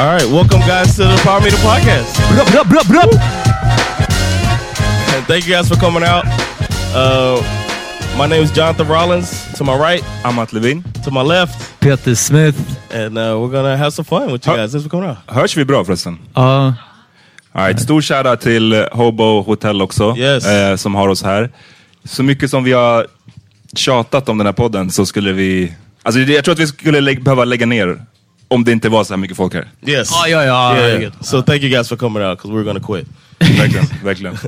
All 0.00 0.06
right, 0.06 0.24
welcome 0.32 0.60
guys 0.60 0.96
to 0.96 1.02
the 1.04 1.20
Power 1.24 1.40
Meter 1.40 1.56
Podcast. 1.56 2.16
And 5.14 5.26
thank 5.26 5.46
you 5.46 5.52
guys 5.54 5.68
for 5.68 5.76
coming 5.76 6.02
out. 6.02 6.24
Uh, 6.94 7.40
my 8.16 8.26
name 8.26 8.42
is 8.42 8.50
Jonathan 8.52 8.88
Rollins. 8.88 9.30
To 9.58 9.64
my 9.64 9.76
right, 9.76 10.02
Amat 10.24 10.52
Levin. 10.52 10.82
to 11.04 11.10
my 11.10 11.22
left, 11.22 11.80
Peter 11.80 12.14
Smith. 12.14 12.56
and 12.92 13.18
uh, 13.18 13.36
we're 13.40 13.50
gonna 13.50 13.76
have 13.76 13.90
some 13.92 14.04
fun 14.04 14.32
with 14.32 14.46
you 14.46 14.56
guys. 14.56 14.72
Thanks 14.72 14.84
for 14.84 14.90
coming 14.90 15.08
out. 15.10 15.18
Hörs 15.26 15.56
vi 15.56 15.64
bra 15.64 15.84
förresten? 15.84 16.18
Ja, 16.34 16.74
All 17.52 17.66
right, 17.66 17.80
stor 17.80 18.00
shoutout 18.00 18.40
till 18.40 18.72
eh, 18.72 18.84
Hobo 18.92 19.42
Hotel 19.42 19.82
också, 19.82 20.14
Yes. 20.16 20.46
eh, 20.46 20.76
som 20.76 20.94
har 20.94 21.08
oss 21.08 21.22
här. 21.22 21.50
Så 22.04 22.22
mycket 22.22 22.50
som 22.50 22.64
vi 22.64 22.72
har 22.72 23.06
tjatat 23.76 24.28
om 24.28 24.38
den 24.38 24.46
här 24.46 24.52
podden 24.52 24.90
så 24.90 25.06
skulle 25.06 25.32
vi... 25.32 25.72
Alltså 26.02 26.20
jag 26.20 26.44
tror 26.44 26.52
att 26.52 26.58
vi 26.58 26.66
skulle 26.66 27.00
lä 27.00 27.14
behöva 27.14 27.44
lägga 27.44 27.66
ner 27.66 28.00
om 28.50 28.64
det 28.64 28.72
inte 28.72 28.88
var 28.88 29.04
så 29.04 29.12
här 29.12 29.18
mycket 29.18 29.36
folk 29.36 29.54
här. 29.54 29.68
Yes. 29.86 30.10
ja, 30.12 30.28
ja. 30.28 30.44
ja 30.44 30.76
Yeah, 30.76 30.90
herregud. 30.90 31.12
So 31.20 31.42
thank 31.42 31.62
you 31.62 31.70
guys 31.70 31.88
for 31.88 31.96
coming 31.96 32.22
out 32.22 32.38
because 32.38 32.54
we're 32.54 32.64
gonna 32.64 32.80
quit. 32.80 33.06
Verkligen, 33.58 33.86
verkligen. 34.04 34.38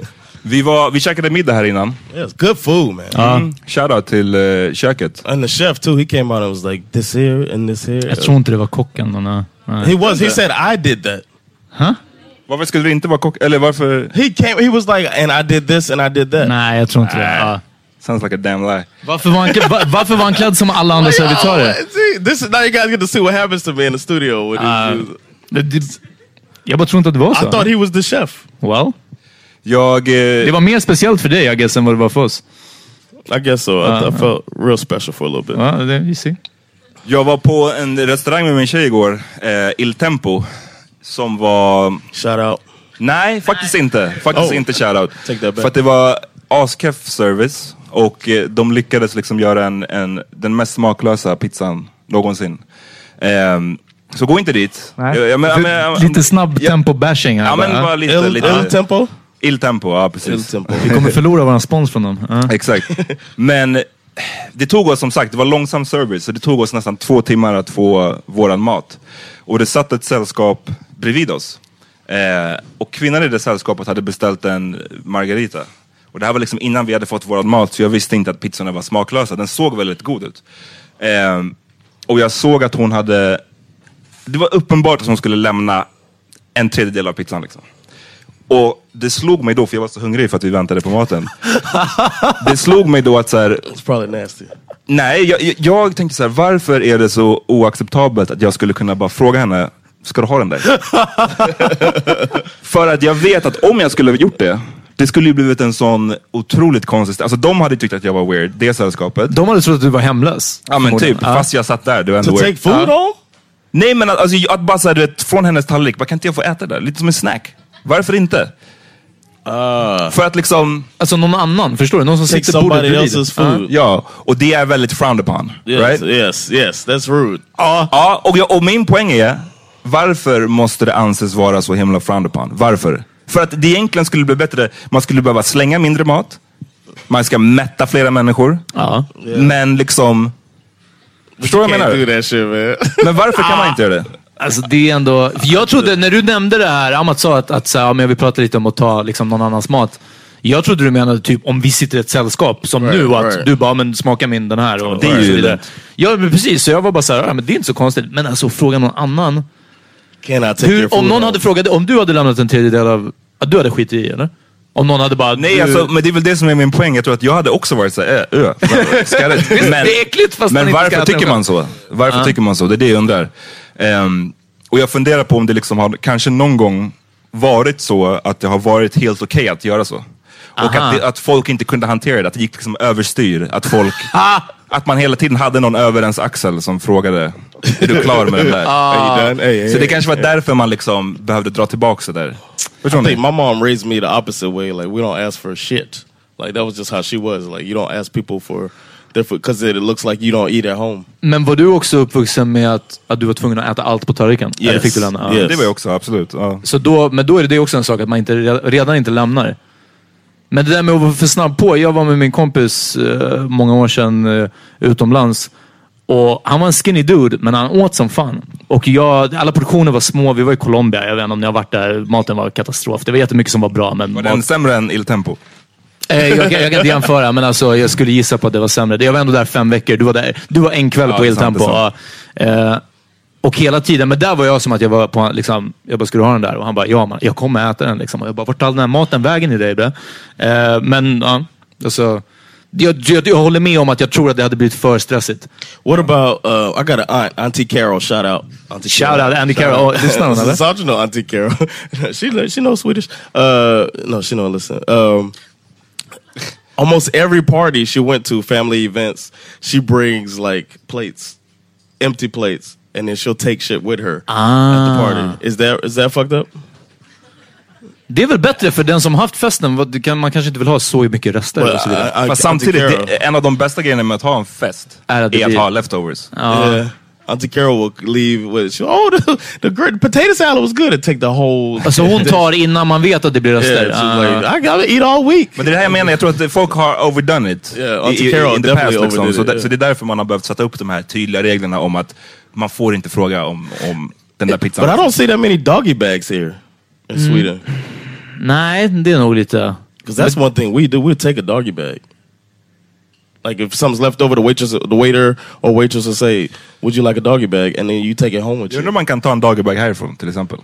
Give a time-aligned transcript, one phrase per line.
[0.43, 1.95] Vi, var, vi käkade middag här innan.
[2.17, 3.37] Yes, good food, man.
[3.37, 3.55] Mm.
[3.67, 5.27] Shoutout till eh, köket.
[5.27, 5.97] And the chef too.
[5.97, 8.57] He came out and was like, "This here and this here." Jag tror inte det
[8.57, 9.11] var kocken.
[9.11, 9.45] Men, nej.
[9.65, 9.87] nej.
[9.87, 10.21] he was.
[10.21, 11.21] He said, "I did that."
[11.71, 11.93] Huh?
[12.47, 13.37] Varför skulle det inte vara kock?
[13.41, 14.11] Eller varför?
[14.15, 14.63] He came.
[14.63, 17.17] He was like, "And I did this and I did that." Nej, jag tror inte
[17.17, 17.39] det.
[17.39, 17.61] Ja.
[18.07, 18.85] Sounds like a damn lie.
[19.07, 21.73] Varför, var han, va- varför var han klädd som alla andra servitörer?
[21.75, 23.99] See, this is now you guys get to see what happens to me in the
[23.99, 24.53] studio.
[24.53, 25.07] With Uh, his,
[25.51, 26.01] Det- det-
[26.65, 27.51] Jag bara tror inte att det var I så.
[27.51, 28.45] thought he was the chef.
[28.61, 28.93] Well,
[29.63, 30.09] Jag...
[30.09, 32.43] Eh, det var mer speciellt för dig, I guess, än vad det var för oss.
[33.37, 33.73] I guess so.
[33.73, 35.57] I, I felt real special for a little bit.
[35.63, 36.37] Ja, det, vi ser.
[37.05, 40.45] Jag var på en restaurang med min tjej igår, eh, Il Tempo,
[41.03, 41.99] som var...
[42.13, 42.61] Shout out.
[42.99, 44.13] Nej, faktiskt inte.
[44.23, 44.57] Faktiskt Oh.
[44.57, 45.09] inte that
[45.41, 45.55] back.
[45.61, 46.19] För att det var
[46.49, 52.59] askeff service och eh, de lyckades liksom göra en, en, den mest smaklösa pizzan någonsin.
[53.21, 53.79] Ehm,
[54.15, 54.93] så gå inte dit.
[54.97, 55.19] Nej.
[55.19, 56.71] Jag- jag men- men- jag- Lite snabb Ja.
[56.71, 57.47] tempo-bashing här.
[57.47, 57.95] Ja men bara.
[57.97, 58.13] lite...
[58.15, 59.07] Il, lite Il tempo.
[59.41, 60.47] Il Tempo, ja Il precis.
[60.51, 60.75] tempo.
[60.85, 62.19] Vi kommer förlora vår spons från dem.
[62.29, 62.49] Ja.
[62.53, 62.91] Exakt.
[63.37, 63.83] Men
[64.53, 67.23] det tog oss som sagt, det var långsam service, så det tog oss nästan två
[67.23, 68.99] timmar att få våran mat.
[69.39, 71.61] Och det satt ett sällskap bredvid oss.
[72.07, 75.59] Eh, och kvinnan i det sällskapet hade beställt en margarita.
[76.13, 78.31] Och det här var liksom innan vi hade fått våran mat, så jag visste inte
[78.31, 79.37] att pizzorna var smaklösa.
[79.37, 80.43] Den såg väldigt god ut.
[80.99, 81.55] Ehm,
[82.07, 83.41] och jag såg att hon hade,
[84.25, 85.87] det var uppenbart att hon skulle lämna
[86.55, 87.43] en tredjedel av pizzan.
[87.43, 87.63] Liksom.
[88.49, 90.91] Och det slog mig då, för jag var så hungrig för att vi väntade på
[90.91, 91.29] maten.
[92.47, 94.45] det slog mig då att så här, It's probably nasty.
[94.87, 98.73] nej, jag, jag- jag tänkte så här, varför är det så oacceptabelt att jag skulle
[98.73, 99.71] kunna bara fråga henne,
[100.03, 100.59] ska du ha den där?
[102.63, 104.61] för att jag vet att om jag skulle ha gjort det,
[104.97, 108.25] det skulle ju blivit en sån otroligt konstig, alltså de hade tyckt att jag var
[108.33, 109.37] weird, det sällskapet.
[109.37, 110.63] De hade trott att du var hemlös.
[110.67, 112.03] Ja men typ, fast jag satt där.
[112.03, 112.57] Det var ändå To weird.
[112.63, 113.13] take food home?
[113.71, 116.29] Nej men att- alltså, att bara såhär, du vet, från hennes tallrik, bara kan inte
[116.29, 116.81] jag få äta det där?
[116.81, 117.55] Lite som en snack.
[117.85, 118.49] Varför inte?
[120.13, 122.05] För att liksom, Alltså någon annan, förstår du?
[122.05, 123.33] Någon som sitter på bordet somebody bredvid.
[123.33, 123.67] food.
[123.71, 125.53] ja, och det är väldigt frowned upon.
[125.67, 126.03] Yes, Right?
[126.03, 126.87] yes, yes.
[126.89, 127.43] That's rude.
[127.59, 129.41] Ja, ja och, jag, och min poäng är,
[129.83, 132.51] varför måste det anses vara så himla frowned upon?
[132.53, 133.05] Varför?
[133.33, 136.39] För att det egentligen skulle bli bättre, man skulle behöva slänga mindre mat,
[137.09, 139.05] man ska mätta flera människor, Ja.
[139.37, 140.33] men liksom...
[141.41, 142.07] Förstår du vad jag menar?
[142.07, 142.77] do that shit man.
[143.05, 144.05] Men varför kan man inte göra det?
[144.37, 145.33] Alltså det är ändå...
[145.43, 148.05] Jag trodde, när du nämnde det här, Amat sa att, att så här, ja, men
[148.05, 150.01] jag vill prata lite om att ta liksom, någon annans mat.
[150.41, 153.25] Jag trodde du menade typ om vi sitter i ett sällskap, som Right, nu, att
[153.25, 153.47] right.
[153.47, 154.85] du bara, men smaka min den här.
[154.87, 155.59] Och, Det är ju så vidare.
[155.97, 156.63] Ja, men precis.
[156.63, 158.05] Så jag var bara såhär, ja, men det är inte så konstigt.
[158.11, 159.45] Men alltså fråga någon annan.
[160.27, 162.49] Can I take your Hur, food om någon hade frågat om du hade lämnat en
[162.49, 163.13] tredjedel av...
[163.43, 164.29] Att du hade skitit i, eller?
[164.73, 165.35] Om någon hade bara...
[165.35, 166.95] Nej, du, alltså, men det är väl det som är min poäng.
[166.95, 168.55] Jag tror att jag hade också varit såhär, äh, ö,
[169.05, 169.51] skalligt.
[169.51, 171.67] Men, det är äckligt fast man men inte ska varför äta tycker man så?
[171.89, 172.67] Varför tycker man så?
[172.67, 173.29] Det är det jag undrar.
[173.79, 174.33] Ehm,
[174.71, 176.93] och jag funderar på om det liksom har kanske någon gång
[177.31, 179.97] varit så att det har varit helt okej att göra så.
[179.97, 180.05] Och
[180.57, 180.79] Aha.
[180.79, 183.49] att, det, att folk inte kunde hantera det, att det gick liksom överstyr.
[183.53, 183.95] Att folk...
[184.73, 187.33] Att man hela tiden hade någon över ens axel som frågade,
[187.81, 188.65] är du klar med den där?
[188.67, 189.43] Are you done?
[189.43, 189.89] Hey, hey, Så det hey.
[189.89, 192.37] kanske var därför man liksom behövde dra tillbaka det där.
[192.83, 194.73] Förstår I think my mom raised me the opposite way.
[194.73, 196.07] Like we don't ask for shit.
[196.39, 197.45] Like that was just how she was.
[197.45, 198.71] Like you don't ask people for
[199.15, 201.05] their food because it looks like you don't eat at home.
[201.21, 204.13] Men var du också uppvuxen med att, att du var tvungen att äta allt på
[204.13, 204.53] tallriken?
[204.61, 204.83] Eller Yes.
[204.83, 205.21] fick du lämna?
[205.33, 205.39] Ja.
[205.39, 205.49] Yes.
[205.49, 206.33] Det var jag också, absolut.
[206.33, 206.61] Ja.
[206.65, 208.35] Så då, men då är det också en sak att man inte,
[208.65, 209.57] redan inte lämnar.
[210.53, 211.77] Men det där med att vara för snabb på.
[211.77, 214.49] Jag var med min kompis eh, många år sedan eh,
[214.81, 215.51] utomlands.
[216.07, 218.43] Och Han var en skinny dude, men han åt som fan.
[218.69, 220.33] Och jag, alla portioner var små.
[220.33, 221.09] Vi var i Colombia.
[221.09, 222.05] Jag vet inte om ni har varit där.
[222.09, 223.05] Maten var katastrof.
[223.05, 223.95] Det var jättemycket som var bra.
[223.95, 225.37] Men Var mat- den sämre än Il Tempo?
[226.09, 228.59] Eh, jag, kan- jag kan inte jämföra, men alltså, jag skulle gissa på att det
[228.61, 229.05] var sämre.
[229.05, 229.97] Jag var ändå där fem veckor.
[229.97, 231.65] Du var, där, du var en kväll Ja, på Il Tempo.
[233.43, 236.07] Och hela tiden, men där var jag som att jag var på, liksom, jag bara,
[236.07, 236.57] ska du ha den där?
[236.57, 237.99] Och han bara, ja man, jag kommer äta den.
[237.99, 238.23] Liksom.
[238.23, 239.75] Och jag bara, vart all den här maten vägen i dig?
[239.75, 239.93] bre?
[240.39, 241.45] Eh, men ja,
[241.85, 242.23] alltså,
[242.71, 245.49] jag, jag, jag håller med om att jag tror att det hade blivit för stressigt.
[245.85, 248.01] What about uh, I got an aunt, Auntie Carol.
[248.01, 249.33] Shout out, Auntie Shout Carol.
[249.33, 249.95] out, Andy Carroll.
[249.95, 250.55] Oh, lyssnar hon eller?
[250.55, 251.51] Sandra know Auntie Carol.
[252.13, 253.09] she she knows Swedish.
[253.35, 254.81] Uh, no, she don't listen.
[254.89, 255.33] Um,
[256.77, 261.39] almost every party she went to, family events, she brings like plates,
[262.01, 265.47] empty plates, and then she'll take shit with her at the party.
[265.49, 266.49] Is that is that fucked up?
[268.07, 269.77] Det är väl bättre för den som haft festen.
[269.77, 272.13] vad- det kan- Man kanske inte vill ha så mycket rester Well, och så vidare.
[272.23, 274.99] I- I- Fast samtidigt, det, en av de bästa grejerna med att ha en fest
[275.07, 276.29] Är är att det att blir- ha leftovers.
[276.37, 276.87] Yeah.
[277.27, 281.03] Auntie Carol will leave with, she, oh, the, the great potato salad was good and
[281.03, 281.83] take the whole.
[281.85, 283.87] Alltså hon tar innan man vet att det blir rester.
[283.87, 284.41] Yeah, she's Ah.
[284.41, 285.49] like, I gotta eat all week.
[285.55, 287.75] Men det är det här jag menar, jag tror att folk har overdone it.
[287.79, 289.19] Yeah, Auntie i, Carol in the definitely past, liksom.
[289.21, 289.63] overdid så, it, där, yeah.
[289.63, 292.15] så det är därför man har behövt sätta upp de här tydliga reglerna om att
[292.53, 294.87] man får inte fråga om, om den där pizzan.
[294.87, 296.55] But I don't see that many doggy bags here
[297.11, 297.61] in Sweden.
[298.41, 299.75] Nej, det är nog lite...
[299.99, 300.99] Because that's one thing we do.
[300.99, 301.99] We'll take a doggy bag.
[303.45, 306.49] Like if something's left over, the waitress, the waiter or waitress will say,
[306.81, 308.83] "Would you like a doggy bag?" And then you take it home with Jag undrar
[308.83, 308.89] you.
[308.89, 310.59] om man kan ta en doggerbag härifrån till exempel.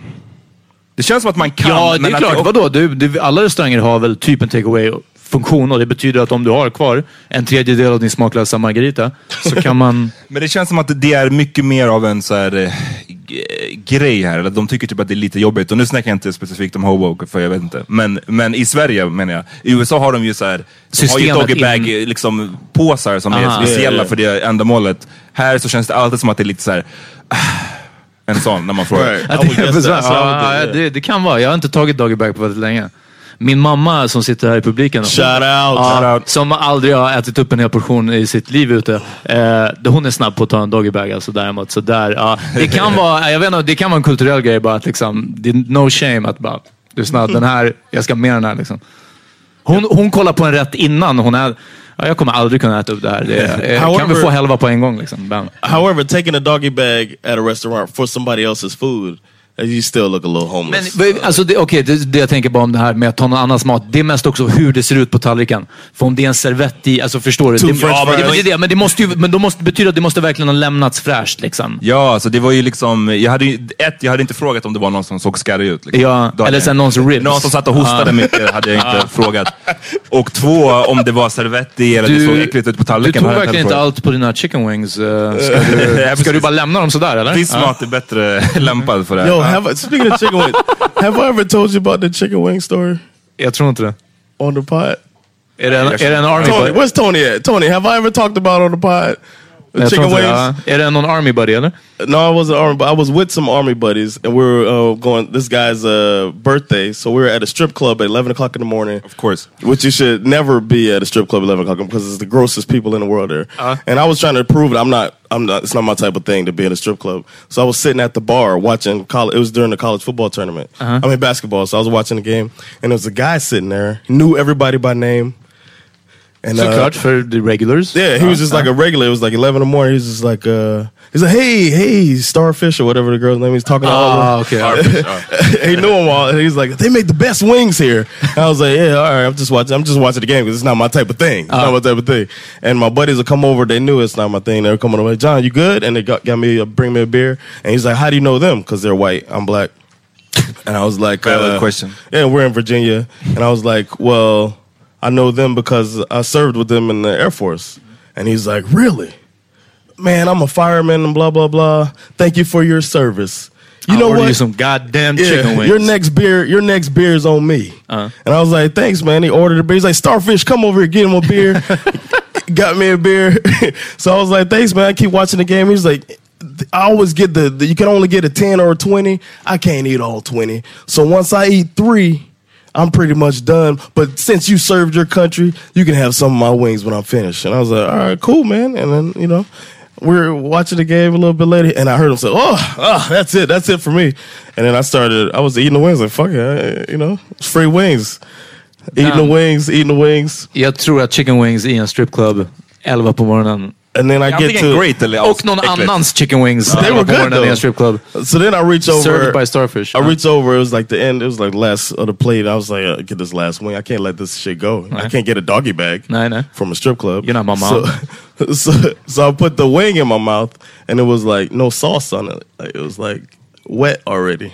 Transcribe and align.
Det 0.94 1.02
känns 1.02 1.22
som 1.22 1.30
att 1.30 1.36
man 1.36 1.50
kan. 1.50 1.70
Ja, 1.70 1.92
det 1.92 2.00
men 2.00 2.10
är 2.10 2.16
att 2.16 2.22
klart. 2.22 2.44
Vadå? 2.44 2.68
Du, 2.68 2.94
du, 2.94 3.18
alla 3.18 3.42
restauranger 3.42 3.78
har 3.78 3.98
väl 3.98 4.16
typ 4.16 4.42
en 4.42 4.48
takeaway 4.48 4.92
funktion 5.28 5.72
och 5.72 5.78
det 5.78 5.86
betyder 5.86 6.20
att 6.20 6.32
om 6.32 6.44
du 6.44 6.50
har 6.50 6.70
kvar 6.70 7.04
en 7.28 7.44
tredjedel 7.44 7.92
av 7.92 8.00
din 8.00 8.10
smaklösa 8.10 8.58
margarita 8.58 9.10
så 9.44 9.62
kan 9.62 9.76
man... 9.76 10.10
Men 10.28 10.42
det 10.42 10.48
känns 10.48 10.68
som 10.68 10.78
att 10.78 11.00
det 11.00 11.12
är 11.12 11.30
mycket 11.30 11.64
mer 11.64 11.88
av 11.88 12.06
en 12.06 12.22
så 12.22 12.34
här, 12.34 12.56
eh, 12.56 12.72
grej 13.84 14.22
här. 14.22 14.38
Eller 14.38 14.50
de 14.50 14.66
tycker 14.66 14.86
typ 14.86 15.00
att 15.00 15.08
det 15.08 15.14
är 15.14 15.16
lite 15.16 15.40
jobbigt. 15.40 15.70
Och 15.70 15.78
nu 15.78 15.86
snackar 15.86 16.10
jag 16.10 16.16
inte 16.16 16.32
specifikt 16.32 16.76
om 16.76 16.84
Hobo, 16.84 17.26
för 17.26 17.40
jag 17.40 17.50
vet 17.50 17.62
inte. 17.62 17.84
Men, 17.88 18.20
men 18.26 18.54
i 18.54 18.64
Sverige 18.64 19.06
menar 19.06 19.32
jag. 19.32 19.44
I 19.62 19.72
USA 19.72 19.98
har 19.98 20.12
de 20.12 20.24
ju 20.24 20.34
så 20.34 20.44
här, 20.44 20.58
de 20.58 20.62
har 20.62 20.68
ju 21.00 21.08
Systemet 21.08 21.40
doggy 21.48 21.60
bag 21.60 21.88
in- 21.88 22.08
liksom, 22.08 22.58
påsar 22.72 23.18
som 23.18 23.32
är 23.32 23.44
Aha. 23.44 23.62
speciella 23.62 23.96
Ja, 23.96 24.02
ja. 24.02 24.08
för 24.08 24.16
det 24.16 24.40
ändamålet. 24.44 25.08
Här 25.32 25.58
så 25.58 25.68
känns 25.68 25.86
det 25.86 25.94
alltid 25.94 26.20
som 26.20 26.28
att 26.28 26.36
det 26.36 26.42
är 26.42 26.44
lite 26.44 26.62
så 26.62 26.70
här. 26.70 26.84
en 28.26 28.40
sån 28.40 28.66
när 28.66 28.74
man 28.74 28.86
frågar. 28.86 29.12
Är 29.12 30.72
det, 30.72 30.90
det 30.90 31.00
kan 31.00 31.22
vara. 31.22 31.40
Jag 31.40 31.48
har 31.48 31.54
inte 31.54 31.68
tagit 31.68 31.96
doggybag 31.96 32.36
på 32.36 32.42
väldigt 32.42 32.60
länge. 32.60 32.88
Min 33.40 33.58
mamma 33.58 34.08
som 34.08 34.22
sitter 34.24 34.48
här 34.48 34.56
i 34.56 34.60
publiken. 34.60 35.04
Shout 35.04 35.18
out. 35.26 35.42
Ja. 35.42 36.20
Som 36.24 36.52
aldrig 36.52 36.94
har 36.94 37.12
ätit 37.18 37.38
upp 37.38 37.52
en 37.52 37.58
hel 37.58 37.68
portion 37.68 38.12
i 38.12 38.26
sitt 38.26 38.50
liv 38.50 38.72
ute. 38.72 38.94
Eh, 39.24 39.90
hon 39.92 40.06
är 40.06 40.10
snabb 40.10 40.36
på 40.36 40.44
att 40.44 40.50
ta 40.50 40.62
en 40.62 40.70
doggybag 40.70 41.12
alltså 41.12 41.32
däremot. 41.32 41.70
Så 41.70 41.80
där, 41.80 42.10
ja, 42.12 42.38
det, 42.54 42.66
kan 42.68 42.94
vara, 42.94 43.30
jag 43.30 43.40
vet 43.40 43.46
inte, 43.46 43.62
det 43.62 43.74
kan 43.76 43.90
vara 43.90 43.96
en 43.96 44.02
kulturell 44.02 44.40
grej 44.40 44.60
bara 44.60 44.74
att 44.74 44.86
liksom, 44.86 45.34
det 45.36 45.48
är 45.50 45.54
no 45.68 45.90
shame 45.90 46.28
att 46.28 46.38
bara, 46.38 46.60
lyssna, 46.96 47.26
den 47.26 47.42
här, 47.44 47.72
jag 47.90 48.04
ska 48.04 48.14
med 48.14 48.34
den 48.34 48.44
här 48.44 48.54
liksom. 48.54 48.80
Hon, 49.62 49.84
hon 49.90 50.10
kollar 50.10 50.32
på 50.32 50.44
en 50.44 50.52
rätt 50.52 50.74
innan 50.74 51.18
hon 51.18 51.34
är, 51.34 51.54
ja, 51.96 52.06
jag 52.06 52.16
kommer 52.16 52.32
aldrig 52.32 52.60
kunna 52.60 52.80
äta 52.80 52.92
upp 52.92 53.02
det 53.02 53.10
här. 53.10 53.24
Det, 53.24 53.36
är- 53.40 53.48
kan 53.48 53.60
vi 53.60 53.76
However- 53.78 54.14
få 54.22 54.30
halva 54.30 54.56
på 54.56 54.68
en 54.68 54.80
gång 54.80 54.98
liksom? 54.98 55.28
Bam. 55.28 55.48
However, 55.62 56.04
taking 56.04 56.34
a 56.34 56.40
doggy 56.40 56.70
bag 56.70 57.14
at 57.24 57.38
a 57.38 57.42
restaurant 57.48 57.96
for 57.96 58.06
somebody 58.06 58.46
else's 58.46 58.78
food, 58.78 59.18
You 59.62 59.82
still 59.82 60.02
look 60.02 60.24
a 60.24 60.28
little 60.28 60.40
Men 60.40 60.48
homeless. 60.50 60.96
vad- 60.96 61.14
alltså, 61.22 61.44
det, 61.44 61.56
okej, 61.56 61.82
det, 61.82 62.12
det 62.12 62.18
jag 62.18 62.28
tänker 62.28 62.48
bara 62.50 62.62
om 62.62 62.72
det 62.72 62.78
här 62.78 62.94
med 62.94 63.08
att 63.08 63.16
ta 63.16 63.26
någon 63.26 63.38
annans 63.38 63.64
mat, 63.64 63.82
det 63.90 63.98
är 63.98 64.02
mest 64.02 64.26
också 64.26 64.46
hur 64.46 64.72
det 64.72 64.82
ser 64.82 64.96
ut 64.96 65.10
på 65.10 65.18
tallriken. 65.18 65.66
För 65.94 66.06
om 66.06 66.14
det 66.14 66.24
är 66.24 66.28
en 66.28 66.34
servett 66.34 66.86
i, 66.86 67.00
alltså 67.02 67.20
förstår 67.20 67.52
du? 67.52 67.58
Det, 67.58 67.66
ja, 67.66 68.04
men 68.06 68.20
det, 68.20 68.24
fries. 68.28 68.32
det, 68.32 68.38
är 68.50 68.52
det, 68.52 68.58
men 68.58 68.68
det 68.68 68.74
måste 68.76 69.02
ju, 69.02 69.08
men 69.16 69.30
då 69.30 69.38
måste 69.38 69.60
det 69.60 69.64
betyda 69.64 69.88
att 69.88 69.94
det 69.94 70.00
måste 70.00 70.20
verkligen 70.20 70.48
ha 70.48 70.52
lämnats 70.52 71.00
fräscht 71.00 71.40
liksom. 71.40 71.78
Ja, 71.82 72.12
alltså 72.14 72.28
det 72.28 72.40
var 72.40 72.50
ju 72.50 72.62
liksom, 72.62 73.18
jag 73.22 73.30
hade 73.30 73.44
ju, 73.44 73.54
ett, 73.78 73.96
jag 74.00 74.10
hade 74.10 74.20
inte 74.20 74.34
frågat 74.34 74.66
om 74.66 74.72
det 74.72 74.78
var 74.78 74.90
någon 74.90 75.04
som 75.04 75.20
såg 75.20 75.38
skarrig 75.38 75.68
ut. 75.68 75.86
Liksom. 75.86 76.02
Ja, 76.02 76.18
hade 76.22 76.44
eller 76.46 76.60
sen 76.60 76.76
någons 76.76 76.96
ribs. 76.96 77.24
Någon 77.24 77.40
som 77.40 77.50
satt 77.50 77.68
och 77.68 77.74
hostade 77.74 78.06
Ja. 78.06 78.12
mycket 78.12 78.50
hade 78.50 78.72
jag 78.74 78.76
inte 78.94 79.08
frågat. 79.12 79.48
Och 80.08 80.32
två, 80.32 80.64
om 80.70 81.02
det 81.04 81.12
var 81.12 81.28
servett 81.28 81.80
i 81.80 81.96
eller 81.96 82.08
det 82.08 82.26
såg 82.26 82.38
äckligt 82.38 82.68
ut 82.68 82.76
på 82.76 82.82
du 82.82 82.86
tallriken. 82.86 83.22
tog 83.22 83.28
hade 83.28 83.40
jag 83.40 83.46
verkligen 83.46 83.66
inte 83.66 83.76
allt 83.76 84.02
på 84.02 84.10
dina 84.10 84.34
chicken 84.34 84.68
wings. 84.68 84.98
eh, 84.98 85.36
Ska 85.38 85.60
du, 86.16 86.22
ska 86.22 86.32
du 86.32 86.40
bara 86.40 86.50
lämna 86.50 86.80
dem 86.80 86.90
sådär 86.90 87.16
eller? 87.16 87.46
Ja. 87.52 87.60
mat 87.60 87.82
är 87.82 87.86
bättre 87.86 88.40
lämpad 88.60 89.06
för 89.06 89.16
det. 89.16 89.28
Yo, 89.28 89.40
have 89.48 89.66
I, 89.72 89.74
speaking 89.74 90.12
of 90.12 90.18
chicken 90.20 90.38
wings, 90.38 90.56
have 90.96 91.18
I 91.18 91.28
ever 91.28 91.44
told 91.44 91.70
you 91.70 91.78
about 91.78 92.00
the 92.00 92.10
chicken 92.10 92.42
wing 92.44 92.60
story 92.60 92.98
Jag 93.36 93.54
tror 93.54 93.68
inte 93.68 93.82
det. 93.82 93.94
on 94.38 94.54
the 94.54 94.62
pod? 94.62 94.94
Är 95.60 95.70
det 95.70 95.78
en, 95.78 95.86
är 95.86 95.98
det 96.10 96.16
en 96.16 96.24
army 96.24 96.46
Tony, 96.46 96.70
where's 96.70 96.94
Tony 96.94 97.24
at? 97.24 97.44
Tony, 97.44 97.68
have 97.68 97.86
I 97.86 97.96
ever 97.98 98.10
talked 98.10 98.38
about 98.38 98.60
on 98.62 98.70
the 98.70 98.76
pod? 98.80 99.16
The 99.72 99.80
Jag 99.80 99.90
tror 99.90 100.02
chicken 100.02 100.04
inte 100.10 100.22
wings? 100.22 100.64
det, 100.64 100.70
ja. 100.70 100.74
Är 100.74 100.78
det 100.78 100.90
någon 100.90 101.04
army 101.04 101.32
buddy 101.32 101.54
eller? 101.54 101.72
No, 102.06 102.16
I 102.16 102.32
wasn't 102.32 102.56
army, 102.56 102.76
but 102.76 102.88
I 102.88 102.96
was 102.96 103.10
with 103.10 103.30
some 103.30 103.48
army 103.50 103.74
buddies, 103.74 104.18
and 104.24 104.34
we 104.34 104.44
were 104.44 104.66
uh, 104.66 104.94
going. 104.94 105.32
This 105.32 105.48
guy's 105.48 105.84
uh, 105.84 106.30
birthday, 106.32 106.92
so 106.92 107.10
we 107.10 107.22
were 107.22 107.28
at 107.28 107.42
a 107.42 107.46
strip 107.46 107.74
club 107.74 108.00
at 108.00 108.06
eleven 108.06 108.30
o'clock 108.30 108.56
in 108.56 108.60
the 108.60 108.66
morning. 108.66 109.00
Of 109.04 109.16
course. 109.16 109.48
Which 109.62 109.84
you 109.84 109.90
should 109.90 110.24
never 110.26 110.60
be 110.60 110.92
at 110.94 111.02
a 111.02 111.06
strip 111.06 111.28
club 111.28 111.42
at 111.42 111.46
eleven 111.46 111.66
o'clock 111.68 111.86
because 111.86 112.06
it's 112.08 112.18
the 112.18 112.26
grossest 112.26 112.68
people 112.68 112.94
in 112.94 113.00
the 113.00 113.06
world 113.06 113.30
there. 113.30 113.46
And 113.86 113.98
I 113.98 114.04
was 114.06 114.20
trying 114.20 114.36
to 114.36 114.44
prove 114.44 114.72
it. 114.72 114.76
I'm 114.76 114.90
not. 114.90 115.14
I'm 115.30 115.44
not. 115.44 115.64
It's 115.64 115.74
not 115.74 115.82
my 115.84 115.94
type 115.94 116.16
of 116.16 116.24
thing 116.24 116.46
to 116.46 116.52
be 116.52 116.64
in 116.64 116.72
a 116.72 116.76
strip 116.76 116.98
club. 116.98 117.24
So 117.48 117.62
I 117.62 117.64
was 117.64 117.76
sitting 117.76 118.00
at 118.00 118.14
the 118.14 118.20
bar 118.20 118.58
watching 118.58 119.04
college. 119.06 119.34
It 119.34 119.38
was 119.38 119.50
during 119.50 119.70
the 119.70 119.76
college 119.76 120.02
football 120.04 120.30
tournament. 120.30 120.70
I 120.80 121.00
mean 121.00 121.18
basketball. 121.18 121.66
So 121.66 121.76
I 121.78 121.80
was 121.80 121.88
watching 121.88 122.16
the 122.16 122.22
game, 122.22 122.50
and 122.82 122.90
there 122.92 122.96
was 122.96 123.06
a 123.06 123.10
guy 123.10 123.38
sitting 123.38 123.68
there. 123.68 124.00
Knew 124.08 124.36
everybody 124.38 124.78
by 124.78 124.94
name. 124.94 125.34
And 126.44 126.58
uh, 126.60 126.62
Såklart, 126.70 126.94
för 126.94 127.22
the 127.22 127.40
regulars. 127.42 127.94
yeah, 127.96 128.16
he 128.18 128.24
was 128.24 128.38
just 128.38 128.52
like 128.52 128.66
a 128.66 128.72
regular. 128.72 129.06
It 129.06 129.10
was 129.10 129.20
like 129.20 129.32
eleven 129.34 129.60
in 129.60 129.68
the 129.68 129.72
morning. 129.72 129.92
He 129.92 129.94
was 129.94 130.06
just 130.06 130.22
like, 130.22 130.46
uh, 130.46 130.84
he's 131.12 131.20
like, 131.20 131.32
hey, 131.32 131.68
hey, 131.70 132.14
Starfish 132.16 132.78
or 132.78 132.84
whatever 132.84 133.10
the 133.10 133.18
girl's 133.18 133.40
name. 133.40 133.52
He's 133.54 133.64
talking 133.64 133.88
to 133.88 133.92
all 133.92 134.20
Ah, 134.20 134.40
of 134.40 134.48
he 134.48 135.74
knew 135.74 135.82
them 135.90 136.08
all. 136.08 136.28
And 136.28 136.38
he's 136.38 136.54
like, 136.54 136.78
they 136.78 136.88
make 136.90 137.08
the 137.08 137.14
best 137.14 137.42
wings 137.42 137.76
here. 137.76 138.06
And 138.22 138.38
I 138.38 138.48
was 138.48 138.60
like, 138.60 138.76
yeah, 138.76 138.94
all 138.94 139.02
right. 139.02 139.24
I'm 139.26 139.34
just 139.34 139.50
watching. 139.50 139.74
I'm 139.74 139.82
just 139.82 139.98
watching 139.98 140.20
the 140.20 140.26
game 140.26 140.44
because 140.44 140.56
it's 140.58 140.64
not 140.64 140.76
my 140.76 140.86
type 140.88 141.10
of 141.10 141.16
thing. 141.18 141.44
It's 141.46 141.52
not 141.52 141.72
my 141.72 141.80
type 141.80 141.98
of 141.98 142.06
thing. 142.06 142.28
And 142.62 142.78
my 142.78 142.88
buddies 142.88 143.16
would 143.16 143.26
come 143.26 143.44
over. 143.44 143.64
They 143.66 143.80
knew 143.80 144.00
it's 144.00 144.16
not 144.16 144.28
my 144.28 144.38
thing. 144.40 144.62
They 144.62 144.70
were 144.70 144.78
coming 144.78 145.00
over. 145.00 145.16
John, 145.16 145.42
you 145.42 145.50
good? 145.50 145.82
And 145.82 145.96
they 145.96 146.02
got, 146.04 146.24
got 146.24 146.36
me 146.36 146.58
a, 146.58 146.64
bring 146.66 146.92
me 146.92 147.00
a 147.02 147.06
beer. 147.06 147.36
And 147.64 147.72
he's 147.72 147.84
like, 147.84 147.96
how 147.96 148.10
do 148.10 148.16
you 148.16 148.22
know 148.22 148.38
them? 148.38 148.60
Because 148.60 148.80
they're 148.82 148.94
white. 148.94 149.24
I'm 149.28 149.44
black. 149.44 149.70
And 150.66 150.76
I 150.76 150.84
was 150.84 151.00
like, 151.00 151.26
uh, 151.26 151.58
question. 151.58 151.90
Yeah, 152.12 152.26
we're 152.26 152.46
in 152.46 152.52
Virginia. 152.52 153.08
And 153.26 153.38
I 153.40 153.50
was 153.50 153.64
like, 153.64 153.98
well, 153.98 154.56
I 155.02 155.10
know 155.10 155.30
them 155.30 155.54
because 155.54 156.04
I 156.10 156.22
served 156.22 156.56
with 156.56 156.68
them 156.68 156.90
in 156.90 157.02
the 157.02 157.10
Air 157.10 157.30
Force. 157.30 157.78
And 158.16 158.26
he's 158.26 158.46
like, 158.46 158.64
really? 158.72 159.14
Man, 159.96 160.28
I'm 160.28 160.42
a 160.42 160.46
fireman 160.46 161.04
and 161.04 161.14
blah, 161.14 161.30
blah, 161.30 161.48
blah. 161.48 161.92
Thank 162.16 162.36
you 162.36 162.44
for 162.44 162.62
your 162.64 162.80
service. 162.80 163.50
You 163.88 163.94
I'll 163.94 164.00
know 164.00 164.08
what? 164.10 164.28
You 164.28 164.34
some 164.34 164.52
goddamn 164.52 165.16
Yeah, 165.16 165.24
chicken 165.24 165.56
wings. 165.56 165.68
Your 165.68 165.78
next 165.78 166.10
beer, 166.10 166.44
your 166.44 166.60
next 166.60 166.90
beer 166.90 167.14
is 167.14 167.24
on 167.24 167.46
me. 167.46 167.72
Uh-huh. 167.88 168.10
And 168.26 168.34
I 168.34 168.40
was 168.40 168.50
like, 168.50 168.74
thanks, 168.74 169.02
man. 169.02 169.22
He 169.22 169.30
ordered 169.30 169.58
a 169.58 169.62
beer. 169.62 169.74
He's 169.74 169.84
like, 169.84 169.94
Starfish, 169.94 170.44
come 170.44 170.64
over 170.64 170.80
here, 170.80 170.88
get 170.88 171.06
him 171.06 171.14
a 171.14 171.20
beer. 171.20 171.62
Got 172.54 172.76
me 172.76 172.90
a 172.90 172.98
beer. 172.98 173.36
so 173.96 174.14
I 174.14 174.20
was 174.20 174.30
like, 174.30 174.50
thanks, 174.50 174.74
man. 174.74 174.84
I 174.84 174.92
keep 174.92 175.10
watching 175.10 175.38
the 175.38 175.44
game. 175.44 175.68
He's 175.68 175.84
like, 175.84 176.18
I 176.72 176.82
always 176.82 177.12
get 177.14 177.34
the, 177.34 177.50
the 177.50 177.66
you 177.66 177.74
can 177.74 177.88
only 177.88 178.08
get 178.08 178.24
a 178.24 178.28
10 178.30 178.60
or 178.60 178.72
a 178.72 178.76
20. 178.76 179.20
I 179.46 179.58
can't 179.58 179.86
eat 179.86 180.00
all 180.00 180.20
20. 180.20 180.62
So 180.86 181.06
once 181.06 181.32
I 181.32 181.46
eat 181.46 181.68
three, 181.76 182.27
I'm 182.78 182.90
pretty 182.90 183.14
much 183.14 183.44
done. 183.44 183.78
But 183.94 184.18
since 184.18 184.48
you 184.48 184.56
served 184.58 184.94
your 184.94 185.06
country, 185.06 185.52
you 185.74 185.84
can 185.84 185.94
have 185.94 186.12
some 186.14 186.32
of 186.32 186.38
my 186.38 186.50
wings 186.50 186.84
when 186.84 186.94
I'm 186.94 187.02
finished. 187.02 187.44
And 187.44 187.54
I 187.54 187.58
was 187.60 187.70
like, 187.70 187.90
all 187.90 187.96
right, 187.98 188.20
cool, 188.20 188.44
man. 188.44 188.76
And 188.76 188.92
then, 188.92 189.12
you 189.22 189.26
know, 189.26 189.44
we're 190.00 190.32
watching 190.32 190.78
the 190.78 190.84
game 190.84 191.12
a 191.14 191.18
little 191.18 191.32
bit 191.34 191.48
later, 191.48 191.72
and 191.76 191.88
I 191.90 191.96
heard 191.98 192.10
him 192.12 192.16
say, 192.16 192.28
"Oh, 192.30 192.74
oh, 192.78 193.06
that's 193.10 193.34
it, 193.34 193.48
that's 193.48 193.68
it 193.68 193.80
for 193.80 193.90
me." 193.90 194.14
And 194.56 194.64
then 194.66 194.76
I 194.76 194.82
started. 194.82 195.34
I 195.34 195.40
was 195.40 195.58
eating 195.58 195.72
the 195.72 195.80
wings, 195.80 196.00
like 196.00 196.10
fuck 196.12 196.30
it, 196.30 196.38
I- 196.88 196.92
you 196.92 196.98
know, 196.98 197.18
it's 197.32 197.48
free 197.52 197.66
wings. 197.66 198.20
Eating 198.96 199.16
the 199.16 199.24
wings, 199.24 199.68
eating 199.68 199.88
the 199.88 199.94
wings, 200.00 200.48
Jag 200.52 200.76
tror 200.78 201.02
att 201.02 201.12
chicken 201.12 201.38
wings 201.42 201.64
i 201.66 201.76
en 201.76 201.88
stripclub 201.88 202.46
11 202.82 203.12
på 203.12 203.24
morgonen. 203.24 203.72
And 203.98 204.10
then 204.10 204.22
I 204.22 204.30
get 204.30 204.60
to. 204.60 204.78
great 204.78 205.02
eller 205.02 205.30
Och 205.30 205.44
någon 205.44 205.58
äckligt. 205.58 205.80
annans 205.90 206.14
chicken 206.16 206.42
wings 206.44 206.72
They 206.72 206.90
were 206.90 207.04
på 207.04 207.04
good 207.04 207.18
morgonen 207.18 207.32
i 207.32 207.36
en 207.36 207.42
though. 207.48 207.56
stripclub. 207.58 208.00
So 208.26 208.38
then 208.38 208.54
I 208.54 208.62
reach 208.72 208.88
over. 208.88 209.02
Served 209.02 209.32
by 209.32 209.44
Starfish. 209.46 209.94
I 209.94 209.98
huh? 209.98 210.08
reach 210.10 210.26
over. 210.26 210.54
It 210.56 210.58
was 210.58 210.72
like 210.72 210.88
the 210.88 211.02
end. 211.02 211.22
It 211.22 211.26
was 211.26 211.38
like 211.40 211.52
the 211.52 211.58
last 211.58 211.92
of 211.92 212.06
the 212.06 212.14
plate. 212.14 212.46
I 212.46 212.54
was 212.54 212.70
like, 212.70 212.84
uh, 212.84 213.02
get 213.02 213.18
this 213.18 213.32
last 213.32 213.60
wing. 213.62 213.76
I 213.76 213.82
can't 213.82 214.00
let 214.00 214.16
this 214.16 214.36
shit 214.36 214.58
go. 214.58 214.86
I 214.92 215.08
can't 215.08 215.26
get 215.26 215.36
a 215.36 215.40
doggy 215.40 215.72
bag. 215.72 216.02
Nej, 216.08 216.28
nej. 216.28 216.44
from 216.52 216.72
a 216.72 216.74
strip 216.74 216.98
club. 216.98 217.24
You're 217.24 217.34
not 217.34 217.46
my 217.46 217.54
mom. 217.56 217.84
So, 218.38 218.52
so, 218.52 218.72
so 219.06 219.28
I 219.28 219.32
put 219.32 219.56
the 219.56 219.66
wing 219.68 219.96
in 219.96 220.06
my 220.08 220.18
mouth, 220.18 220.50
and 220.88 221.00
it 221.00 221.04
was 221.04 221.24
like 221.24 221.52
no 221.52 221.70
sauce 221.70 222.12
on 222.12 222.28
it. 222.30 222.42
Like, 222.58 222.74
it 222.74 222.80
was 222.80 222.98
like 222.98 223.22
wet 223.66 224.00
already. 224.06 224.52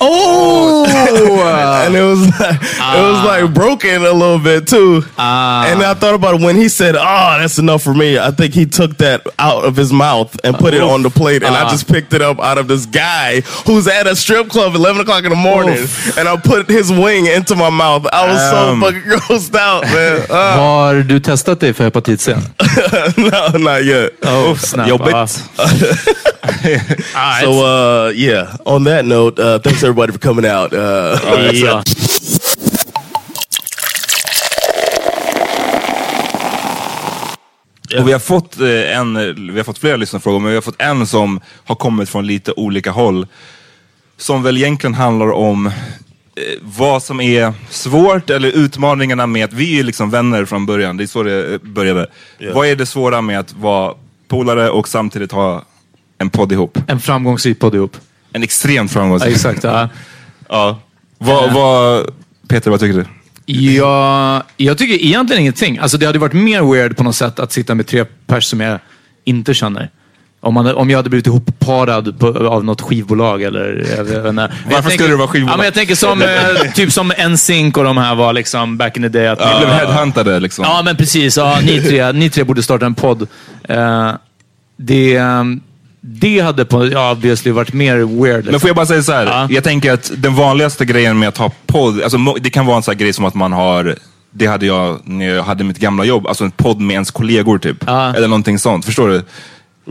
Oh! 0.00 0.84
and 1.86 1.94
it 1.96 2.02
was 2.02 2.20
like, 2.38 2.60
it 2.62 3.02
was 3.02 3.24
like 3.24 3.54
broken 3.54 4.02
a 4.02 4.12
little 4.12 4.38
bit 4.38 4.66
too. 4.68 5.02
and 5.18 5.82
I 5.82 5.94
thought 5.94 6.14
about 6.14 6.36
it 6.36 6.40
when 6.40 6.56
he 6.56 6.68
said, 6.68 6.94
"Oh, 6.96 7.36
that's 7.40 7.58
enough 7.58 7.82
for 7.82 7.94
me." 7.94 8.18
I 8.18 8.30
think 8.30 8.54
he 8.54 8.64
took 8.66 8.96
that 8.98 9.26
out 9.38 9.64
of 9.64 9.74
his 9.76 9.92
mouth 9.92 10.36
and 10.44 10.56
put 10.56 10.74
it 10.74 10.80
on 10.82 11.02
the 11.02 11.10
plate, 11.10 11.42
and 11.42 11.54
I 11.54 11.68
just 11.68 11.88
picked 11.88 12.12
it 12.14 12.22
up 12.22 12.38
out 12.40 12.58
of 12.58 12.68
this 12.68 12.86
guy 12.86 13.40
who's 13.66 13.88
at 13.88 14.06
a 14.06 14.14
strip 14.14 14.48
club 14.48 14.70
at 14.70 14.76
eleven 14.76 15.00
o'clock 15.02 15.24
in 15.24 15.30
the 15.30 15.36
morning, 15.36 15.78
and 16.16 16.28
I 16.28 16.36
put 16.36 16.68
his 16.70 16.90
wing 16.92 17.26
into 17.26 17.56
my 17.56 17.70
mouth. 17.70 18.06
I 18.12 18.26
was 18.26 18.52
Um. 18.52 18.80
so 18.80 18.86
fucking 18.86 19.10
grossed 19.10 19.54
out, 19.56 19.82
man. 19.84 20.26
Uh, 20.30 20.34
Har 20.56 21.02
du 21.02 21.20
testat 21.20 21.60
dig 21.60 21.76
för 21.76 21.84
hepatit 21.84 22.20
C? 22.20 22.32
no, 23.16 23.58
not 23.58 23.84
yet. 23.84 24.10
Oh, 24.22 24.54
snap. 24.56 24.88
Yo, 24.88 24.98
Ah. 27.14 27.38
So 27.40 27.50
uh, 28.06 28.10
yeah. 28.14 28.56
On 28.64 28.84
that 28.84 29.04
note, 29.04 29.38
uh, 29.38 29.58
thanks 29.58 29.82
everybody 29.88 30.12
for 30.12 30.18
coming 30.18 30.44
out. 30.44 30.72
Uh, 30.72 30.78
ja. 31.54 31.82
Och 37.98 38.08
vi 38.08 38.12
har 38.12 38.18
fått 38.18 38.60
eh, 38.60 38.98
en, 38.98 39.14
vi 39.52 39.56
har 39.56 39.64
fått 39.64 39.78
flera 39.78 39.96
lyssnarfrågor, 39.96 40.40
men 40.40 40.48
vi 40.48 40.54
har 40.54 40.62
fått 40.62 40.82
en 40.82 41.06
som 41.06 41.40
har 41.64 41.74
kommit 41.74 42.08
från 42.08 42.26
lite 42.26 42.52
olika 42.52 42.90
håll. 42.90 43.26
Som 44.16 44.42
väl 44.42 44.56
egentligen 44.56 44.94
handlar 44.94 45.32
om 45.32 45.66
eh, 45.66 45.72
vad 46.60 47.02
som 47.02 47.20
är 47.20 47.52
svårt 47.70 48.30
eller 48.30 48.48
utmaningarna 48.48 49.26
med 49.26 49.44
att 49.44 49.52
vi 49.52 49.78
är 49.78 49.84
liksom 49.84 50.10
vänner 50.10 50.44
från 50.44 50.66
början. 50.66 50.96
Det 50.96 51.04
är 51.04 51.06
så 51.06 51.22
det 51.22 51.54
eh, 51.54 51.60
började. 51.62 52.06
Vad 52.54 52.66
är 52.66 52.76
det 52.76 52.86
svåra 52.86 53.20
med 53.20 53.38
att 53.38 53.52
vara 53.52 53.94
polare 54.28 54.70
och 54.70 54.88
samtidigt 54.88 55.32
ha 55.32 55.64
en 56.18 56.30
podd 56.30 56.52
ihop? 56.52 56.78
En 56.86 57.00
framgångsrik 57.00 57.60
podd 57.60 57.74
ihop. 57.74 57.96
En 58.32 58.42
extremt 58.42 58.90
Ja, 58.90 58.94
framgångsrik. 59.00 59.34
exakt. 59.34 59.64
Ja. 59.64 59.88
Ja. 60.50 60.80
Vad, 61.18 61.52
vad, 61.52 62.06
Peter, 62.48 62.70
vad 62.70 62.80
tycker 62.80 62.98
du? 62.98 63.04
Ja, 63.52 64.42
jag 64.56 64.78
tycker 64.78 65.04
egentligen 65.04 65.40
ingenting. 65.42 65.78
Alltså 65.78 65.98
det 65.98 66.06
hade 66.06 66.18
varit 66.18 66.32
mer 66.32 66.72
weird 66.72 66.96
på 66.96 67.02
något 67.04 67.16
sätt 67.16 67.38
att 67.40 67.52
sitta 67.52 67.74
med 67.74 67.86
tre 67.86 68.04
pers 68.26 68.44
som 68.44 68.60
jag 68.60 68.78
inte 69.24 69.54
känner. 69.54 69.90
Om, 70.40 70.54
man, 70.54 70.74
om 70.74 70.90
jag 70.90 70.98
hade 70.98 71.10
blivit 71.10 71.26
ihopparad 71.26 72.18
på, 72.18 72.48
av 72.48 72.64
något 72.64 72.80
skivbolag 72.80 73.42
eller... 73.42 73.86
Jag 73.96 74.08
jag 74.08 74.32
Varför 74.32 74.50
tänker- 74.70 74.90
skulle 74.90 75.08
det 75.08 75.16
vara 75.16 75.28
skivbolag? 75.28 75.52
Ja, 75.52 75.56
men 75.56 75.64
jag 75.64 75.74
tänker 75.74 75.94
som, 75.94 76.22
eh, 76.22 76.72
typ 76.74 76.92
som 76.92 77.12
NSYNC 77.28 77.76
och 77.76 77.84
de 77.84 77.96
här 77.96 78.14
var 78.14 78.32
liksom 78.32 78.76
back 78.76 78.96
in 78.96 79.02
the 79.02 79.08
day. 79.08 79.26
Att 79.26 79.40
Vi 79.40 79.58
blev 79.66 79.68
headhuntade 79.74 80.40
liksom. 80.40 80.64
Ja, 80.64 80.82
men 80.84 80.96
precis. 80.96 81.36
Ja, 81.36 81.58
ni, 81.62 81.80
tre, 81.82 82.12
ni 82.12 82.30
tre 82.30 82.44
borde 82.44 82.62
starta 82.62 82.86
en 82.86 82.94
podd. 82.94 83.28
Eh, 83.68 84.10
det, 84.76 85.16
ehm, 85.16 85.60
det 86.00 86.40
hade 86.40 86.64
på, 86.64 86.86
ja, 86.86 87.12
obviously 87.12 87.50
varit 87.50 87.72
mer 87.72 87.96
weird. 87.96 88.36
Liksom. 88.36 88.50
Men 88.50 88.60
får 88.60 88.68
jag 88.68 88.76
bara 88.76 88.86
säga 88.86 89.02
så 89.02 89.12
här. 89.12 89.26
Ja. 89.26 89.46
Jag 89.50 89.64
tänker 89.64 89.92
att 89.92 90.12
den 90.16 90.34
vanligaste 90.34 90.84
grejen 90.84 91.18
med 91.18 91.28
att 91.28 91.38
ha 91.38 91.52
podd, 91.66 92.02
alltså, 92.02 92.18
det 92.40 92.50
kan 92.50 92.66
vara 92.66 92.76
en 92.76 92.82
sån 92.82 92.92
här 92.92 92.98
grej 92.98 93.12
som 93.12 93.24
att 93.24 93.34
man 93.34 93.52
har, 93.52 93.96
det 94.30 94.46
hade 94.46 94.66
jag 94.66 95.00
när 95.04 95.34
jag 95.34 95.42
hade 95.42 95.64
mitt 95.64 95.78
gamla 95.78 96.04
jobb, 96.04 96.26
alltså 96.26 96.44
en 96.44 96.50
podd 96.50 96.80
med 96.80 96.94
ens 96.94 97.10
kollegor 97.10 97.58
typ. 97.58 97.76
Ja. 97.86 98.14
Eller 98.14 98.28
någonting 98.28 98.58
sånt, 98.58 98.84
förstår 98.84 99.08
du? 99.08 99.22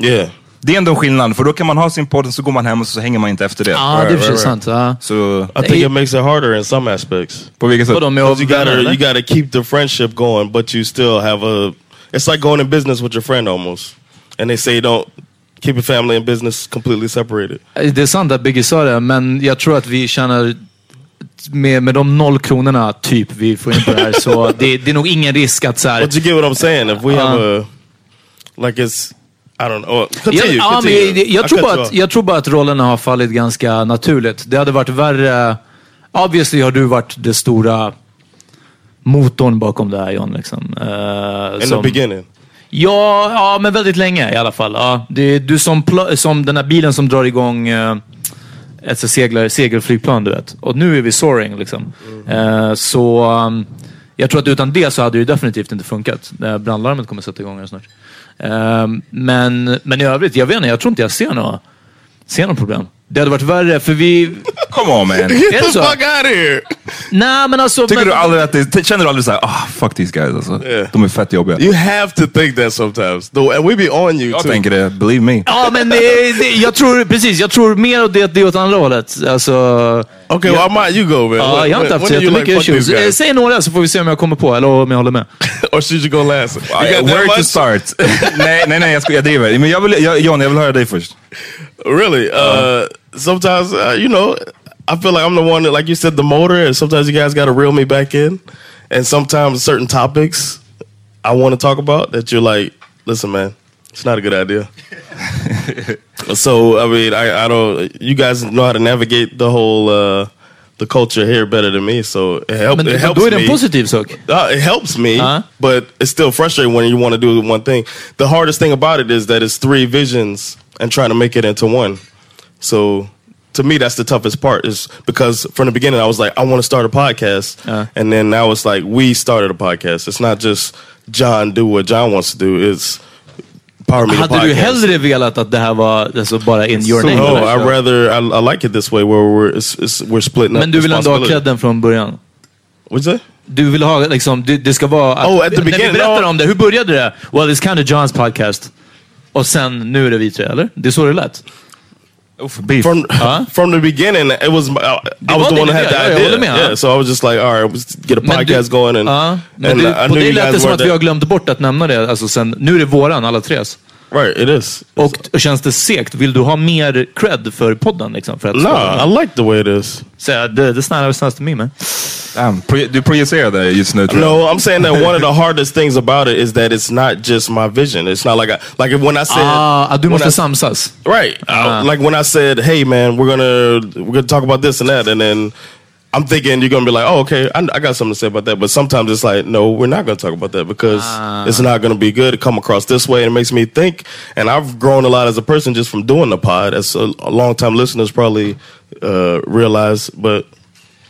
yeah. 0.07 0.29
Det 0.59 0.73
är 0.73 0.77
ändå 0.77 0.91
en 0.91 0.97
skillnad, 0.97 1.35
för 1.35 1.43
då 1.43 1.53
kan 1.53 1.67
man 1.67 1.77
ha 1.77 1.89
sin 1.89 2.07
podd 2.07 2.25
och 2.25 2.33
så 2.33 2.41
går 2.41 2.51
man 2.51 2.65
hem 2.65 2.81
och 2.81 2.87
så 2.87 3.01
hänger 3.01 3.19
man 3.19 3.29
inte 3.29 3.45
efter 3.45 3.65
det. 3.65 3.71
Ja, 3.71 4.05
det 4.09 4.13
är 4.13 4.17
för 4.17 4.25
sig 4.25 4.37
sant. 4.37 4.67
I 4.67 5.69
think 5.69 5.85
it 5.85 5.91
makes 5.91 6.13
it 6.13 6.21
harder 6.21 6.55
in 6.57 6.65
some 6.65 6.93
aspects. 6.93 7.51
på 7.59 7.67
vilket 7.67 7.87
sätt? 7.87 7.97
You 8.01 8.35
gotta 8.35 8.81
you 8.81 8.95
gotta 8.95 9.21
keep 9.21 9.47
the 9.51 9.63
friendship 9.63 10.15
going, 10.15 10.51
but 10.51 10.75
you 10.75 10.83
still 10.83 11.19
have 11.19 11.43
a. 11.47 11.73
It's 12.11 12.31
like 12.31 12.41
going 12.41 12.61
in 12.61 12.69
business 12.69 13.01
with 13.01 13.15
your 13.15 13.21
friend 13.21 13.47
almost, 13.49 13.95
and 14.37 14.49
they 14.49 14.57
say 14.57 14.81
don't 14.81 15.05
keep 15.61 15.73
your 15.73 15.81
family 15.83 16.15
and 16.17 16.25
business 16.25 16.67
completely 16.67 17.09
separated. 17.09 17.57
Det 17.73 17.97
är 18.01 18.05
sant 18.05 18.31
att 18.31 18.41
Biggie 18.41 18.63
sa 18.63 18.83
det, 18.83 18.99
men 18.99 19.41
jag 19.43 19.59
tror 19.59 19.77
att 19.77 19.87
vi 19.87 20.07
tjänar 20.07 20.55
med, 21.51 21.83
med 21.83 21.93
de 21.93 22.17
noll 22.17 22.39
kronorna 22.39 22.93
typ 22.93 23.31
vi 23.31 23.57
får 23.57 23.73
in 23.73 23.83
på 23.83 23.93
det 23.93 24.01
här, 24.01 24.11
så 24.11 24.51
det, 24.57 24.77
det 24.77 24.91
är 24.91 24.93
nog 24.93 25.07
ingen 25.07 25.33
risk 25.33 25.65
att 25.65 25.79
så 25.79 25.89
här, 25.89 26.01
But 26.05 26.15
you 26.15 26.25
get 26.25 26.35
what 26.43 26.51
I'm 26.51 26.55
saying? 26.55 26.89
If 26.89 27.03
we 27.03 27.15
have 27.15 27.59
a 27.59 27.65
like 28.57 28.83
it's 28.83 29.13
I 29.59 29.63
don't 29.63 29.83
know. 29.83 29.95
Oh, 29.95 30.07
Continue, 30.23 30.55
Jag, 30.55 30.55
ja, 30.55 30.71
men 30.71 30.81
continue. 30.81 31.23
jag, 31.23 31.27
jag, 31.27 31.49
tror 31.49 31.61
bara 31.61 31.81
att, 31.81 31.93
jag 31.93 32.09
tror 32.09 32.23
bara 32.23 32.37
att 32.37 32.47
rollerna 32.47 32.83
har 32.83 32.97
fallit 32.97 33.29
ganska 33.31 33.83
naturligt. 33.83 34.43
Det 34.47 34.57
hade 34.57 34.71
varit 34.71 34.89
värre... 34.89 35.57
Obviously 36.11 36.61
har 36.61 36.71
du 36.71 36.83
varit 36.83 37.15
det 37.17 37.33
stora 37.33 37.93
motorn 39.03 39.59
bakom 39.59 39.89
det 39.89 39.97
här 39.97 40.11
John. 40.11 40.33
Liksom. 40.33 40.77
Eh, 40.81 41.53
In 41.53 41.59
the 41.61 41.67
som- 41.67 41.81
beginning. 41.81 42.25
Ja, 42.69 43.31
ja, 43.33 43.59
men 43.61 43.73
väldigt 43.73 43.97
länge 43.97 44.33
i 44.33 44.35
alla 44.35 44.51
fall. 44.51 44.73
Ja, 44.73 45.05
det 45.09 45.21
är 45.21 45.39
du 45.39 45.59
som, 45.59 45.83
som 46.15 46.45
den 46.45 46.57
här 46.57 46.63
bilen 46.63 46.93
som 46.93 47.09
drar 47.09 47.23
igång 47.23 47.67
eh, 47.67 47.95
ett 48.81 48.99
seglar, 48.99 49.47
segelflygplan, 49.47 50.23
du 50.23 50.31
vet. 50.31 50.55
Och 50.59 50.75
nu 50.75 50.97
är 50.97 51.01
vi 51.01 51.11
soaring 51.11 51.57
liksom. 51.57 51.93
Eh, 52.27 52.73
så 52.73 53.31
um, 53.31 53.65
jag 54.15 54.29
tror 54.29 54.41
att 54.41 54.47
utan 54.47 54.73
det 54.73 54.91
så 54.91 55.01
hade 55.01 55.17
det 55.17 55.19
ju 55.19 55.25
definitivt 55.25 55.71
inte 55.71 55.83
funkat. 55.83 56.31
Brandlarmet 56.59 57.07
kommer 57.07 57.21
sätta 57.21 57.41
igång 57.41 57.59
här 57.59 57.65
snart. 57.65 57.87
Eh, 58.37 58.87
men, 59.09 59.79
men 59.83 60.01
i 60.01 60.03
övrigt, 60.03 60.35
jag 60.35 60.45
vet 60.45 60.55
inte, 60.55 60.67
jag 60.67 60.79
tror 60.79 60.89
inte 60.89 61.01
jag 61.01 61.11
ser 61.11 61.33
några, 61.33 61.59
ser 62.25 62.43
några 62.43 62.55
problem. 62.55 62.87
Det 63.07 63.19
hade 63.19 63.31
varit 63.31 63.41
värre, 63.41 63.79
för 63.79 63.93
vi... 63.93 64.35
Come 64.77 64.93
on 64.93 65.07
man. 65.07 65.17
Get 65.17 65.51
the 65.51 65.71
fuck 65.71 66.01
out 66.01 66.25
of 66.25 66.35
here! 66.35 66.61
Nej, 67.11 67.47
men 67.47 67.59
alltså... 67.59 67.87
Tycker 67.87 67.95
men, 67.95 68.07
du 68.07 68.13
aldrig 68.13 68.43
att 68.43 68.71
det, 68.71 68.87
känner 68.87 69.03
du 69.03 69.09
aldrig 69.09 69.25
såhär, 69.25 69.39
ah 69.43 69.67
fuck 69.79 69.95
these 69.95 70.11
guys 70.11 70.35
alltså. 70.35 70.67
Yeah. 70.67 70.87
De 70.93 71.03
är 71.03 71.09
fett 71.09 71.33
jobbiga. 71.33 71.59
You 71.59 71.73
have 71.73 72.11
to 72.11 72.27
think 72.27 72.55
that 72.55 72.73
sometimes. 72.73 73.29
Though, 73.29 73.55
and 73.55 73.69
we 73.69 73.75
be 73.75 73.89
on 73.89 74.21
you 74.21 74.31
Jag 74.31 74.41
too. 74.41 74.51
tänker 74.51 74.69
det, 74.69 74.89
believe 74.89 75.21
me. 75.21 75.43
Ja, 75.45 75.69
men 75.71 75.89
det, 75.89 76.31
det, 76.39 76.49
jag 76.49 76.73
tror 76.75 77.05
precis. 77.05 77.39
Jag 77.39 77.51
tror 77.51 77.75
mer 77.75 78.03
åt 78.03 78.13
det, 78.13 78.27
det 78.33 78.43
åt 78.43 78.55
andra 78.55 78.77
hållet. 78.77 79.17
Alltså, 79.27 79.53
Okay, 80.29 80.51
well, 80.51 80.67
I 80.67 80.69
might 80.69 80.95
you 80.95 81.05
go, 81.05 81.27
man. 81.27 81.39
When- 81.39 81.67
jag 81.67 81.77
har 81.77 81.83
inte 81.83 81.93
haft 81.93 82.07
så 82.07 82.13
jättemycket 82.13 82.47
like, 82.47 82.71
issues. 82.77 82.89
Eh? 82.89 83.11
Säg 83.11 83.33
några 83.33 83.61
så 83.61 83.71
får 83.71 83.81
vi 83.81 83.87
se 83.87 83.99
om 83.99 84.07
jag 84.07 84.17
kommer 84.17 84.35
på 84.35 84.55
eller 84.55 84.67
om 84.67 84.91
jag 84.91 84.97
håller 84.97 85.11
med. 85.11 85.25
or 85.71 85.81
should 85.81 86.01
you 86.05 86.09
go 86.09 86.31
last? 86.31 86.57
You 86.57 87.05
Where 87.05 87.27
to 87.37 87.43
start? 87.43 87.81
nej, 88.37 88.63
nej, 88.67 88.79
nej, 88.79 88.93
jag, 88.93 89.01
ska, 89.01 89.13
jag 89.13 89.23
driver. 89.23 89.59
Men 89.59 89.69
jag 89.69 89.81
vill, 89.81 90.03
jag, 90.03 90.19
John, 90.19 90.41
jag 90.41 90.49
vill 90.49 90.57
höra 90.57 90.71
dig 90.71 90.85
först. 90.85 91.17
Really? 91.85 92.29
Uh, 92.29 92.83
sometimes, 93.15 93.73
uh, 93.73 93.93
you 93.95 94.07
know, 94.07 94.37
I 94.87 94.95
feel 94.95 95.11
like 95.13 95.25
I'm 95.25 95.35
the 95.35 95.43
one 95.43 95.63
that, 95.63 95.71
like 95.71 95.87
you 95.89 95.95
said, 95.95 96.15
the 96.15 96.23
motor, 96.23 96.65
and 96.65 96.75
sometimes 96.75 97.07
you 97.07 97.13
guys 97.13 97.33
got 97.33 97.45
to 97.45 97.51
reel 97.51 97.71
me 97.71 97.83
back 97.83 98.15
in. 98.15 98.39
And 98.89 99.05
sometimes 99.05 99.63
certain 99.63 99.87
topics 99.87 100.59
I 101.23 101.31
want 101.33 101.53
to 101.53 101.57
talk 101.57 101.77
about 101.77 102.11
that 102.11 102.31
you're 102.31 102.39
like, 102.41 102.73
listen, 103.05 103.31
man, 103.31 103.53
it's 103.89 104.05
not 104.05 104.17
a 104.17 104.21
good 104.21 104.33
idea. 104.33 104.69
so, 106.35 106.79
I 106.79 106.87
mean, 106.87 107.13
I, 107.13 107.45
I 107.45 107.47
don't, 107.47 108.01
you 108.01 108.15
guys 108.15 108.43
know 108.43 108.63
how 108.65 108.73
to 108.73 108.79
navigate 108.79 109.37
the 109.37 109.49
whole, 109.51 109.89
uh, 109.89 110.27
the 110.77 110.85
culture 110.85 111.25
here 111.25 111.45
better 111.45 111.69
than 111.71 111.85
me. 111.85 112.01
So 112.03 112.37
it, 112.37 112.49
help, 112.51 112.79
it 112.79 112.99
helps 112.99 113.19
då 113.19 113.25
är 113.27 113.31
det 113.31 113.37
me. 113.37 113.43
en 113.43 113.49
positiv 113.49 113.85
sak. 113.87 114.11
Uh, 114.29 114.49
it 114.51 114.59
helps 114.61 114.97
me, 114.97 115.19
Uh-huh. 115.19 115.41
but 115.59 115.83
it's 115.99 116.11
still 116.11 116.31
frustrating 116.31 116.73
when 116.73 116.85
you 116.87 116.97
want 116.97 117.13
to 117.13 117.17
do 117.19 117.41
one 117.41 117.61
thing. 117.63 117.83
The 118.17 118.27
hardest 118.27 118.59
thing 118.59 118.71
about 118.71 118.99
it 118.99 119.11
is 119.11 119.25
that 119.27 119.41
it's 119.43 119.57
three 119.57 119.85
visions 119.85 120.57
and 120.79 120.91
trying 120.91 121.09
to 121.09 121.15
make 121.15 121.35
it 121.35 121.45
into 121.45 121.65
one. 121.65 121.97
So 122.59 123.09
to 123.57 123.63
me, 123.63 123.77
that's 123.77 123.95
the 123.95 124.03
toughest 124.03 124.41
part 124.41 124.65
is 124.65 124.87
because 125.05 125.45
from 125.53 125.65
the 125.67 125.71
beginning, 125.71 125.99
I 125.99 126.07
was 126.07 126.19
like, 126.19 126.33
I 126.37 126.43
want 126.45 126.59
to 126.59 126.63
start 126.63 126.85
a 126.85 126.89
podcast. 126.89 127.57
Uh-huh. 127.67 127.85
And 127.95 128.11
then 128.11 128.29
now 128.29 128.51
it's 128.51 128.65
like, 128.65 128.83
we 128.85 129.13
started 129.13 129.51
a 129.51 129.53
podcast. 129.53 130.07
It's 130.07 130.19
not 130.19 130.39
just 130.39 130.75
John 131.09 131.53
do 131.53 131.65
what 131.65 131.85
John 131.85 132.11
wants 132.13 132.31
to 132.31 132.37
do. 132.37 132.71
It's 132.71 132.99
Power 133.87 134.07
Meter 134.07 134.19
Hade 134.19 134.29
Podcast. 134.33 134.47
du 134.47 134.53
hellre 134.53 134.97
velat 134.97 135.37
att 135.37 135.51
det 135.51 135.57
här 135.57 135.73
var 135.73 136.11
alltså, 136.17 136.39
bara 136.39 136.67
in 136.67 136.81
your 136.85 137.01
So, 137.01 137.07
name? 137.07 137.19
no, 137.19 137.37
eller? 137.37 137.61
I 137.61 137.75
rather, 137.75 138.09
I, 138.11 138.39
I 138.39 138.51
like 138.51 138.67
it 138.67 138.73
this 138.73 138.91
way 138.91 139.03
where 139.03 139.23
we're, 139.23 139.55
it's, 139.57 139.75
it's, 139.79 140.01
we're 140.01 140.21
splitting 140.21 140.53
Men 140.53 140.71
du 140.71 140.79
vill 140.79 140.91
ändå 140.93 141.11
ha 141.17 141.25
credden 141.25 141.57
från 141.57 141.81
början? 141.81 142.19
What's 142.89 143.03
that? 143.03 143.21
Du 143.45 143.69
vill 143.69 143.83
ha 143.83 143.99
liksom, 144.07 144.43
det, 144.43 144.57
det 144.57 144.73
ska 144.73 144.87
vara... 144.87 145.15
Att, 145.15 145.27
Oh, 145.27 145.45
at 145.45 145.51
the 145.51 145.57
när 145.57 145.65
vi 145.65 145.71
beginning, 145.71 145.93
berättar 145.93 146.21
no. 146.21 146.27
om 146.27 146.37
det, 146.37 146.45
hur 146.45 146.55
började 146.55 146.93
det? 146.93 147.13
Well, 147.31 147.49
it's 147.49 147.63
kind 147.63 147.79
of 147.79 147.89
Johns 147.89 148.13
podcast. 148.13 148.71
Och 149.31 149.45
sen, 149.45 149.91
nu 149.91 150.07
är 150.07 150.11
det 150.11 150.17
vi 150.17 150.31
tre, 150.31 150.45
eller? 150.45 150.69
Det 150.73 150.89
är 150.89 150.91
så 150.91 151.05
det 151.05 151.13
lät. 151.13 151.43
Uff, 152.39 152.59
beef. 152.59 152.83
from 152.83 153.05
Huh? 153.09 153.45
from 153.51 153.71
the 153.71 153.79
beginning, 153.79 154.31
it 154.31 154.51
was 154.51 154.69
my- 154.69 154.81
I, 154.81 154.99
I 155.29 155.37
was 155.37 155.47
the 155.49 155.55
one 155.59 155.67
that 155.67 155.75
had 155.75 155.89
the 155.89 155.95
ja, 155.95 156.03
jag 156.09 156.13
håller 156.13 156.37
idea. 156.37 156.39
med, 156.53 156.59
Yeah, 156.59 156.75
so 156.75 156.93
I 156.93 156.97
was 156.97 157.07
just 157.07 157.23
like, 157.23 157.39
all 157.39 157.53
right, 157.53 157.73
let's 157.73 157.95
get 158.07 158.17
a 158.17 158.21
Men 158.21 158.29
du- 158.29 158.35
podcast 158.45 158.69
going, 158.71 158.95
and 158.95 159.05
men 159.55 159.71
and 159.71 159.79
du, 159.81 159.87
I 159.87 159.93
på 160.07 160.13
knew 160.13 160.19
det 160.19 160.25
you 160.25 160.33
lät 160.33 160.53
det 160.53 160.59
som 160.59 160.71
att 160.71 160.81
vi 160.81 160.89
har 160.89 160.97
glömt 160.97 161.23
bort 161.23 161.49
att 161.49 161.59
nämna 161.59 161.87
det. 161.87 162.09
Alltså 162.09 162.27
sen, 162.27 162.55
nu 162.57 162.75
är 162.75 162.79
det 162.79 162.85
våran, 162.85 163.25
alla 163.25 163.41
tres. 163.41 163.77
Right. 164.11 164.37
It 164.37 164.49
is. 164.49 164.83
Och 164.93 165.13
känns 165.37 165.61
det 165.61 165.71
segt? 165.71 166.15
Vill 166.15 166.33
du 166.33 166.39
ha 166.39 166.55
mer 166.55 167.05
cred 167.15 167.53
för 167.53 167.75
podden? 167.75 168.13
Liksom, 168.13 168.39
för 168.39 168.49
att 168.49 168.55
No, 168.55 169.05
I 169.05 169.21
like 169.21 169.33
the 169.35 169.43
way 169.43 169.59
it 169.61 169.67
is. 169.67 170.03
Så, 170.17 170.31
det, 170.47 170.73
det 170.73 170.81
snarare 170.83 171.13
sounds 171.13 171.35
to 171.35 171.43
me 171.43 171.55
man. 171.55 171.71
Damn, 172.35 172.61
pro- 172.61 172.87
du 172.91 173.01
projicerar 173.01 173.51
det 173.51 173.71
just 173.71 173.95
nu. 173.95 174.07
No, 174.13 174.47
I'm 174.51 174.59
saying 174.59 174.83
that 174.83 174.91
one 174.91 175.15
of 175.15 175.21
the 175.21 175.31
hardest 175.41 175.73
things 175.73 175.97
about 175.97 176.27
it 176.27 176.37
is 176.37 176.53
that 176.53 176.71
it's 176.71 176.91
not 176.91 177.27
just 177.29 177.49
my 177.49 177.67
vision. 177.67 178.07
It's 178.07 178.25
not 178.25 178.37
like 178.41 178.53
I, 178.53 178.83
like 178.83 178.97
when 179.05 179.17
I 179.17 179.25
said 179.25 179.43
Ah, 179.43 179.87
att 179.87 180.01
du 180.01 180.09
måste 180.09 180.27
I- 180.27 180.31
samsas. 180.31 180.93
Right. 181.05 181.37
Uh, 181.49 181.83
like 181.91 182.03
when 182.03 182.21
I 182.21 182.23
said, 182.23 182.59
"Hey, 182.59 182.85
man, 182.85 183.17
we're 183.17 183.27
gonna 183.29 183.79
we're 183.95 184.11
gonna 184.13 184.27
talk 184.27 184.43
about 184.43 184.61
this 184.61 184.81
and 184.81 184.89
that," 184.89 185.07
and 185.07 185.21
then 185.21 185.51
I'm 186.13 186.25
thinking 186.25 186.61
you're 186.61 186.69
gonna 186.69 186.85
be 186.85 186.91
like, 186.91 187.05
"Oh, 187.05 187.19
okay, 187.19 187.49
I, 187.53 187.67
I 187.73 187.79
got 187.79 187.95
something 187.95 188.13
to 188.13 188.19
say 188.19 188.27
about 188.27 188.45
that." 188.45 188.59
But 188.59 188.69
sometimes 188.69 189.11
it's 189.11 189.23
like, 189.23 189.45
"No, 189.45 189.71
we're 189.71 189.87
not 189.87 190.05
gonna 190.05 190.15
talk 190.15 190.33
about 190.33 190.51
that 190.53 190.65
because 190.65 191.03
it's 191.47 191.59
not 191.59 191.81
gonna 191.81 191.95
be 191.95 192.11
good 192.11 192.31
to 192.31 192.37
come 192.37 192.57
across 192.57 192.85
this 192.85 193.07
way." 193.07 193.23
And 193.23 193.31
it 193.31 193.33
makes 193.33 193.51
me 193.51 193.65
think. 193.65 194.03
And 194.35 194.49
I've 194.49 194.79
grown 194.79 195.05
a 195.05 195.09
lot 195.09 195.27
as 195.27 195.37
a 195.37 195.41
person 195.41 195.73
just 195.73 195.89
from 195.89 196.05
doing 196.05 196.29
the 196.29 196.37
pod, 196.37 196.73
as 196.73 196.95
a, 196.95 197.11
a 197.19 197.29
long 197.29 197.55
time 197.55 197.75
listeners 197.75 198.11
probably 198.11 198.55
uh, 199.03 199.41
realize. 199.45 200.09
But 200.09 200.45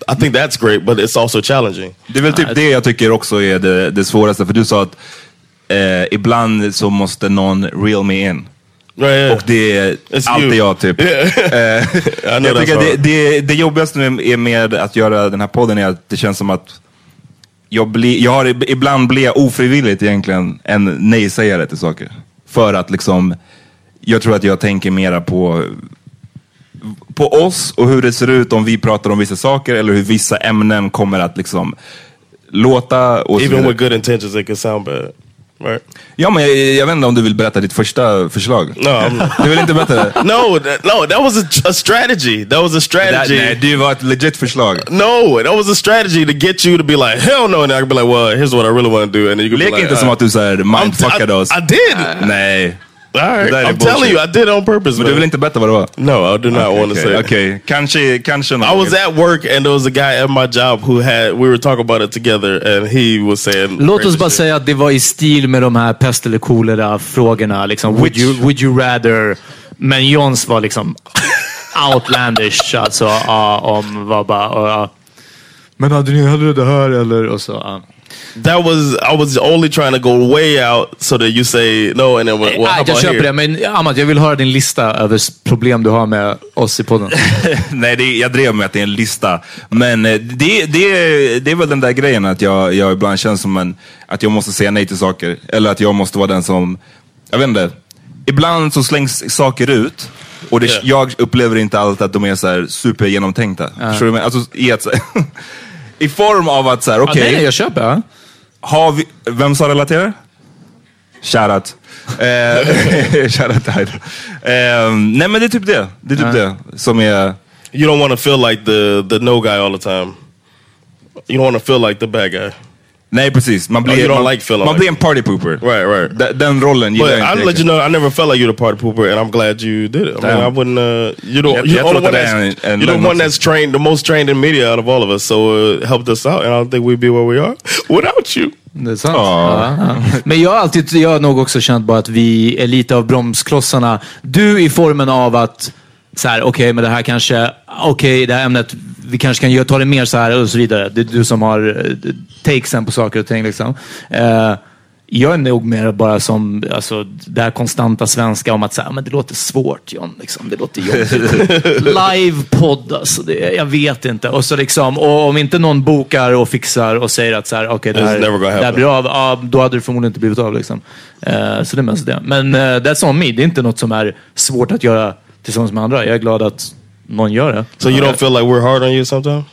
I 0.08 0.16
think 0.16 0.34
that's 0.34 0.58
great, 0.58 0.86
but 0.86 1.00
it's 1.00 1.16
also 1.16 1.42
challenging. 1.42 1.94
Det 2.08 2.20
är 2.20 2.24
väl 2.24 2.34
typ 2.34 2.56
det 2.56 2.70
jag 2.70 2.84
tycker 2.84 3.12
också 3.12 3.42
är 3.42 3.60
det, 3.60 3.92
det 3.92 4.06
svåraste. 4.06 4.46
För 4.46 4.54
du 4.54 4.66
sa 4.66 4.82
att 4.82 4.98
eh, 5.68 6.06
ibland 6.12 6.76
så 6.76 6.90
måste 6.90 7.30
någon 7.30 7.66
reel 7.66 8.04
me 8.04 8.30
in. 8.30 8.48
Right, 9.00 9.18
yeah. 9.18 9.36
Och 9.36 9.44
det 9.46 9.78
är 9.78 9.98
It's 10.10 10.30
alltid 10.30 10.48
you. 10.48 10.58
jag 10.58 10.80
typ. 10.80 10.98
Know 11.02 11.12
jag 12.46 12.58
tycker 12.58 12.80
det, 12.80 12.96
det, 12.98 13.42
det 13.42 13.54
jobbigaste 13.54 14.00
är 14.00 14.38
med 14.38 14.74
att 14.74 14.96
göra 14.96 15.30
den 15.30 15.42
här 15.42 15.48
podden 15.48 15.78
är 15.78 15.88
att 15.88 16.10
det 16.10 16.18
känns 16.18 16.38
som 16.38 16.50
att 16.50 16.82
jag, 17.70 17.88
blir, 17.88 18.24
jag 18.24 18.32
har, 18.32 18.70
ibland 18.72 19.08
blir 19.08 19.24
jag 19.24 19.38
ofrivilligt 19.38 20.04
egentligen 20.04 20.60
en 20.64 20.98
nej-sägare 21.00 21.66
till 21.66 21.78
saker. 21.78 22.12
För 22.48 22.74
att 22.74 22.90
liksom, 22.90 23.36
jag 24.00 24.22
tror 24.22 24.36
att 24.36 24.44
jag 24.44 24.60
tänker 24.60 24.92
mera 24.92 25.22
på 25.22 25.64
på 27.14 27.28
oss 27.28 27.72
och 27.72 27.90
hur 27.90 28.02
det 28.02 28.14
ser 28.14 28.30
ut 28.30 28.54
om 28.54 28.66
vi 28.66 28.78
pratar 28.78 29.10
om 29.10 29.20
vissa 29.20 29.36
saker 29.36 29.76
eller 29.76 29.94
hur 29.94 30.04
vissa 30.04 30.38
ämnen 30.38 30.90
kommer 30.90 31.20
att 31.20 31.38
liksom 31.38 31.76
låta. 32.50 33.22
Even 33.42 33.68
with 33.68 33.84
good 33.84 33.94
intentions, 33.94 34.36
it 34.36 34.48
can 34.48 34.56
sound 34.56 34.86
bad. 34.86 35.12
Right? 35.60 35.84
Ja, 36.16 36.30
men 36.30 36.44
jag, 36.44 36.58
jag 36.58 36.86
vet 36.86 36.94
inte 36.96 37.08
om 37.08 37.16
du 37.16 37.22
vill 37.22 37.36
berätta 37.36 37.60
ditt 37.62 37.74
första 37.74 38.30
förslag? 38.30 38.74
No, 38.76 39.28
Du 39.44 39.50
vill 39.50 39.60
inte 39.60 39.74
berätta 39.74 39.96
det? 39.96 40.14
No, 40.24 40.60
that, 40.60 40.84
no, 40.84 41.08
that 41.08 41.22
was 41.22 41.38
a, 41.38 41.70
a 41.70 41.74
strategy. 41.74 42.46
That 42.46 42.62
was 42.62 42.76
a 42.76 42.82
strategy. 42.82 43.36
nej, 43.36 43.58
det 43.62 43.76
var 43.76 43.92
ett 43.92 44.04
legit 44.04 44.38
förslag. 44.38 44.80
No, 44.90 45.44
that 45.44 45.56
was 45.56 45.70
a 45.70 45.76
strategy 45.76 46.26
to 46.26 46.34
get 46.48 46.66
you 46.66 46.78
to 46.78 46.84
be 46.84 46.94
like, 46.96 47.20
hell 47.20 47.48
no, 47.50 47.64
and 47.64 47.72
I 47.72 47.76
could 47.76 47.90
be 47.90 47.96
like, 47.96 48.08
well, 48.08 48.38
here's 48.38 48.54
what 48.56 48.66
I 48.66 48.70
really 48.70 48.90
want 48.90 49.14
to 49.14 49.20
do, 49.20 49.32
and 49.32 49.42
you 49.42 49.50
could 49.50 49.60
Lek 49.60 49.70
be 49.72 49.76
like, 49.76 49.84
inte 49.84 49.96
som 49.96 50.08
uh, 50.08 50.14
att 50.14 50.20
du 50.20 50.30
såhär 50.30 50.58
mindfuckade 50.58 51.34
oss. 51.34 51.50
I 51.52 51.62
did. 51.68 52.28
Nej. 52.28 52.78
Right, 53.18 53.68
I'm 53.68 53.78
telling 53.78 54.12
you, 54.12 54.24
I 54.24 54.28
did 54.28 54.44
it 54.44 54.50
on 54.50 54.66
purpose. 54.66 54.98
Men 54.98 55.08
du 55.08 55.14
vill 55.14 55.24
inte 55.24 55.38
berätta 55.38 55.60
vad 55.60 55.70
det 55.70 55.74
var? 55.74 55.88
No, 55.96 56.36
I 56.36 56.38
do 56.38 56.50
not 56.50 56.78
want 56.80 56.90
to 56.90 56.96
say. 56.96 57.06
Okej, 57.06 57.20
it. 57.20 57.26
okej. 57.26 57.62
kanske, 57.66 58.20
kanske 58.20 58.56
I 58.56 58.58
was 58.58 58.94
at 58.94 59.16
work 59.16 59.46
and 59.46 59.66
there 59.66 59.74
was 59.74 59.86
a 59.86 59.90
guy 59.90 60.18
at 60.24 60.30
my 60.30 60.60
job 60.62 60.82
who 60.82 61.02
had 61.02 61.32
we 61.34 61.48
were 61.48 61.58
talking 61.58 61.82
about 61.90 62.02
it 62.02 62.12
together 62.12 62.78
and 62.78 62.88
he 62.88 63.20
was 63.30 63.42
saying 63.42 63.78
Låt 63.80 64.06
oss 64.06 64.18
bara 64.18 64.30
shit. 64.30 64.38
säga 64.38 64.56
att 64.56 64.66
det 64.66 64.74
var 64.74 64.92
i 64.92 65.00
stil 65.00 65.48
med 65.48 65.62
de 65.62 65.76
här 65.76 65.94
pest 65.94 66.26
eller 66.26 66.38
kolera 66.38 67.00
frågorna. 67.00 67.66
Liksom, 67.66 67.96
would, 67.96 68.12
Which- 68.14 68.20
you, 68.20 68.34
would 68.42 68.62
you 68.62 68.80
rather? 68.80 69.38
Men 69.78 70.08
Johns 70.08 70.48
var 70.48 70.62
liksom 70.62 70.96
outlandish. 71.94 72.76
Alltså, 72.76 73.06
ja, 73.06 73.58
om 73.60 74.08
var 74.08 74.24
bara... 74.24 74.70
ja. 74.70 74.90
Men 75.78 75.92
hade 75.92 76.12
ni 76.12 76.28
hellre 76.28 76.54
det 76.54 76.66
här 76.66 76.90
eller? 76.90 77.26
Och 77.26 77.42
så, 77.42 77.52
ja. 77.52 77.82
That 78.44 78.66
was 78.66 78.94
I 79.14 79.18
was 79.18 79.38
only 79.38 79.70
trying 79.70 79.94
to 79.94 80.00
go 80.00 80.34
way 80.34 80.64
out 80.64 80.90
so 81.00 81.18
that 81.18 81.28
you 81.30 81.44
say 81.44 81.94
no 81.96 82.18
and 82.18 82.30
then 82.30 82.40
well, 82.40 82.56
how 82.56 82.64
Nej, 82.64 82.84
jag 82.88 83.02
köper 83.02 83.14
here? 83.14 83.24
det, 83.28 83.34
men 83.34 83.66
Amat, 83.66 83.98
jag 83.98 84.06
vill 84.06 84.18
höra 84.20 84.36
din 84.36 84.52
lista 84.52 84.84
över 84.84 85.20
problem 85.44 85.84
du 85.84 85.90
har 85.90 86.06
med 86.06 86.38
oss 86.54 86.80
i 86.80 86.84
podden. 86.84 87.10
Nej, 87.72 87.96
det, 87.96 88.18
jag 88.18 88.34
drev 88.34 88.56
med 88.56 88.66
att 88.66 88.74
det 88.74 88.80
är 88.80 88.84
en 88.84 88.94
lista. 88.94 89.40
Men 89.70 90.06
eh, 90.06 90.14
det, 90.14 90.66
det, 90.66 91.40
det 91.40 91.52
är 91.52 91.56
väl 91.56 91.70
den 91.70 91.80
där 91.80 91.92
grejen 91.92 92.26
att 92.26 92.42
jag, 92.42 92.74
jag 92.74 92.92
ibland 92.94 93.20
känns 93.20 93.42
som 93.42 93.58
en, 93.58 93.76
att 94.06 94.24
jag 94.24 94.32
måste 94.32 94.52
säga 94.52 94.72
nej 94.72 94.86
till 94.86 94.98
saker. 94.98 95.38
Eller 95.48 95.72
att 95.72 95.80
jag 95.80 95.96
måste 95.96 96.18
vara 96.18 96.28
den 96.28 96.44
som, 96.44 96.78
jag 97.32 97.38
vet 97.40 97.48
inte. 97.48 97.70
Ibland 98.26 98.74
så 98.74 98.84
slängs 98.84 99.36
saker 99.36 99.70
ut 99.70 100.10
och 100.50 100.60
det, 100.60 100.68
Yeah. 100.68 100.88
jag 100.88 101.14
upplever 101.18 101.56
inte 101.56 101.80
alltid 101.80 102.06
att 102.06 102.14
de 102.14 102.24
är 102.24 102.36
så 102.36 102.48
här 102.48 102.66
supergenomtänkta. 102.70 103.70
Förstår 103.92 104.06
du? 104.06 104.20
Alltså, 104.20 104.40
i, 104.54 104.74
så- 104.80 104.92
I 106.00 106.10
form 106.10 106.50
av 106.50 106.68
att 106.68 106.84
så 106.84 106.92
här, 106.92 106.98
Ja, 107.00 107.04
okej. 107.04 107.24
nej, 107.24 107.32
nej, 107.34 107.44
jag 107.44 107.54
köper. 107.54 107.82
Ja. 107.82 108.02
Har 108.60 108.92
vi, 108.92 109.06
vem 109.26 109.56
sa 109.56 109.68
relaterar? 109.70 110.14
Shoutout. 111.22 111.76
Eh, 112.20 112.68
Shoutout 113.30 113.64
till 113.64 113.74
Hydra. 113.74 113.94
Eh, 114.42 114.92
nej 114.96 115.28
men 115.28 115.34
det 115.34 115.46
är 115.46 115.50
typ 115.50 115.66
det. 115.66 115.88
Det 116.02 116.14
är 116.14 116.18
typ 116.18 116.32
det 116.34 116.56
som 116.78 117.00
är... 117.00 117.34
You 117.72 117.92
don't 117.92 118.00
want 118.00 118.12
to 118.12 118.18
feel 118.18 118.40
like 118.50 118.66
the 118.66 119.04
the 119.10 119.20
no 119.26 119.42
guy 119.42 119.58
all 119.58 119.80
the 119.80 119.84
time. 119.84 120.14
You 121.28 121.40
don't 121.40 121.44
want 121.52 121.58
to 121.66 121.74
feel 121.74 121.88
like 121.88 122.00
the 122.00 122.08
bad 122.08 122.32
guy. 122.32 122.50
Nej 123.10 123.32
precis, 123.32 123.70
man 123.70 123.84
blir, 123.84 123.96
you 124.00 124.08
don't 124.08 124.24
man, 124.24 124.32
like 124.34 124.54
man 124.54 124.60
like- 124.68 124.78
blir 124.80 124.88
en 124.88 124.96
party 124.96 125.22
pooper. 125.22 125.50
Right, 125.50 125.88
right. 125.88 126.20
Den, 126.20 126.38
den 126.38 126.62
rollen 126.62 126.94
gillar 126.96 127.08
But 127.10 127.20
jag 127.20 127.32
inte. 127.32 127.42
I'll 127.44 127.46
let 127.46 127.60
you 127.60 127.64
know, 127.64 127.88
I 127.88 127.90
never 127.90 128.10
felt 128.10 128.30
like 128.34 128.44
you're 128.44 128.52
the 128.52 128.58
party 128.58 128.78
pooper, 128.82 129.12
and 129.12 129.20
I'm 129.20 129.32
glad 129.32 129.62
you 129.62 129.88
did 129.88 130.02
it. 130.08 130.16
I, 130.24 130.28
mean. 130.28 130.38
I 130.38 130.50
wouldn't. 130.50 130.78
Uh, 130.78 131.16
the, 131.22 131.32
Jag- 131.32 131.46
you're 131.46 131.76
jag 131.76 131.88
the 131.88 131.96
one 131.96 132.12
that's, 132.12 132.34
en- 132.34 132.72
en 132.74 132.82
you're 132.82 133.02
the 133.02 133.08
one 133.08 133.18
that's 133.24 133.38
trained, 133.38 133.74
the 133.74 133.80
most 133.80 134.06
trained 134.06 134.30
in 134.30 134.40
media 134.40 134.72
out 134.74 134.80
of 134.80 134.88
all 134.90 135.04
of 135.04 135.10
us. 135.10 135.24
So 135.24 135.36
uh, 135.36 135.88
helped 135.88 136.10
us 136.10 136.26
out, 136.26 136.44
and 136.46 136.54
I 136.54 136.58
don't 136.60 136.70
think 136.72 136.86
we'd 136.86 137.00
be 137.00 137.10
where 137.10 137.26
we 137.26 137.40
are 137.40 137.56
without 137.90 138.36
you. 138.38 138.52
Det 138.72 138.92
är 138.92 138.96
sant. 138.96 139.16
Ja, 139.18 139.76
ja. 139.80 139.96
Men 140.26 140.42
jag 140.42 140.50
har 140.50 140.58
alltid, 140.58 140.94
jag 140.94 141.10
har 141.10 141.20
nog 141.20 141.40
också 141.40 141.60
känt 141.62 141.86
bara 141.86 141.98
att 141.98 142.10
vi 142.10 142.58
är 142.64 142.68
lite 142.68 142.96
av 142.96 143.06
bromsklossarna. 143.08 144.00
Du 144.22 144.62
i 144.62 144.70
formen 144.70 145.10
av 145.10 145.36
att, 145.36 145.72
så 146.18 146.28
här, 146.28 146.42
okej, 146.42 146.74
men 146.74 146.84
det 146.84 146.90
här 146.90 147.02
kanske, 147.02 147.52
okej, 147.84 148.26
det 148.26 148.34
här 148.34 148.46
ämnet, 148.46 148.76
vi 149.10 149.18
kanske 149.18 149.56
kan 149.56 149.66
ta 149.66 149.78
det 149.78 149.86
mer 149.86 150.06
så 150.06 150.18
här 150.18 150.42
och 150.42 150.50
så 150.50 150.58
vidare. 150.58 150.90
Det 150.90 151.02
är 151.02 151.06
du 151.06 151.24
som 151.24 151.42
har 151.42 151.86
eh, 151.86 152.14
takesen 152.44 152.86
på 152.86 152.92
saker 152.92 153.20
och 153.20 153.28
ting 153.28 153.44
liksom. 153.44 153.76
Eh, 154.10 154.54
jag 155.10 155.34
är 155.34 155.38
nog 155.38 155.66
mer 155.66 155.92
bara 155.92 156.20
som 156.20 156.64
alltså, 156.72 157.04
det 157.04 157.42
här 157.42 157.52
konstanta 157.52 158.08
svenska 158.08 158.54
om 158.54 158.64
att 158.64 158.74
säga, 158.74 158.92
men 158.92 159.04
det 159.04 159.12
låter 159.12 159.36
svårt 159.36 159.94
John. 159.94 160.16
Liksom. 160.20 160.50
Det 160.50 160.56
låter 160.56 160.82
jobbigt. 160.82 161.12
Livepodd, 162.16 162.94
alltså. 162.94 163.22
Det, 163.22 163.54
jag 163.56 163.66
vet 163.66 164.06
inte. 164.06 164.30
Och, 164.30 164.46
så 164.46 164.56
liksom, 164.56 164.98
och 164.98 165.30
om 165.30 165.38
inte 165.38 165.60
någon 165.60 165.84
bokar 165.84 166.32
och 166.32 166.50
fixar 166.50 166.96
och 166.96 167.12
säger 167.12 167.34
att 167.34 167.48
så 167.48 167.56
här, 167.56 167.72
okay, 167.72 167.94
det, 167.94 168.04
här, 168.04 168.20
det 168.62 168.74
blir 168.74 168.98
av, 168.98 169.06
ja, 169.06 169.40
då 169.44 169.62
hade 169.62 169.78
det 169.78 169.82
förmodligen 169.82 170.10
inte 170.10 170.20
blivit 170.20 170.40
av. 170.40 170.54
Liksom. 170.54 170.82
Eh, 171.22 171.64
så 171.64 171.76
det 171.76 171.80
är 171.80 171.84
mest 171.84 172.06
det. 172.06 172.20
Men 172.24 172.56
uh, 172.56 172.62
that's 172.62 173.10
on 173.10 173.20
me. 173.20 173.32
Det 173.32 173.42
är 173.42 173.46
inte 173.46 173.62
något 173.62 173.80
som 173.80 173.92
är 173.92 174.16
svårt 174.36 174.72
att 174.72 174.84
göra 174.84 175.14
tillsammans 175.48 175.72
med 175.72 175.84
andra. 175.84 176.06
Jag 176.06 176.16
är 176.16 176.20
glad 176.20 176.42
att 176.42 176.76
någon 177.08 177.32
gör 177.34 177.54
det. 177.54 177.66
So 177.78 177.90
you 177.90 178.02
don't 178.02 178.16
feel 178.16 178.32
like 178.32 178.44
we're 178.44 178.62
hard 178.62 178.84
on 178.84 178.90
you 178.90 179.06
sometimes? 179.06 179.46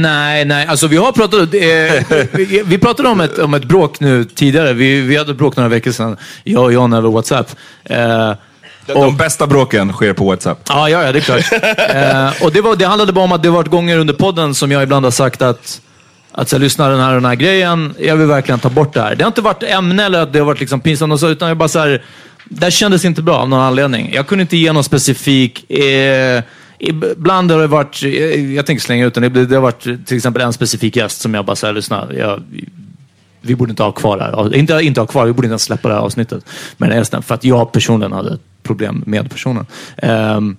Nej, 0.00 0.44
nej. 0.44 0.66
Alltså 0.66 0.86
vi 0.86 0.96
har 0.96 1.12
pratat... 1.12 1.40
Eh, 1.40 2.28
vi, 2.32 2.62
vi 2.66 2.78
pratade 2.78 3.08
om 3.08 3.20
ett, 3.20 3.38
om 3.38 3.54
ett 3.54 3.64
bråk 3.64 4.00
nu 4.00 4.24
tidigare. 4.24 4.72
Vi, 4.72 5.00
vi 5.00 5.16
hade 5.16 5.30
ett 5.30 5.38
bråk 5.38 5.56
några 5.56 5.68
veckor 5.68 5.90
sedan. 5.92 6.16
Jag 6.44 6.64
och 6.64 6.72
John 6.72 6.92
över 6.92 7.10
WhatsApp. 7.10 7.50
Eh, 7.84 8.32
De, 8.86 8.92
de 8.92 9.16
bästa 9.16 9.46
bråken 9.46 9.92
sker 9.92 10.12
på 10.12 10.24
WhatsApp. 10.24 10.58
Ja, 10.68 10.88
ja, 10.88 11.02
ja 11.04 11.12
det 11.12 11.18
är 11.18 11.20
klart. 11.20 11.52
eh, 12.40 12.44
och 12.44 12.52
det, 12.52 12.60
var, 12.60 12.76
det 12.76 12.84
handlade 12.86 13.12
bara 13.12 13.24
om 13.24 13.32
att 13.32 13.42
det 13.42 13.50
varit 13.50 13.68
gånger 13.68 13.98
under 13.98 14.14
podden 14.14 14.54
som 14.54 14.72
jag 14.72 14.82
ibland 14.82 15.06
har 15.06 15.10
sagt 15.10 15.42
att 15.42 15.80
att 16.36 16.48
så 16.48 16.56
här, 16.56 16.60
lyssna 16.60 16.88
den 16.88 17.00
här 17.00 17.08
och 17.08 17.14
den 17.14 17.24
här 17.24 17.34
grejen, 17.34 17.94
jag 17.98 18.16
vill 18.16 18.26
verkligen 18.26 18.58
ta 18.58 18.68
bort 18.68 18.94
det 18.94 19.00
här. 19.00 19.14
Det 19.14 19.24
har 19.24 19.28
inte 19.28 19.40
varit 19.40 19.62
ämne 19.62 20.04
eller 20.04 20.22
att 20.22 20.32
det 20.32 20.38
har 20.38 20.46
varit 20.46 20.60
liksom 20.60 20.80
pinsamt 20.80 21.12
och 21.12 21.20
så, 21.20 21.28
utan 21.28 21.48
jag 21.48 21.56
bara 21.56 21.68
så 21.68 21.78
här, 21.78 22.02
det 22.44 22.70
kändes 22.70 23.04
inte 23.04 23.22
bra 23.22 23.36
av 23.36 23.48
någon 23.48 23.60
anledning. 23.60 24.12
Jag 24.14 24.26
kunde 24.26 24.42
inte 24.42 24.56
ge 24.56 24.72
någon 24.72 24.84
specifik... 24.84 25.70
Eh, 25.70 26.42
ibland 26.78 27.50
har 27.50 27.58
det 27.58 27.66
varit, 27.66 28.02
eh, 28.02 28.54
jag 28.54 28.66
tänker 28.66 28.82
slänga 28.82 29.06
ut 29.06 29.14
den, 29.14 29.32
det 29.48 29.54
har 29.54 29.62
varit 29.62 30.06
till 30.06 30.16
exempel 30.16 30.42
en 30.42 30.52
specifik 30.52 30.96
gäst 30.96 31.20
som 31.20 31.34
jag 31.34 31.44
bara 31.44 31.56
säger 31.56 31.74
lyssna, 31.74 32.08
jag, 32.18 32.42
vi 33.40 33.54
borde 33.54 33.70
inte 33.70 33.82
ha 33.82 33.92
kvar 33.92 34.18
det 34.18 34.24
här. 34.24 34.54
Inte, 34.54 34.80
inte 34.82 35.00
ha 35.00 35.06
kvar, 35.06 35.26
vi 35.26 35.32
borde 35.32 35.46
inte 35.46 35.52
ens 35.52 35.62
släppa 35.62 35.88
det 35.88 35.94
här 35.94 36.02
avsnittet. 36.02 36.44
med 36.76 36.88
den 36.88 36.92
här 36.92 37.00
gästen, 37.00 37.22
för 37.22 37.34
att 37.34 37.44
jag 37.44 37.72
personligen 37.72 38.12
hade 38.12 38.34
ett 38.34 38.40
problem 38.62 39.02
med 39.06 39.30
personen. 39.30 39.66
Ehm, 39.96 40.56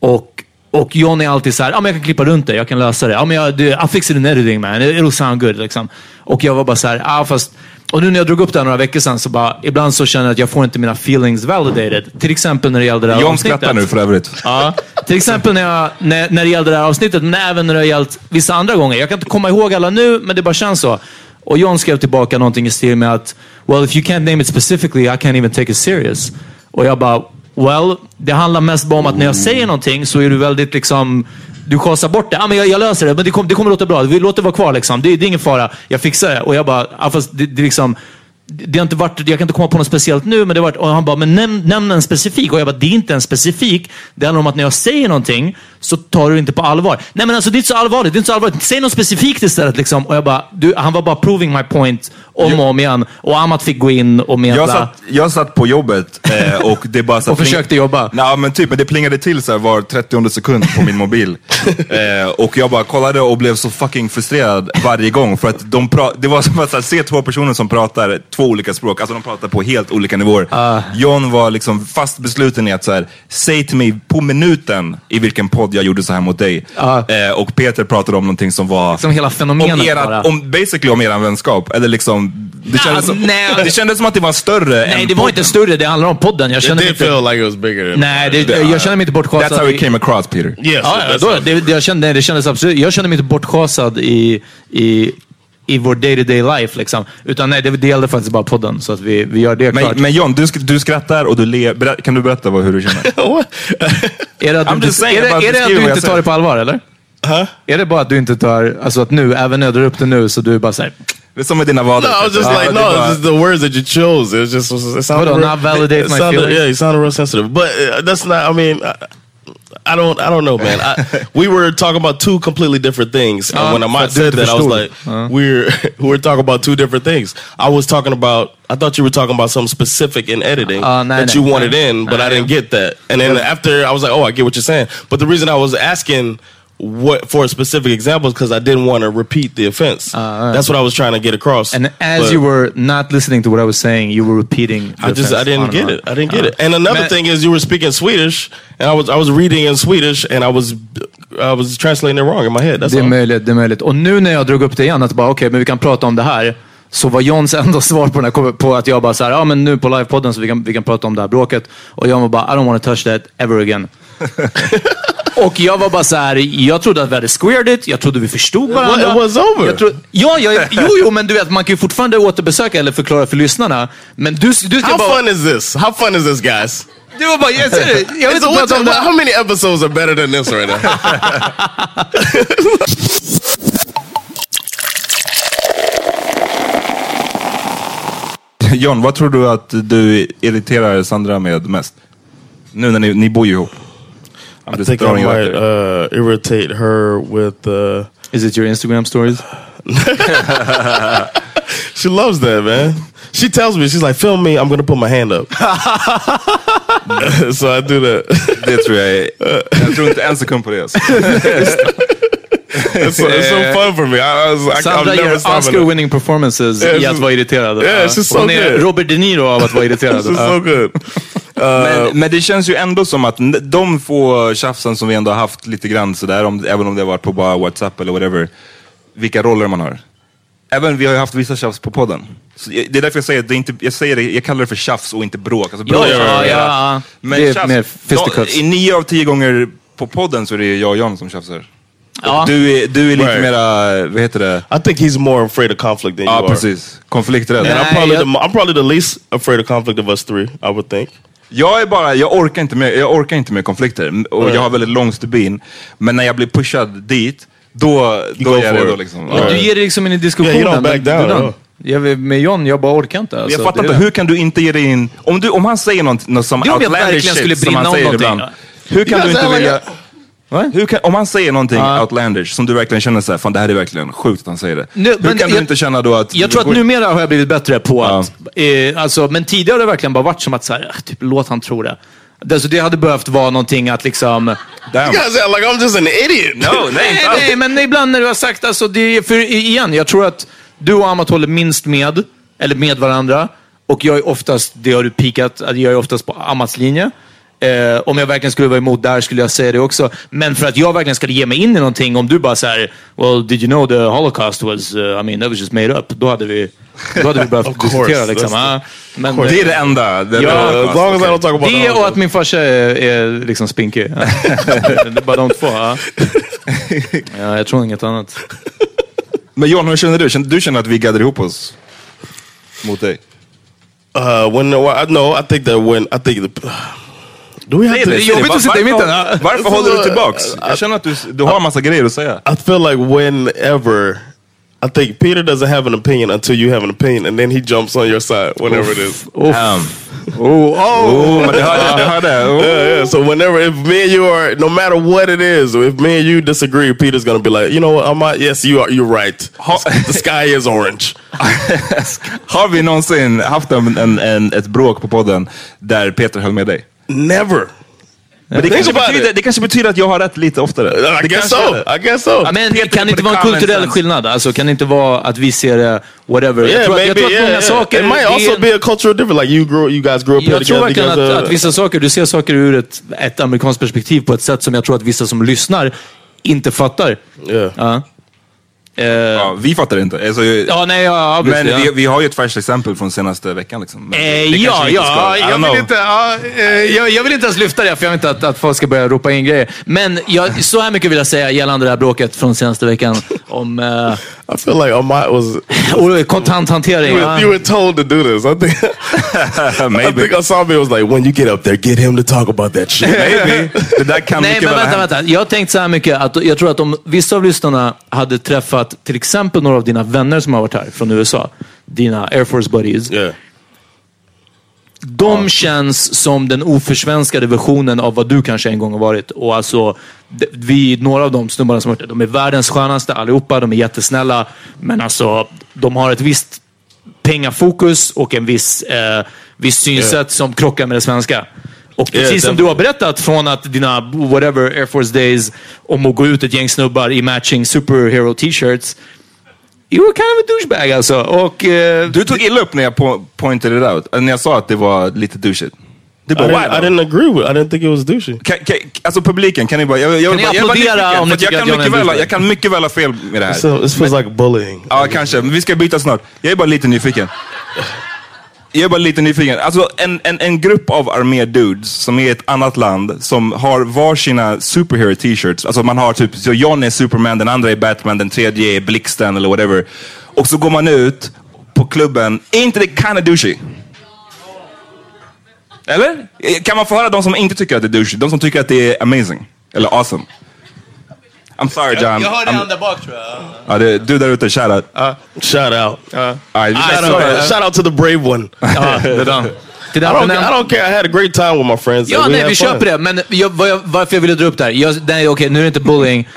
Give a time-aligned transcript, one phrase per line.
[0.00, 2.68] och, och John är alltid så här, ah, men jag kan klippa runt det, jag
[2.68, 3.18] kan lösa det.
[3.18, 5.56] Ah, men jag, du, I'll fix it in editing man, it'll sound good.
[5.56, 5.88] Liksom.
[6.18, 7.54] Och jag var bara så här, ah, fast...
[7.92, 10.06] Och nu när jag drog upp det här några veckor sedan så bara, ibland så
[10.06, 12.20] känner jag att jag får inte mina feelings validated.
[12.20, 13.58] Till exempel när det gällde det här John avsnittet.
[13.58, 14.30] skrattar nu för övrigt.
[14.44, 14.74] Ja,
[15.06, 17.80] till exempel när, jag, när, när det gällde det här avsnittet, men även när det
[17.80, 18.96] har gällt vissa andra gånger.
[18.96, 20.98] Jag kan inte komma ihåg alla nu, men det bara känns så.
[21.44, 23.34] Och John skrev tillbaka någonting i stil med att
[23.66, 26.32] Well, if you can't name it specifically, I can't even take it serious.
[26.70, 27.22] Och jag bara,
[27.54, 30.74] well, det handlar mest bara om att när jag säger någonting så är du väldigt
[30.74, 31.24] liksom
[31.66, 32.38] du schasar bort det.
[32.38, 34.02] Ah, men jag, jag löser det, men det, kom, det kommer låta bra.
[34.02, 34.72] Vi låter det vara kvar.
[34.72, 35.02] Liksom.
[35.02, 35.70] Det, det är ingen fara.
[35.88, 36.40] Jag fixar det.
[36.40, 37.96] Och jag bara, ah, fast det, det liksom...
[38.48, 40.62] Det har inte varit, jag kan inte komma på något speciellt nu, men det har
[40.62, 42.52] varit, och han bara, men nämn, nämn en specifik.
[42.52, 43.90] Och jag bara, det är inte en specifik.
[44.14, 47.00] Det handlar om att när jag säger någonting så tar du inte på allvar.
[47.12, 48.12] Nej men alltså det är inte så allvarligt.
[48.12, 48.62] Det är inte så allvarligt.
[48.62, 49.76] Säg något specifikt istället.
[49.76, 50.06] Liksom.
[50.06, 53.04] Och jag bara, du, han var bara proving my point om och om igen.
[53.10, 54.62] Och Amat fick gå in och medla.
[54.62, 57.20] Jag satt, jag satt på jobbet eh, och det bara...
[57.20, 58.10] Så Och försökte jobba.
[58.12, 61.36] Nej, men typ, men det plingade till så här var 30 sekund på min mobil.
[61.88, 65.36] eh, och jag bara kollade och blev så fucking frustrerad varje gång.
[65.36, 68.44] För att de pra- det var som att här, se två personer som pratar två
[68.44, 69.00] olika språk.
[69.00, 70.46] Alltså de pratar på helt olika nivåer.
[70.50, 70.80] Ah.
[70.94, 75.18] John var liksom fast besluten i att så här, säg till mig på minuten i
[75.18, 76.66] vilken podd jag gjorde så här mot dig.
[76.76, 76.98] Ah.
[76.98, 78.96] Eh, och Peter pratade om någonting som var...
[78.96, 79.86] Som hela fenomenet om, bara.
[79.86, 81.72] era, om Basically om eran vänskap.
[81.72, 82.32] Eller liksom...
[82.68, 83.54] Det kändes, som, nej.
[83.64, 85.76] det kändes som att det var större Nej, än det var inte större.
[85.76, 86.50] Det handlar om podden.
[86.50, 87.04] Jag It känner mig did inte...
[87.04, 89.52] feel like it was bigger Nej, det, jag känner mig inte bortschasad.
[89.52, 90.54] That's how it came across Peter.
[90.62, 94.42] Yes, Ja, då, det, jag kände, det kändes absolut, jag kände mig inte bortschasad i,
[94.70, 95.10] i,
[95.66, 96.78] i vår day-to-day life.
[96.78, 97.04] Liksom.
[97.24, 98.80] Utan nej, det, det gällde faktiskt bara podden.
[98.80, 99.92] Så att vi, vi gör det klart.
[99.94, 101.74] Men, men John, du, sk- du skrattar och du ler.
[101.74, 103.02] Berä- Kan du berätta vad, hur du känner?
[104.40, 106.00] Är det att du, I'm inte, just saying är det, är det att du inte
[106.00, 106.80] tar det på allvar, eller?
[107.26, 107.44] huh?
[107.66, 110.06] Är det bara att du inte tar, alltså att nu, även när drar upp det
[110.06, 110.92] nu, så du är bara såhär,
[111.34, 112.08] Det är som med dina vader.
[112.08, 114.36] No, I was just Ja, like, no, it's just the words that you chose.
[114.36, 116.58] It was just, it sounded, Hold on, real- not validate it my sounded- feelings.
[116.58, 117.48] Yeah, you sounded real sensitive.
[117.48, 118.94] But uh, that's not, I mean, I,
[119.86, 120.78] I don't, I don't know, man.
[120.80, 123.50] I, we were talking about two completely different things.
[123.50, 125.28] And Uh, when Ahmad said that, I was like, Uh.
[125.30, 127.34] we're, we're talking about two different things.
[127.58, 131.02] I was talking about, I thought you were talking about something specific in editing Uh,
[131.04, 131.78] no, that you wanted no.
[131.78, 132.96] in, but I didn't get that.
[133.08, 134.88] And then after, I was like, oh, I get what you're saying.
[135.08, 136.40] But the reason I was asking
[136.78, 140.14] what for specific example is because I didn't want to repeat the offense.
[140.14, 141.74] Uh, That's what I was trying to get across.
[141.74, 144.94] and as But- you were not listening to what I was saying, you were repeating.
[145.02, 146.00] I just I didn't get it.
[146.06, 146.60] I didn't get Uh, it.
[146.64, 149.64] And another Men- thing is you were speaking Swedish and I was I was reading
[149.66, 150.72] in Swedish and I was
[151.40, 152.80] I was translating it wrong in my head.
[152.80, 153.08] That's Det är all.
[153.08, 153.82] möjligt, det är möjligt.
[153.82, 156.06] Och nu när jag drog upp det igen, att bara okej, men vi kan prata
[156.06, 156.56] om det här.
[156.90, 159.44] Så var Johns enda svar på, den här, på att jag bara så här, ja
[159.44, 161.64] men nu på livepodden så vi kan, vi kan prata om det här bråket.
[161.94, 163.88] Och John var bara, I don't want to touch that ever again.
[165.36, 166.36] och jag var bara så här,
[166.68, 169.10] jag trodde att vi hade squared it, jag trodde vi förstod varandra.
[169.10, 169.66] it was over.
[169.66, 172.92] Jag tro, ja, ja, jo, jo, men du vet, man kan ju fortfarande återbesöka eller
[172.92, 173.88] förklara för lyssnarna.
[174.14, 175.74] Men du, du How bara, fun is this?
[175.74, 176.86] How fun is this, guys?
[177.18, 179.82] du var bara, jag, ser det, jag So inte prata om det how many episodes
[179.82, 180.78] are better than this right now?
[188.74, 191.94] John, vad tror du att du irriterar Sandra med mest?
[192.72, 193.70] Nu när ni, ni bor ju ihop.
[194.66, 196.04] I'm I just think I throwing out might there.
[196.04, 199.40] uh, irritate her with uh, Is it your Instagram stories?
[201.94, 202.94] she loves that, man.
[203.32, 205.46] She tells me, she's like, film me, I'm gonna put my hand up.
[207.52, 208.24] so I do that.
[208.66, 209.30] That's right.
[209.86, 210.82] jag tror inte en sekund på det.
[210.82, 210.98] Alltså.
[212.98, 214.18] It's so, it's so fun for me.
[214.18, 215.46] I, I was, I, I've Sandra never it.
[215.46, 217.82] Oscar-winning performances Yeah, i it's att just- vara irriterad.
[217.82, 218.04] Yeah, Ja.
[218.06, 218.82] it's just Hon so är good.
[218.82, 220.16] Robert De Niro av att vara irriterad.
[220.22, 220.90] This is so good.
[221.56, 225.38] Men, men det känns ju ändå som att de få tjafsen som vi ändå har
[225.38, 228.48] haft lite grann sådär, om, även om det har varit på bara WhatsApp eller whatever,
[229.14, 229.98] vilka roller man har.
[230.70, 232.26] Även vi har ju haft vissa tjafs på podden.
[232.56, 234.44] Så jag- det är därför jag säger, att det är inte, jag säger det, jag
[234.44, 235.72] kallar det för tjafs och inte bråk.
[235.72, 237.02] Alltså, bråk Ja, ja, ja.
[237.20, 238.56] Men Det är tjafs, mer fisticuffs.
[238.56, 241.66] I nio av tio gånger på podden så är det jag och John som tjafsar.
[242.22, 242.44] Ja.
[242.46, 243.42] Du, är, du är lite Right.
[243.42, 244.62] mera, vad heter det?
[244.76, 246.48] I think he's more afraid of conflict than Ja, you are.
[246.48, 247.00] precis.
[247.08, 247.58] Konflikträdd.
[247.58, 250.44] And Nej, I'm probably, the, I'm probably the least afraid of conflict of us three,
[250.44, 251.08] I would think.
[251.48, 254.34] Jag är bara, jag orkar inte med, jag orkar inte med konflikter.
[254.34, 255.60] Och jag har väldigt lång stubin.
[255.98, 258.98] Men när jag blir pushad dit, då, då go är jag for redo it.
[258.98, 259.28] liksom.
[259.28, 260.56] Ja, du ger dig liksom in i diskussionen.
[260.56, 261.42] Yeah, you don't back men down, du den.
[261.42, 261.52] ja.
[261.78, 263.42] Jag, med John, jag bara orkar inte.
[263.42, 264.04] Alltså, jag fattar det inte, är det.
[264.04, 265.08] hur kan du inte ge dig in...
[265.16, 267.74] Om, du, om han säger något, något som om jag outlandish verkligen skulle shit, som
[267.74, 268.52] han om säger någonting, ibland.
[268.88, 269.80] Hur kan du inte vilja...
[270.88, 272.02] kan, om han säger någonting Ja.
[272.02, 274.76] outlandish som du verkligen känner såhär, fan det här är verkligen sjukt att han säger
[274.76, 274.86] det.
[274.92, 276.34] Nu- hur kan du jag- inte känna då att...
[276.34, 278.20] Jag tror att går- numera har jag blivit bättre på Ja.
[278.20, 278.32] att...
[278.56, 281.18] Eh, alltså, men tidigare har det verkligen bara varit som att så här, äh, typ,
[281.20, 281.96] låt han tro det.
[282.40, 284.54] Det, alltså, det hade behövt vara någonting att liksom...
[284.92, 285.04] Damn.
[285.04, 286.56] You guys like I'm just an idiot.
[286.56, 290.06] No, nej, Nej, men ibland när du har sagt, alltså, det är, för igen, jag
[290.06, 290.46] tror att
[290.78, 292.22] du och Amat håller minst med,
[292.58, 293.48] eller med varandra.
[293.88, 297.10] Och jag är oftast, det har du pikat, jag är oftast på Amats linje.
[297.60, 300.10] Eh, om jag verkligen skulle vara emot där skulle jag säga det också.
[300.30, 302.92] Men för att jag verkligen skulle ge mig in i någonting, om du bara säger
[303.16, 306.08] well did you know the holocaust was, uh, I mean that was just made up.
[306.08, 306.70] Då hade vi,
[307.22, 308.54] då hade vi course, diskutera liksom.
[308.54, 308.80] Ah,
[309.14, 310.24] men, Det är det enda.
[310.24, 314.10] Det, Ja, det- about det och att min farsa är, är liksom spinkig.
[314.66, 315.66] det är bara de två.
[315.66, 315.96] Ja.
[317.38, 318.38] ja, jag tror inget annat.
[319.54, 320.28] Men John, hur känner du?
[320.28, 321.74] Du känner att vi gaddar ihop oss
[322.84, 323.18] mot dig?
[324.18, 326.70] Uh, when no, I think that when I think the
[327.66, 328.10] do we have Säg to?
[328.10, 329.38] det, säg jobbigt att sitta i Varför- mitten.
[329.42, 330.44] Varför håller du tillbaks?
[330.60, 332.40] Jag känner att du, du har massa grejer att säga.
[332.52, 334.18] I feel like whenever
[334.86, 337.60] I think Peter doesn't have an opinion until you have an opinion, and then he
[337.66, 339.24] jumps on your side whenever it is.
[339.34, 339.56] Uff.
[339.56, 339.86] Um,
[340.38, 341.46] Oh, oh.
[341.46, 342.50] oh, det hörde jag.
[342.50, 342.64] Jag.
[342.64, 343.06] Yeah, yeah.
[343.06, 346.26] So whenever, if me and you are, no matter what it is, if me and
[346.26, 349.06] you disagree, Peter's gonna be like, you know what, I'm not, yes, you are, you're
[349.22, 349.38] right.
[350.08, 351.14] The sky is orange.
[352.46, 355.48] Har vi någonsin haft en, en, en, ett bråk på podden
[355.78, 356.84] där Peter höll med dig?
[357.08, 357.66] Never.
[358.48, 360.88] Men det, kanske betyder, det kanske betyder att jag har rätt lite oftare.
[360.88, 361.56] I Det guess so.
[361.96, 362.30] I guess so.
[362.30, 363.88] Ja, men Peter kan det inte vara en kulturell sense.
[363.88, 364.26] skillnad?
[364.26, 366.62] Alltså, kan det inte vara att vi ser det, whatever.
[366.62, 367.06] jag yeah, tror, att- maybe.
[367.06, 367.62] jag tror att yeah, många yeah.
[367.62, 367.98] saker...
[368.00, 369.42] It might also be a cultural difference.
[369.42, 370.86] Like you grew, you guys grew up here jag tror together.
[370.86, 373.80] verkligen you att, guys, uh, att vissa saker, du ser saker ur ett, ett amerikanskt
[373.80, 375.92] perspektiv på ett sätt som jag tror att vissa som lyssnar
[376.42, 377.16] inte fattar.
[377.48, 377.72] yeah.
[377.76, 378.02] Ja.
[378.96, 380.26] Eh, Ja, vi fattar inte.
[380.26, 381.90] Alltså, ja, nej, ja, men obviously, ja.
[381.94, 383.80] vi, vi har ju ett färskt exempel från senaste veckan.
[383.80, 384.08] Liksom.
[384.08, 387.58] Men kanske ja, ja, I jag vill, inte, ja, eh, jag, jag vill inte ens
[387.58, 389.70] lyfta det för jag vill inte att, att folk ska börja ropa in grejer.
[389.84, 393.16] Men jag, så här mycket vill jag säga gällande det här bråket från senaste veckan
[393.48, 393.80] om
[394.54, 395.44] I feel like Amat was.
[396.26, 397.16] kontanthantering.
[397.16, 398.44] You were, you were told to do this.
[398.44, 398.72] I think.
[399.80, 400.20] I Maybe.
[400.20, 402.90] think Asami was like, when you get up there, get him to talk about that
[402.90, 403.08] shit.
[403.08, 403.70] Maybe.
[403.98, 405.22] Det där kan Nej, men vänta, vänta.
[405.22, 408.38] Jag har tänkt så här mycket att jag tror att om vissa av lyssnarna hade
[408.38, 411.50] träffat till exempel några av dina vänner som har varit här från USA,
[411.84, 413.12] dina Air Force buddies.
[413.12, 413.34] yeah.
[415.00, 419.30] De känns som den oförsvenskade versionen av vad du kanske en gång har varit.
[419.30, 419.96] Och alltså,
[420.52, 423.60] vi, några av de snubbarna som har varit de är världens skönaste allihopa.
[423.60, 424.46] De är jättesnälla.
[424.80, 426.62] Men alltså, de har ett visst
[427.22, 429.24] pengafokus och en viss, eh,
[429.56, 431.46] viss synsätt som krockar med det svenska.
[431.96, 435.52] Och precis som du har berättat från att dina whatever Air Force days
[435.88, 438.96] om att gå ut ett gäng snubbar i matching superhero t-shirts.
[439.90, 441.20] You were kind of a douchebag alltså.
[441.20, 444.06] Och, eh, Du tog illa upp när jag po- pointed it out.
[444.22, 445.76] När jag sa att det var lite douchigt.
[446.30, 447.50] I bara, didn't, I didn't agree with.
[447.50, 448.38] I didn't think it was douchey.
[448.38, 449.98] Kan, kan, alltså publiken, kan ni bara...
[449.98, 451.86] Jag, jag, Kan ni jag, jag, var applådera nyfiken, om ni tycker jag, kan mycket
[452.00, 453.52] en väl, jag kan mycket väl ha fel med det här.
[453.54, 454.86] So this feels like bullying.
[454.90, 455.36] Ja, kanske.
[455.42, 456.22] Men vi ska byta snart.
[456.40, 457.28] Jag är bara lite nyfiken.
[458.76, 459.58] Jag är bara lite nyfiken.
[459.58, 463.80] Alltså en, en, en grupp av armé-dudes som är i ett annat land som har
[463.80, 465.66] varsina superhero t-shirts.
[465.66, 468.80] Alltså man har typ, så John är Superman, den andra är Batman, den tredje är
[468.80, 469.86] Blixten eller whatever.
[470.34, 471.30] Och så går man ut
[471.74, 472.40] på klubben.
[472.50, 473.56] Är inte det kind of douchey?
[475.86, 476.26] Eller?
[476.62, 478.18] Kan man få höra de som inte tycker att det är douchey?
[478.18, 479.46] De som tycker att det är amazing?
[479.74, 480.24] Eller awesome?
[481.58, 482.22] I'm sorry John.
[482.24, 483.24] I'm- där bak tror jag.
[483.66, 484.84] Ja, det du där ute, shout out.
[485.42, 485.98] Shout out.
[486.14, 487.48] All right, Shout, shout out, out.
[487.48, 488.48] shout out to the brave one.
[489.92, 490.90] Det I don't, I don't care.
[490.90, 492.10] I had a great time with my friends.
[492.10, 492.66] Ja, nej, vi fun.
[492.66, 492.98] köper det.
[492.98, 494.70] Men jag, jag, varför jag ville dra upp det här.
[494.70, 496.28] Jag, nej, okej, nu är det inte bullying.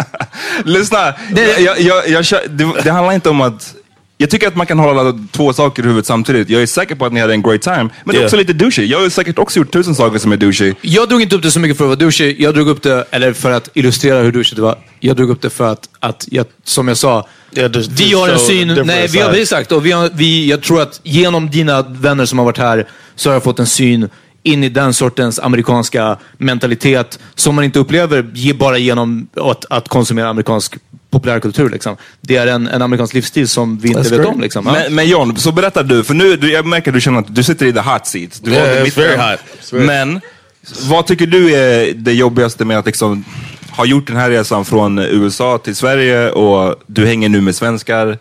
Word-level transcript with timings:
Lyssna, 0.64 1.14
jag, 1.36 1.60
jag, 1.60 1.80
jag, 1.80 2.08
jag, 2.08 2.24
det, 2.50 2.72
det 2.84 2.90
handlar 2.90 3.14
inte 3.14 3.30
om 3.30 3.40
att... 3.40 3.74
Jag 4.20 4.30
tycker 4.30 4.48
att 4.48 4.56
man 4.56 4.66
kan 4.66 4.78
hålla 4.78 5.18
två 5.32 5.52
saker 5.52 5.82
i 5.82 5.86
huvudet 5.86 6.06
samtidigt. 6.06 6.50
Jag 6.50 6.62
är 6.62 6.66
säker 6.66 6.94
på 6.94 7.06
att 7.06 7.12
ni 7.12 7.20
hade 7.20 7.32
en 7.32 7.42
great 7.42 7.62
time, 7.62 7.76
men 7.78 7.90
det 8.04 8.10
är 8.10 8.14
Yeah. 8.14 8.24
också 8.24 8.36
lite 8.36 8.52
douchey. 8.52 8.84
Jag 8.86 9.00
har 9.00 9.08
säkert 9.08 9.38
också 9.38 9.58
gjort 9.58 9.72
tusen 9.72 9.94
saker 9.94 10.18
som 10.18 10.32
är 10.32 10.36
douchey. 10.36 10.74
Jag 10.80 11.08
drog 11.08 11.22
inte 11.22 11.36
upp 11.36 11.42
det 11.42 11.50
så 11.50 11.60
mycket 11.60 11.76
för 11.76 11.84
att 11.84 11.88
vara 11.88 11.98
douchey. 11.98 12.36
Jag 12.38 12.54
drog 12.54 12.68
upp 12.68 12.82
det, 12.82 13.04
eller 13.10 13.32
för 13.32 13.50
att 13.50 13.68
illustrera 13.74 14.22
hur 14.22 14.32
douchey 14.32 14.56
det 14.56 14.62
var. 14.62 14.78
Jag 15.00 15.16
drog 15.16 15.30
upp 15.30 15.42
det 15.42 15.50
för 15.50 15.72
att, 15.72 15.88
att 16.00 16.28
jag, 16.30 16.46
som 16.64 16.88
jag 16.88 16.96
sa, 16.96 17.28
Yeah, 17.54 17.72
just- 17.74 17.90
vi 17.90 18.04
just 18.10 18.20
har 18.22 18.28
en 18.28 18.38
syn... 18.38 18.68
Nej, 18.68 19.08
vi 19.08 19.18
har, 19.18 19.32
sides. 19.32 19.52
exakt. 19.52 19.72
Och 19.72 19.86
vi 19.86 19.92
har, 19.92 20.10
vi, 20.14 20.50
jag 20.50 20.62
tror 20.62 20.82
att 20.82 21.00
genom 21.02 21.50
dina 21.50 21.82
vänner 21.82 22.24
som 22.26 22.38
har 22.38 22.44
varit 22.46 22.58
här 22.58 22.88
så 23.16 23.28
har 23.28 23.34
jag 23.34 23.42
fått 23.42 23.58
en 23.58 23.66
syn 23.66 24.08
in 24.42 24.64
i 24.64 24.68
den 24.68 24.94
sortens 24.94 25.38
amerikanska 25.38 26.16
mentalitet 26.38 27.18
som 27.34 27.54
man 27.54 27.64
inte 27.64 27.78
upplever 27.78 28.52
bara 28.54 28.78
genom 28.78 29.28
att, 29.36 29.64
att 29.70 29.88
konsumera 29.88 30.28
amerikansk 30.28 30.74
populärkultur. 31.10 31.70
Liksom. 31.70 31.96
Det 32.20 32.36
är 32.36 32.46
en, 32.46 32.68
en 32.68 32.82
amerikansk 32.82 33.14
livsstil 33.14 33.48
som 33.48 33.78
vi 33.78 33.88
inte 33.88 34.00
That's 34.00 34.10
vet 34.10 34.12
great. 34.20 34.34
om. 34.34 34.40
Liksom. 34.40 34.64
Men, 34.64 34.94
men 34.94 35.08
John, 35.08 35.36
så 35.36 35.52
berättar 35.52 35.82
du, 35.84 36.04
för 36.04 36.14
nu, 36.14 36.36
du, 36.36 36.52
jag 36.52 36.66
märker 36.66 36.90
att 36.90 36.94
du 36.94 37.00
känner 37.00 37.18
att 37.18 37.34
du 37.34 37.42
sitter 37.42 37.66
i 37.66 37.72
the 37.72 37.80
hot 37.80 38.06
seat. 38.06 38.40
Du 38.42 38.50
Yeah, 38.50 38.86
it's 38.86 38.96
very 38.96 39.16
hot. 39.16 39.40
It's 39.60 39.72
very- 39.72 39.86
Men, 39.86 40.20
vad 40.88 41.06
tycker 41.06 41.26
du 41.26 41.54
är 41.54 41.92
det 41.94 42.12
jobbigaste 42.12 42.64
med 42.64 42.78
att 42.78 42.86
liksom 42.86 43.24
ha 43.70 43.84
gjort 43.84 44.06
den 44.06 44.16
här 44.16 44.30
resan 44.30 44.64
från 44.64 44.98
USA 44.98 45.58
till 45.58 45.76
Sverige 45.76 46.30
och 46.30 46.74
du 46.86 47.06
hänger 47.06 47.28
nu 47.28 47.40
med 47.40 47.54
svenskar? 47.54 48.18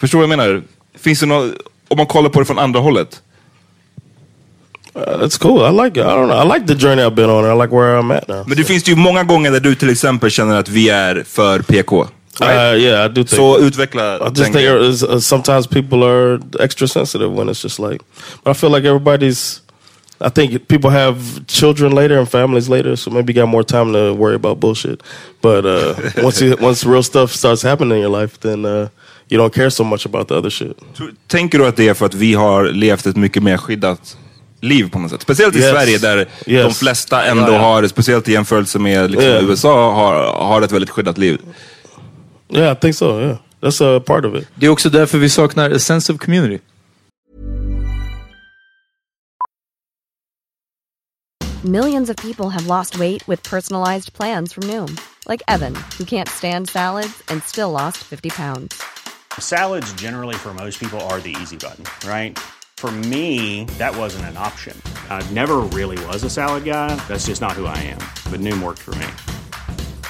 Förstår 0.00 0.18
du 0.20 0.26
vad 0.26 0.32
jag 0.32 0.38
menar? 0.46 0.62
Finns 0.98 1.20
det 1.20 1.26
något, 1.26 1.52
om 1.88 1.96
man 1.96 2.06
kollar 2.06 2.28
på 2.30 2.38
det 2.40 2.44
från 2.46 2.58
andra 2.58 2.80
hållet? 2.80 3.22
Uh, 4.96 5.02
that's 5.02 5.38
cool. 5.38 5.60
I 5.62 5.84
like 5.84 6.00
it. 6.00 6.06
I 6.06 6.08
don't 6.08 6.26
know. 6.28 6.40
I 6.46 6.58
like 6.58 6.66
the 6.66 6.74
journey 6.88 7.02
I've 7.04 7.14
been 7.14 7.30
on. 7.30 7.44
I 7.44 7.62
like 7.62 7.74
where 7.74 7.98
I'm 8.00 8.16
at 8.18 8.28
now. 8.28 8.44
Men 8.48 8.56
det 8.56 8.64
finns 8.64 8.88
ju 8.88 8.96
många 8.96 9.24
gånger 9.24 9.50
där 9.50 9.60
du 9.60 9.74
till 9.74 9.90
exempel 9.90 10.30
känner 10.30 10.56
att 10.56 10.68
vi 10.68 10.88
är 10.88 11.24
för 11.26 11.62
PK. 11.62 12.06
Right? 12.40 12.74
Uh, 12.74 12.78
yeah, 12.84 13.04
I 13.04 13.08
do 13.08 13.14
think. 13.14 13.28
Så 13.28 13.58
utveckla 13.58 14.16
I 14.16 14.28
just 14.28 14.36
think 14.36 14.54
grejen. 14.54 14.76
uh, 15.04 15.14
uh, 15.14 15.20
sometimes 15.20 15.66
people 15.66 16.04
are 16.04 16.38
extra 16.64 16.88
sensitive 16.88 17.28
when 17.30 17.48
it's 17.48 17.62
just 17.62 17.78
like. 17.78 18.00
But 18.44 18.56
I 18.56 18.60
feel 18.60 18.70
like 18.70 18.88
everybody's. 18.88 19.60
I 20.26 20.30
think 20.30 20.68
people 20.68 20.90
have 20.90 21.16
children 21.46 21.94
later 21.94 22.18
and 22.18 22.28
families 22.28 22.68
later, 22.68 22.96
so 22.96 23.10
maybe 23.10 23.32
you 23.32 23.40
got 23.42 23.48
more 23.48 23.64
time 23.64 23.92
to 23.92 24.12
worry 24.14 24.34
about 24.34 24.60
bullshit. 24.60 25.02
But 25.42 25.64
uh, 25.64 25.94
once 26.22 26.42
you, 26.44 26.56
once 26.60 26.84
real 26.84 27.02
stuff 27.02 27.32
starts 27.32 27.62
happening 27.62 27.96
in 27.98 28.02
your 28.02 28.20
life, 28.22 28.38
then 28.40 28.64
uh, 28.66 28.88
you 29.30 29.38
don't 29.38 29.54
care 29.54 29.70
so 29.70 29.84
much 29.84 30.06
about 30.06 30.28
the 30.28 30.34
other 30.34 30.50
shit. 30.50 30.76
Tänker 31.26 31.58
du 31.58 31.66
att 31.66 31.76
det 31.76 31.88
är 31.88 31.94
för 31.94 32.06
att 32.06 32.14
vi 32.14 32.34
har 32.34 32.64
levt 32.64 33.06
ett 33.06 33.16
mycket 33.16 33.42
mer 33.42 33.56
skyddat 33.56 34.16
liv 34.60 34.90
på 34.90 34.98
något 34.98 35.10
sätt? 35.10 35.22
Speciellt 35.22 35.56
i 35.56 35.58
Yes. 35.58 35.70
Sverige 35.70 35.98
där 35.98 36.26
de 36.46 36.52
Yes. 36.52 36.78
flesta 36.78 37.22
ändå 37.24 37.52
ja. 37.52 37.58
har, 37.58 37.86
speciellt 37.88 38.28
i 38.28 38.32
jämförelse 38.32 38.78
med 38.78 39.10
liksom 39.10 39.28
Yeah. 39.30 39.44
USA, 39.50 39.92
har, 39.92 40.14
har 40.44 40.62
ett 40.62 40.72
väldigt 40.72 40.90
skyddat 40.90 41.18
liv. 41.18 41.38
Yeah, 42.50 42.70
I 42.70 42.74
think 42.74 42.94
so. 42.94 43.18
Yeah, 43.20 43.38
that's 43.60 43.80
a 43.80 44.00
part 44.00 44.24
of 44.24 44.34
it. 44.34 44.48
Det 44.54 44.66
är 44.66 44.70
också 44.70 44.90
därför 44.90 45.18
vi 45.18 45.28
saknar 45.28 45.70
a 45.70 45.78
sense 45.78 46.12
of 46.12 46.18
community. 46.18 46.58
Millions 51.62 52.08
of 52.08 52.16
people 52.16 52.48
have 52.48 52.66
lost 52.66 52.98
weight 52.98 53.22
with 53.28 53.42
personalized 53.42 54.14
plans 54.14 54.54
from 54.54 54.62
Noom, 54.62 54.98
like 55.28 55.42
Evan, 55.46 55.74
who 55.98 56.04
can't 56.04 56.28
stand 56.28 56.70
salads 56.70 57.22
and 57.28 57.42
still 57.42 57.70
lost 57.70 57.98
50 57.98 58.30
pounds. 58.30 58.82
Salads, 59.38 59.92
generally, 59.92 60.34
for 60.36 60.54
most 60.54 60.80
people, 60.80 60.98
are 61.10 61.20
the 61.20 61.36
easy 61.42 61.58
button, 61.58 61.84
right? 62.08 62.38
For 62.78 62.90
me, 62.90 63.66
that 63.76 63.94
wasn't 63.94 64.24
an 64.24 64.38
option. 64.38 64.74
I 65.10 65.22
never 65.34 65.58
really 65.58 66.02
was 66.06 66.24
a 66.24 66.30
salad 66.30 66.64
guy. 66.64 66.96
That's 67.08 67.26
just 67.26 67.42
not 67.42 67.52
who 67.52 67.66
I 67.66 67.76
am. 67.76 68.00
But 68.30 68.40
Noom 68.40 68.62
worked 68.62 68.80
for 68.80 68.94
me. 68.94 69.06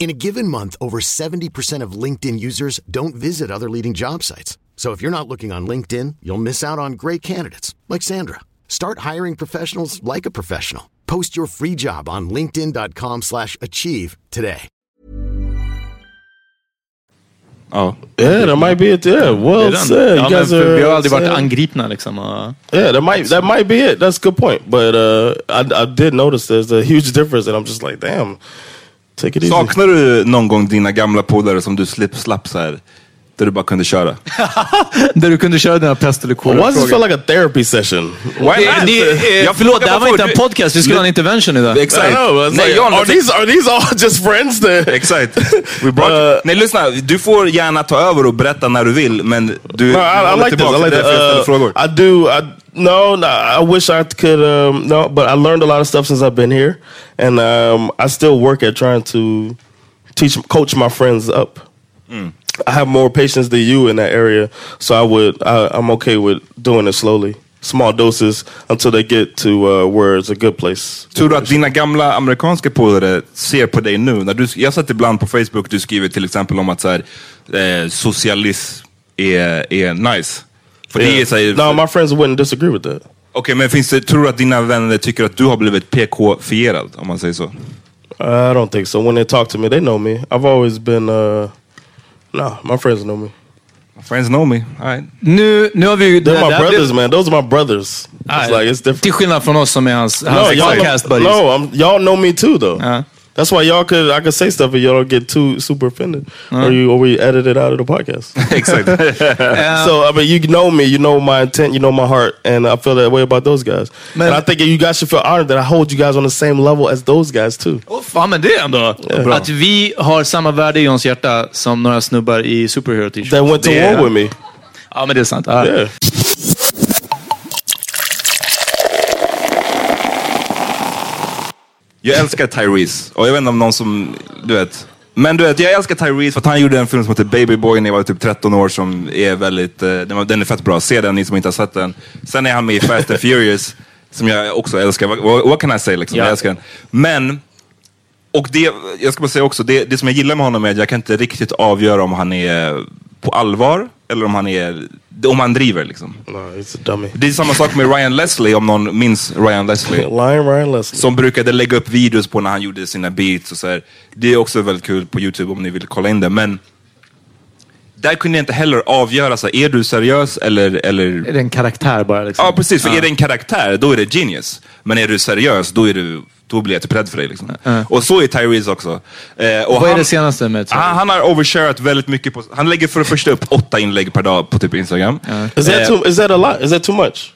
In 0.00 0.08
a 0.08 0.14
given 0.14 0.48
month, 0.48 0.76
over 0.80 0.98
70% 0.98 1.82
of 1.82 1.92
LinkedIn 1.92 2.40
users 2.40 2.80
don't 2.90 3.14
visit 3.14 3.50
other 3.50 3.68
leading 3.68 3.92
job 3.92 4.22
sites. 4.22 4.56
So 4.74 4.92
if 4.92 5.02
you're 5.02 5.10
not 5.10 5.28
looking 5.28 5.52
on 5.52 5.66
LinkedIn, 5.66 6.16
you'll 6.22 6.38
miss 6.38 6.64
out 6.64 6.78
on 6.78 6.92
great 6.94 7.20
candidates 7.20 7.74
like 7.86 8.00
Sandra. 8.00 8.40
Start 8.66 9.00
hiring 9.00 9.36
professionals 9.36 10.02
like 10.02 10.24
a 10.24 10.30
professional. 10.30 10.84
Post 11.06 11.36
your 11.36 11.46
free 11.46 11.74
job 11.74 12.08
on 12.08 12.30
linkedin.com/achieve 12.30 13.22
slash 13.22 13.56
achieve 13.60 14.16
today. 14.30 14.68
Ja. 17.72 17.94
Yeah, 18.18 18.46
that 18.46 18.56
might 18.56 18.78
be 18.78 18.92
it. 18.92 19.04
Yeah, 19.04 19.30
well 19.30 19.70
Det 19.70 19.76
said. 19.76 20.18
You 20.18 20.30
guys 20.30 20.52
are. 20.52 20.76
vi 20.76 20.82
har 20.82 20.90
aldrig 20.94 21.10
varit 21.12 21.28
angripna. 21.28 21.88
Liksom. 21.88 22.16
Yeah, 22.72 22.92
that 22.92 23.02
might 23.02 23.28
that 23.28 23.44
might 23.44 23.68
be 23.68 23.80
it. 23.80 23.98
That's 23.98 24.16
a 24.16 24.20
good 24.20 24.36
point. 24.36 24.62
But 24.70 24.94
uh, 24.94 25.34
I, 25.48 25.82
I 25.82 25.84
did 25.84 26.14
notice 26.14 26.46
there's 26.46 26.72
a 26.72 26.82
huge 26.82 27.12
difference, 27.12 27.46
and 27.48 27.56
I'm 27.56 27.64
just 27.64 27.82
like, 27.82 28.00
damn, 28.00 28.38
Saknar 29.48 29.86
du 29.86 30.24
någon 30.24 30.48
gång 30.48 30.68
dina 30.68 30.92
gamla 30.92 31.22
polare 31.22 31.62
som 31.62 31.76
du 31.76 31.86
slip, 31.86 32.16
slapp 32.16 32.48
så 32.48 32.58
här, 32.58 32.78
där 33.40 33.46
du 33.46 33.52
bara 33.52 33.64
kunde 33.64 33.84
köra? 33.84 34.16
Där 35.14 35.30
du 35.30 35.38
kunde 35.38 35.58
köra 35.58 35.78
dina 35.78 35.94
pest 35.94 36.24
eller 36.24 36.34
Why 36.34 36.60
does 36.60 36.84
it 36.84 36.90
feel 36.90 37.00
like 37.00 37.14
a 37.14 37.20
therapy 37.26 37.64
session? 37.64 38.12
Why 38.38 38.44
not? 38.44 38.56
Det, 38.86 39.04
det, 39.04 39.38
eh, 39.38 39.44
Jag 39.44 39.56
förlåt, 39.56 39.80
det 39.80 39.90
här 39.90 39.98
var 40.00 40.08
inte 40.08 40.22
en 40.22 40.36
podcast. 40.36 40.76
Vi 40.76 40.82
skulle 40.82 40.96
ha 40.96 41.02
en 41.02 41.08
intervention 41.08 41.56
idag. 41.56 41.78
I 41.78 41.80
Exakt. 41.80 42.14
know. 42.14 42.52
Nej, 42.52 42.68
like, 42.68 42.80
are 42.80 43.06
these 43.06 43.32
are 43.32 43.46
these 43.46 43.70
all 43.70 43.82
just 43.98 44.24
friends? 44.24 44.64
Exakt. 44.86 45.38
We 45.82 45.92
brought 45.92 46.12
Uh, 46.12 46.40
Nej 46.44 46.56
lyssna, 46.56 46.90
du 46.90 47.18
får 47.18 47.48
gärna 47.48 47.82
ta 47.82 48.00
över 48.00 48.26
och 48.26 48.34
berätta 48.34 48.68
när 48.68 48.84
du 48.84 48.92
vill, 48.92 49.22
men 49.24 49.58
du 49.74 49.92
No, 49.92 49.98
I, 49.98 50.02
håller 50.02 50.46
I 50.46 50.50
like 50.50 50.56
this. 50.56 50.66
I 50.66 50.84
like 50.84 50.96
this. 50.96 51.38
Uh, 51.38 51.44
frågor. 51.44 51.72
I 51.84 51.88
do. 51.88 52.28
I 52.30 52.59
no, 52.74 53.16
no. 53.16 53.26
I 53.26 53.60
wish 53.60 53.90
I 53.90 54.04
could. 54.04 54.42
Um, 54.42 54.86
no, 54.88 55.08
but 55.08 55.28
I 55.28 55.34
learned 55.34 55.62
a 55.62 55.66
lot 55.66 55.80
of 55.80 55.86
stuff 55.86 56.06
since 56.06 56.22
I've 56.22 56.34
been 56.34 56.50
here, 56.50 56.80
and 57.18 57.38
um, 57.40 57.90
I 57.98 58.08
still 58.08 58.40
work 58.40 58.62
at 58.62 58.76
trying 58.76 59.02
to 59.02 59.56
teach, 60.14 60.36
coach 60.48 60.76
my 60.76 60.88
friends 60.88 61.28
up. 61.28 61.58
I 62.66 62.70
have 62.72 62.88
more 62.88 63.10
patience 63.10 63.48
than 63.48 63.60
you 63.60 63.88
in 63.88 63.96
that 63.96 64.12
area, 64.12 64.50
so 64.78 64.94
I 64.94 65.02
would. 65.02 65.42
I, 65.42 65.68
I'm 65.72 65.90
okay 65.92 66.16
with 66.16 66.42
doing 66.62 66.88
it 66.88 66.92
slowly, 66.94 67.34
small 67.60 67.92
doses 67.92 68.44
until 68.68 68.90
they 68.90 69.02
get 69.02 69.36
to 69.38 69.66
uh, 69.66 69.86
where 69.86 70.16
it's 70.18 70.30
a 70.30 70.34
good 70.34 70.56
place. 70.58 71.06
Tror 71.14 71.28
du 71.28 71.36
att 71.36 71.48
dina 71.48 71.68
gamla 71.68 72.12
amerikanska 72.12 72.70
polare 72.70 73.22
ser 73.34 73.66
på 73.66 73.80
dig 73.80 73.98
nu? 73.98 74.24
När 74.24 74.34
du, 74.34 74.46
jag 74.56 74.74
sett 74.74 74.90
ibland 74.90 75.20
på 75.20 75.26
Facebook, 75.26 75.70
du 75.70 75.80
skriver 75.80 76.08
till 76.08 76.24
exempel 76.24 76.58
om 76.58 76.68
att 76.68 76.80
så 76.80 76.88
här, 76.88 77.04
eh, 77.52 77.88
socialism 77.88 78.86
är, 79.16 79.72
är 79.72 79.94
nice. 79.94 80.42
För 80.90 80.98
det 80.98 81.04
är 81.06 81.12
Yeah. 81.14 81.26
så 81.26 81.36
här, 81.36 81.72
no, 81.74 81.82
my 81.82 81.86
friends 81.86 82.12
wouldn't 82.12 82.36
disagree 82.36 82.70
with 82.70 82.88
that. 82.88 83.02
Okej, 83.32 83.54
men 83.54 83.70
finns 83.70 83.88
det, 83.90 84.00
tror 84.00 84.22
du 84.22 84.28
att 84.28 84.38
dina 84.38 84.60
vänner 84.60 84.98
tycker 84.98 85.24
att 85.24 85.36
du 85.36 85.44
har 85.44 85.56
blivit 85.56 85.90
PK-fierad? 85.90 86.90
Om 86.96 87.06
man 87.06 87.18
säger 87.18 87.34
så. 87.34 87.44
I 87.44 88.22
don't 88.54 88.68
think 88.68 88.88
so. 88.88 89.02
When 89.02 89.14
they 89.14 89.24
talk 89.24 89.48
to 89.48 89.58
me, 89.58 89.68
they 89.68 89.80
know 89.80 90.00
me. 90.00 90.10
I've 90.30 90.46
always 90.48 90.78
been. 90.78 91.08
Uh, 91.08 91.48
no, 92.32 92.56
my 92.64 92.78
friends 92.78 93.02
know 93.02 93.16
me. 93.18 93.28
Friends 94.08 94.28
know 94.28 94.44
me. 94.46 94.64
All 94.80 94.86
right. 94.88 95.04
Nu, 95.20 95.70
nu 95.74 95.86
har 95.86 95.96
vi 95.96 96.06
ju... 96.06 96.20
They're 96.20 96.50
my 96.50 96.58
brothers, 96.58 96.92
man. 96.92 97.10
Those 97.10 97.30
are 97.30 97.42
my 97.42 97.48
brothers. 97.48 98.08
It's 98.28 98.48
like 98.50 98.70
it's 98.70 98.78
different. 98.78 99.02
Till 99.02 99.12
skillnad 99.12 99.42
från 99.44 99.56
oss 99.56 99.70
som 99.70 99.86
är 99.86 99.94
hans, 99.94 100.22
No, 100.22 100.30
hans 100.30 100.52
y'all, 100.52 100.76
podcast 100.76 101.04
know, 101.06 101.18
buddies. 101.18 101.70
no, 101.72 101.84
y'all 101.84 101.98
know 101.98 102.18
me 102.18 102.32
too, 102.32 102.58
though. 102.58 102.82
Ja. 102.84 103.04
That's 103.34 103.52
why 103.52 103.62
y'all 103.62 103.84
could 103.84 104.10
I 104.10 104.20
could 104.20 104.34
say 104.34 104.50
stuff 104.50 104.74
and 104.74 104.82
y'all 104.82 104.94
don't 104.94 105.08
get 105.08 105.28
too 105.28 105.60
super 105.60 105.86
offended, 105.86 106.26
or 106.50 106.70
you 106.72 106.90
or 106.90 106.98
we 106.98 107.18
edit 107.18 107.46
it 107.46 107.56
out 107.56 107.72
of 107.72 107.78
the 107.78 107.84
podcast. 107.84 108.34
Exakt. 108.52 108.86
so 109.86 110.04
I 110.04 110.12
mean, 110.12 110.26
you 110.28 110.40
know 110.48 110.70
me, 110.70 110.84
you 110.84 110.98
know 110.98 111.20
my 111.20 111.42
intent, 111.42 111.72
you 111.72 111.78
know 111.78 111.92
my 111.92 112.06
heart, 112.06 112.34
and 112.44 112.66
I 112.66 112.76
feel 112.76 112.94
that 112.96 113.10
way 113.10 113.22
about 113.22 113.44
those 113.44 113.62
guys. 113.62 113.90
Men- 114.14 114.28
and 114.28 114.36
I 114.36 114.40
think 114.40 114.60
you 114.60 114.76
guys 114.78 114.98
should 114.98 115.10
feel 115.10 115.20
honored 115.24 115.48
that 115.48 115.58
I 115.58 115.62
hold 115.62 115.92
you 115.92 115.98
guys 115.98 116.16
on 116.16 116.24
the 116.24 116.30
same 116.30 116.58
level 116.58 116.88
as 116.88 117.02
those 117.04 117.30
guys 117.32 117.56
too. 117.56 117.80
Oh, 117.86 118.02
fan 118.02 118.30
men 118.30 118.40
det 118.40 118.58
ändå 118.58 118.94
Bra. 119.24 119.34
att 119.34 119.48
vi 119.48 119.94
har 119.98 120.24
samma 120.24 120.50
värde 120.50 120.80
i 120.80 120.82
Johns 120.82 121.06
hjärta 121.06 121.48
som 121.52 121.82
några 121.82 122.00
snubbar 122.00 122.40
i 122.46 122.68
superhero 122.68 123.10
t-shirts. 123.10 123.30
That 123.30 123.44
went 123.44 123.62
to 123.62 123.70
Det 123.70 123.96
war 123.96 124.04
with 124.04 124.12
me. 124.14 124.28
Ja 124.94 125.06
men 125.06 125.14
det 125.16 125.20
är 125.20 125.24
sant. 125.24 125.46
Yeah. 125.48 125.88
Jag 132.00 132.18
älskar 132.18 132.46
Tyrese. 132.46 133.10
Och 133.14 133.26
jag 133.26 133.32
vet 133.32 133.38
inte 133.38 133.48
om 133.48 133.58
någon 133.58 133.72
som, 133.72 134.16
du 134.44 134.54
vet. 134.54 134.86
Men 135.14 135.36
du 135.36 135.44
vet, 135.44 135.58
jag 135.60 135.72
älskar 135.72 135.94
Tyrese 135.94 136.32
för 136.32 136.40
att 136.40 136.46
han 136.46 136.60
gjorde 136.60 136.78
en 136.78 136.86
film 136.86 137.04
som 137.04 137.10
heter 137.10 137.24
Baby 137.24 137.56
Boy 137.56 137.80
när 137.80 137.90
jag 137.90 137.96
var 137.96 138.02
typ 138.02 138.20
13 138.20 138.54
år 138.54 138.68
som 138.68 139.10
är 139.12 139.36
väldigt, 139.36 139.82
eh, 139.82 139.88
den, 139.88 140.16
var, 140.16 140.24
den 140.24 140.40
är 140.40 140.44
fett 140.44 140.64
bra. 140.64 140.80
Se 140.80 141.00
den 141.00 141.14
ni 141.14 141.24
som 141.24 141.36
inte 141.36 141.48
har 141.48 141.52
sett 141.52 141.72
den. 141.72 141.94
Sen 142.28 142.46
är 142.46 142.52
han 142.52 142.66
med 142.66 142.74
i 142.74 142.80
Fast 142.80 143.10
and 143.10 143.20
Furious 143.20 143.76
som 144.10 144.28
jag 144.28 144.58
också 144.58 144.80
älskar. 144.80 145.06
Vad 145.06 145.18
what, 145.18 145.46
what 145.46 145.60
can 145.60 145.76
I 145.76 145.78
say 145.78 145.96
liksom? 145.96 146.18
Ja. 146.18 146.24
Jag 146.24 146.30
älskar 146.30 146.48
den. 146.48 146.58
Men, 146.90 147.40
och 148.32 148.48
det, 148.52 148.72
jag 149.00 149.12
ska 149.12 149.20
bara 149.20 149.28
säga 149.28 149.44
också, 149.44 149.62
det, 149.62 149.84
det 149.84 149.98
som 149.98 150.08
jag 150.08 150.16
gillar 150.16 150.34
med 150.34 150.46
honom 150.46 150.64
är 150.64 150.70
att 150.70 150.76
jag 150.76 150.88
kan 150.88 150.98
inte 150.98 151.16
riktigt 151.16 151.52
avgöra 151.52 152.02
om 152.02 152.12
han 152.12 152.32
är 152.32 152.84
på 153.20 153.30
allvar 153.30 153.88
eller 154.08 154.24
om 154.24 154.34
han 154.34 154.46
är, 154.46 154.88
om 155.26 155.40
han 155.40 155.52
driver 155.52 155.84
liksom. 155.84 156.14
No. 156.26 157.06
Det 157.14 157.26
är 157.26 157.32
samma 157.32 157.54
sak 157.54 157.74
med 157.74 157.94
Ryan 157.94 158.16
Leslie, 158.16 158.54
om 158.54 158.66
någon 158.66 158.98
minns 158.98 159.32
Ryan 159.36 159.66
Leslie. 159.66 160.00
Lion 160.08 160.46
Ryan 160.46 160.72
Leslie. 160.72 161.00
Som 161.00 161.16
brukade 161.16 161.52
lägga 161.52 161.76
upp 161.76 161.88
videos 161.88 162.26
på 162.26 162.40
när 162.40 162.50
han 162.50 162.62
gjorde 162.62 162.86
sina 162.86 163.10
beats 163.10 163.52
och 163.52 163.58
så 163.58 163.66
här. 163.68 163.82
Det 164.14 164.32
är 164.32 164.36
också 164.36 164.62
väldigt 164.62 164.84
kul 164.84 165.06
på 165.06 165.20
Youtube 165.20 165.52
om 165.52 165.62
ni 165.62 165.70
vill 165.70 165.86
kolla 165.86 166.08
in 166.08 166.20
det. 166.20 166.28
Men 166.28 166.58
där 168.00 168.14
kunde 168.14 168.38
jag 168.38 168.42
inte 168.42 168.52
heller 168.52 168.82
avgöra, 168.86 169.36
så 169.36 169.48
är 169.52 169.68
du 169.68 169.84
seriös 169.84 170.36
eller... 170.36 170.80
eller... 170.86 171.04
Är 171.28 171.32
det 171.32 171.38
en 171.40 171.50
karaktär 171.50 172.04
bara 172.04 172.22
liksom? 172.24 172.44
Ja 172.44 172.52
precis, 172.52 172.82
för 172.82 172.96
är 172.96 173.00
det 173.00 173.08
en 173.08 173.16
karaktär 173.16 173.76
då 173.76 173.92
är 173.92 173.96
det 173.96 174.14
genius. 174.14 174.60
Men 174.82 174.98
är 174.98 175.08
du 175.08 175.18
seriös 175.18 175.72
då, 175.72 175.88
är 175.88 175.94
du, 175.94 176.22
då 176.46 176.60
blir 176.62 176.74
jag 176.74 176.82
typ 176.82 176.92
rädd 176.94 177.08
för 177.08 177.16
dig. 177.16 177.28
Liksom. 177.28 177.56
Och 177.88 178.04
så 178.04 178.20
är 178.22 178.26
Tyrese 178.26 178.70
också. 178.70 179.00
Eh, 179.36 179.62
och 179.62 179.74
Vad 179.74 179.82
är 179.84 179.88
han- 179.88 179.98
det 179.98 180.04
senaste 180.04 180.48
med 180.48 180.68
Tyrese? 180.68 180.80
han, 180.82 180.96
han 180.96 181.08
har 181.08 181.20
oversharat 181.30 181.80
väldigt 181.80 182.08
mycket. 182.08 182.34
På, 182.34 182.42
han 182.56 182.68
lägger 182.68 182.88
för 182.88 183.00
det 183.00 183.06
första 183.06 183.30
upp 183.30 183.44
åtta 183.48 183.78
inlägg 183.78 184.12
per 184.12 184.22
dag 184.22 184.50
på 184.50 184.58
typ 184.58 184.74
Instagram. 184.74 185.20
Is 185.56 185.66
that 185.66 185.74
Eh, 185.74 185.86
too? 185.86 186.06
Is 186.08 186.16
that 186.16 186.30
a 186.30 186.36
lot? 186.36 186.60
Is 186.64 186.70
that 186.70 186.82
too 186.82 186.94
much? 186.96 187.32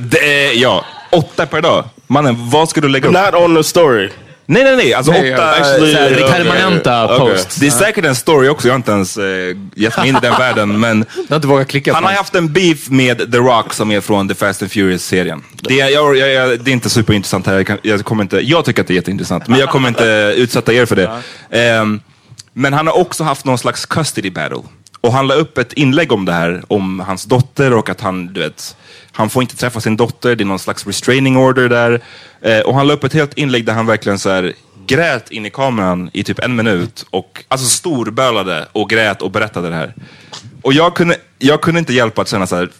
det 0.00 0.46
är, 0.48 0.52
ja, 0.62 0.84
åtta 1.12 1.46
per 1.46 1.60
dag. 1.62 1.84
Mannen, 2.06 2.50
vad 2.50 2.68
ska 2.68 2.80
du 2.80 2.88
lägga 2.88 3.08
upp? 3.08 3.14
Not 3.14 3.34
on 3.42 3.56
the 3.56 3.64
story. 3.64 4.10
Nej, 4.48 4.64
nej, 4.64 4.76
nej. 4.76 4.94
Alltså 4.94 5.12
Nej, 5.12 5.34
åtta... 5.34 5.50
actually, 5.50 5.92
så 5.92 5.98
här, 5.98 6.12
okay. 6.12 6.30
permanenta 6.32 7.04
Okay. 7.04 7.18
posts. 7.18 7.56
Det 7.56 7.66
är 7.66 7.70
säkert 7.70 8.04
en 8.04 8.14
story 8.14 8.48
också, 8.48 8.68
jag 8.68 8.72
har 8.72 8.76
inte 8.76 8.90
ens 8.92 9.16
eh, 9.18 9.56
gett 9.74 9.96
mig 9.96 10.08
in 10.08 10.16
i 10.16 10.18
den 10.22 10.32
världen. 10.38 10.80
Men 10.80 11.04
Jag 11.16 11.24
har 11.28 11.36
inte 11.36 11.48
vågat 11.48 11.68
klicka 11.68 11.92
han 11.94 12.02
på 12.02 12.06
har 12.06 12.12
den. 12.12 12.18
haft 12.18 12.34
en 12.34 12.52
beef 12.52 12.88
med 12.90 13.32
The 13.32 13.38
Rock 13.38 13.72
som 13.74 13.90
är 13.90 14.00
från 14.00 14.28
The 14.28 14.34
Fast 14.34 14.62
and 14.62 14.70
Furious-serien. 14.72 15.42
Det, 15.62 15.80
är- 15.80 15.88
jag, 15.88 16.16
jag, 16.16 16.30
jag, 16.32 16.60
det 16.60 16.70
är 16.70 16.72
inte 16.72 16.90
superintressant 16.90 17.46
här, 17.46 17.54
jag, 17.54 17.66
kan, 17.66 17.78
jag, 17.82 18.04
kommer 18.04 18.22
inte, 18.22 18.36
jag 18.40 18.64
tycker 18.64 18.80
att 18.82 18.88
det 18.88 18.92
är 18.94 18.96
jätteintressant, 18.96 19.48
men 19.48 19.58
jag 19.60 19.68
kommer 19.68 19.88
inte 19.88 20.04
utsätta 20.36 20.72
er 20.72 20.86
för 20.86 20.96
det. 20.96 21.10
Ehm, 21.50 22.00
men 22.52 22.72
han 22.72 22.86
har 22.86 22.98
också 22.98 23.24
haft 23.24 23.44
någon 23.44 23.58
slags 23.58 23.86
custody 23.86 24.30
battle. 24.30 24.58
Och 25.06 25.12
han 25.12 25.26
la 25.26 25.34
upp 25.34 25.58
ett 25.58 25.72
inlägg 25.72 26.12
om 26.12 26.24
det 26.24 26.32
här, 26.32 26.62
om 26.68 27.00
hans 27.00 27.24
dotter 27.24 27.72
och 27.72 27.88
att 27.88 28.00
han, 28.00 28.26
du 28.26 28.40
vet, 28.40 28.76
han 29.12 29.30
får 29.30 29.42
inte 29.42 29.56
träffa 29.56 29.80
sin 29.80 29.96
dotter, 29.96 30.36
det 30.36 30.44
är 30.44 30.46
någon 30.46 30.58
slags 30.58 30.86
restraining 30.86 31.36
order 31.36 31.68
där. 31.68 32.00
Eh, 32.40 32.60
och 32.60 32.74
han 32.74 32.86
la 32.86 32.94
upp 32.94 33.04
ett 33.04 33.12
helt 33.12 33.38
inlägg 33.38 33.64
där 33.64 33.72
han 33.72 33.86
verkligen 33.86 34.18
så 34.18 34.30
här 34.30 34.52
grät 34.86 35.30
in 35.30 35.46
i 35.46 35.50
kameran 35.50 36.10
i 36.12 36.24
typ 36.24 36.38
en 36.38 36.56
minut 36.56 37.06
och 37.10 37.44
alltså 37.48 37.66
storbölade 37.66 38.68
och 38.72 38.90
grät 38.90 39.22
och 39.22 39.30
berättade 39.30 39.68
det 39.68 39.74
här. 39.74 39.94
Och 40.62 40.72
jag 40.72 40.96
kunde, 40.96 41.16
jag 41.38 41.60
kunde 41.60 41.80
inte 41.80 41.94
hjälpa 41.94 42.22
att 42.22 42.28
känna 42.28 42.46
så 42.46 42.56
här, 42.56 42.70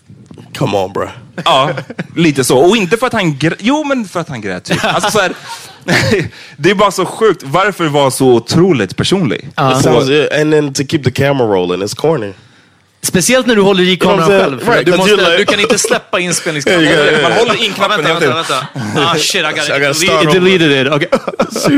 Come 0.59 0.79
on, 0.79 0.93
bro. 0.93 1.09
Ja, 1.45 1.71
lite 2.17 2.45
så. 2.45 2.59
Och 2.59 2.77
inte 2.77 2.97
för 2.97 3.07
att 3.07 3.13
han 3.13 3.39
grät. 3.39 3.59
Jo, 3.61 3.85
men 3.85 4.05
för 4.09 4.21
att 4.21 4.29
han 4.29 4.41
grät. 4.41 4.65
Typ. 4.65 4.85
Alltså, 4.85 5.11
så 5.11 5.19
här, 5.21 5.33
det 6.57 6.71
är 6.71 6.75
bara 6.75 6.91
så 6.91 7.07
sjukt. 7.07 7.43
Varför 7.43 7.89
vara 7.89 8.11
så 8.11 8.27
otroligt 8.35 8.97
personlig? 8.97 9.39
It 9.45 9.83
sounds, 9.83 10.11
and 10.41 10.53
then 10.53 10.73
to 10.75 10.83
keep 10.89 11.03
the 11.03 11.11
camera 11.11 11.47
rolling, 11.47 11.83
it's 11.83 11.97
corny. 11.97 12.33
Speciellt 13.07 13.47
när 13.47 13.57
du 13.57 13.63
håller 13.63 13.83
i 13.83 13.97
kameran 13.97 14.29
själv. 14.29 14.69
Right, 14.69 14.87
du, 14.87 14.97
måste, 14.97 15.37
du 15.39 15.45
kan 15.45 15.61
inte 15.61 15.79
släppa 15.79 16.21
inspelningsknappen. 16.21 16.83
Yeah, 16.83 16.95
yeah, 16.97 17.13
yeah, 17.13 17.23
Man 17.23 17.33
håller 17.39 17.65
in 17.65 17.73
knappen 17.73 18.05
vänta, 18.05 18.35
vänta. 18.35 18.67
Ah 18.97 19.15
shit, 19.19 19.35
I 19.35 19.43
got 19.43 19.69
I 19.69 19.73
gotta 19.73 19.91
it. 19.91 19.97
start 19.97 20.25
It 20.25 20.33
deleted 20.33 20.87
it. 20.87 20.93
Okay. 20.93 21.09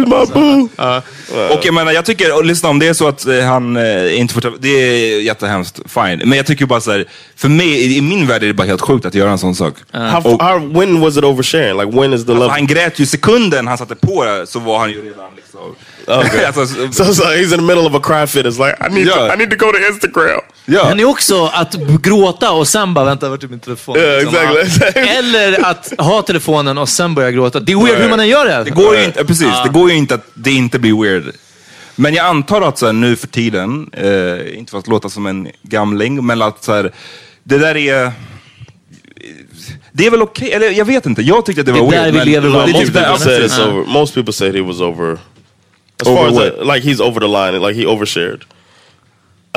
Boo. 0.35 0.69
Och 1.55 1.65
jag 1.67 1.75
menar, 1.75 1.93
jag 1.93 2.05
tycker, 2.05 2.35
och 2.37 2.45
lyssna 2.45 2.69
om 2.69 2.79
det 2.79 2.89
är 2.89 2.93
så 2.93 3.09
att 3.09 3.27
eh, 3.27 3.41
han 3.41 3.77
eh, 3.77 4.19
inte 4.21 4.35
får 4.35 4.41
träffa, 4.41 4.57
det 4.61 4.69
är 4.69 5.21
jättehemskt, 5.21 5.81
fine. 5.87 6.19
Men 6.25 6.33
jag 6.33 6.47
tycker 6.47 6.67
bara 6.67 6.81
så 6.81 6.91
här, 6.93 7.05
för 7.37 7.49
mig, 7.49 7.69
i- 7.69 7.97
i 7.97 8.01
min 8.01 8.27
värld 8.27 8.43
är 8.43 8.47
det 8.47 8.55
bara 8.55 8.67
helt 8.67 8.81
sjukt 8.81 9.07
att 9.07 9.15
göra 9.15 9.31
en 9.31 9.39
sån 9.39 9.55
sak. 9.55 9.75
How, 9.93 10.33
Och, 10.35 10.43
how, 10.43 10.59
when 10.81 11.01
was 11.01 11.17
it 11.17 11.25
oversharing? 11.25 11.79
Like 11.81 12.01
when 12.01 12.13
is 12.15 12.25
the 12.25 12.33
alltså, 12.33 12.33
level? 12.35 12.51
han 12.51 12.67
grät 12.67 12.99
ju 12.99 13.07
sekunden 13.07 13.67
han 13.67 13.79
satte 13.79 13.95
på 13.95 14.25
det, 14.25 14.47
så 14.47 14.59
var 14.59 14.79
han 14.79 14.91
ju 14.91 14.97
redan 15.05 15.31
liksom... 15.37 15.61
Okay. 16.27 16.45
alltså, 16.47 16.67
So 16.93 17.05
like 17.05 17.39
he's 17.41 17.53
in 17.53 17.59
the 17.59 17.63
middle 17.75 17.87
of 17.87 17.95
a 17.95 18.01
cry 18.03 18.27
fit. 18.27 18.47
It's 18.47 18.59
like 18.67 18.77
I 18.81 18.89
need 18.95 19.07
to, 19.09 19.19
Yeah. 19.21 19.35
I 19.35 19.37
need 19.37 19.51
to 19.51 19.57
go 19.67 19.73
to 19.73 19.79
Instagram. 19.93 20.41
ja. 20.67 20.85
Men 20.89 20.97
det 20.97 21.03
är 21.03 21.09
också 21.09 21.45
att 21.55 21.75
gråta 22.03 22.51
och 22.53 22.69
sen 22.69 22.95
bara, 22.95 23.05
vänta, 23.05 23.29
vart 23.29 23.45
är 23.45 23.49
min 23.49 23.61
telefon? 23.61 23.97
Yeah, 23.97 24.19
Liksom, 24.21 24.57
exactly. 24.63 25.03
Eller 25.19 25.65
att 25.71 25.93
ha 25.99 26.23
telefonen 26.23 26.79
och 26.79 26.89
sen 26.89 27.15
börja 27.15 27.31
gråta. 27.31 27.61
Det 27.61 27.73
är 27.73 27.85
weird 27.85 27.99
hur 27.99 28.09
man 28.09 28.21
än 28.21 28.29
gör 28.29 28.45
det. 28.47 28.65
Det 28.65 28.71
går 28.71 28.97
ju 28.97 29.05
inte, 29.05 29.25
precis, 29.25 29.49
det 29.65 29.71
går 29.73 29.91
ju 29.91 29.97
inte 29.97 30.15
att 30.15 30.27
det 30.35 30.51
inte 30.51 30.79
blir 30.79 31.03
weird. 31.03 31.25
Men 31.97 32.15
jag 32.15 32.27
antar 32.27 32.61
att 32.63 32.79
så 32.79 32.87
här, 32.87 32.93
nu 32.93 33.17
för 33.17 33.27
tiden, 33.27 33.91
eh, 33.93 34.59
inte 34.59 34.71
för 34.71 34.79
att 34.79 34.87
låta 34.89 35.09
som 35.09 35.27
en 35.27 35.49
gamling, 35.63 36.27
men 36.27 36.43
att 36.43 36.65
så 36.65 36.73
här, 36.75 36.93
det 37.45 37.59
där 37.59 37.77
är... 37.77 38.13
Det 39.93 40.07
är 40.07 40.11
väl 40.11 40.23
okej, 40.23 40.53
eller 40.53 40.71
jag 40.71 40.85
vet 40.85 41.07
inte. 41.07 41.23
Jag 41.23 41.47
tyckte 41.47 41.61
att 41.61 41.67
det 41.67 41.73
Det 41.73 41.81
var 41.81 41.91
där 41.91 42.03
weird. 42.03 42.13
vi 42.13 42.19
men- 42.19 42.29
lever 42.29 42.49
det 42.49 42.55
är 42.73 42.73
most 42.73 42.93
där- 42.93 43.49
people 43.49 43.65
over. 43.73 43.93
Most 43.93 44.15
people 44.15 44.33
said 44.33 44.55
he 44.55 44.63
was 44.63 44.81
over. 44.81 45.19
As 46.03 46.09
Over 46.09 46.17
far 46.19 46.29
as 46.29 46.35
what? 46.35 46.57
that, 46.59 46.67
like 46.67 46.89
he's 46.89 47.01
over 47.01 47.21
the 47.21 47.27
line, 47.27 47.61
like 47.69 47.81
he 47.81 47.87
overshared. 47.87 48.43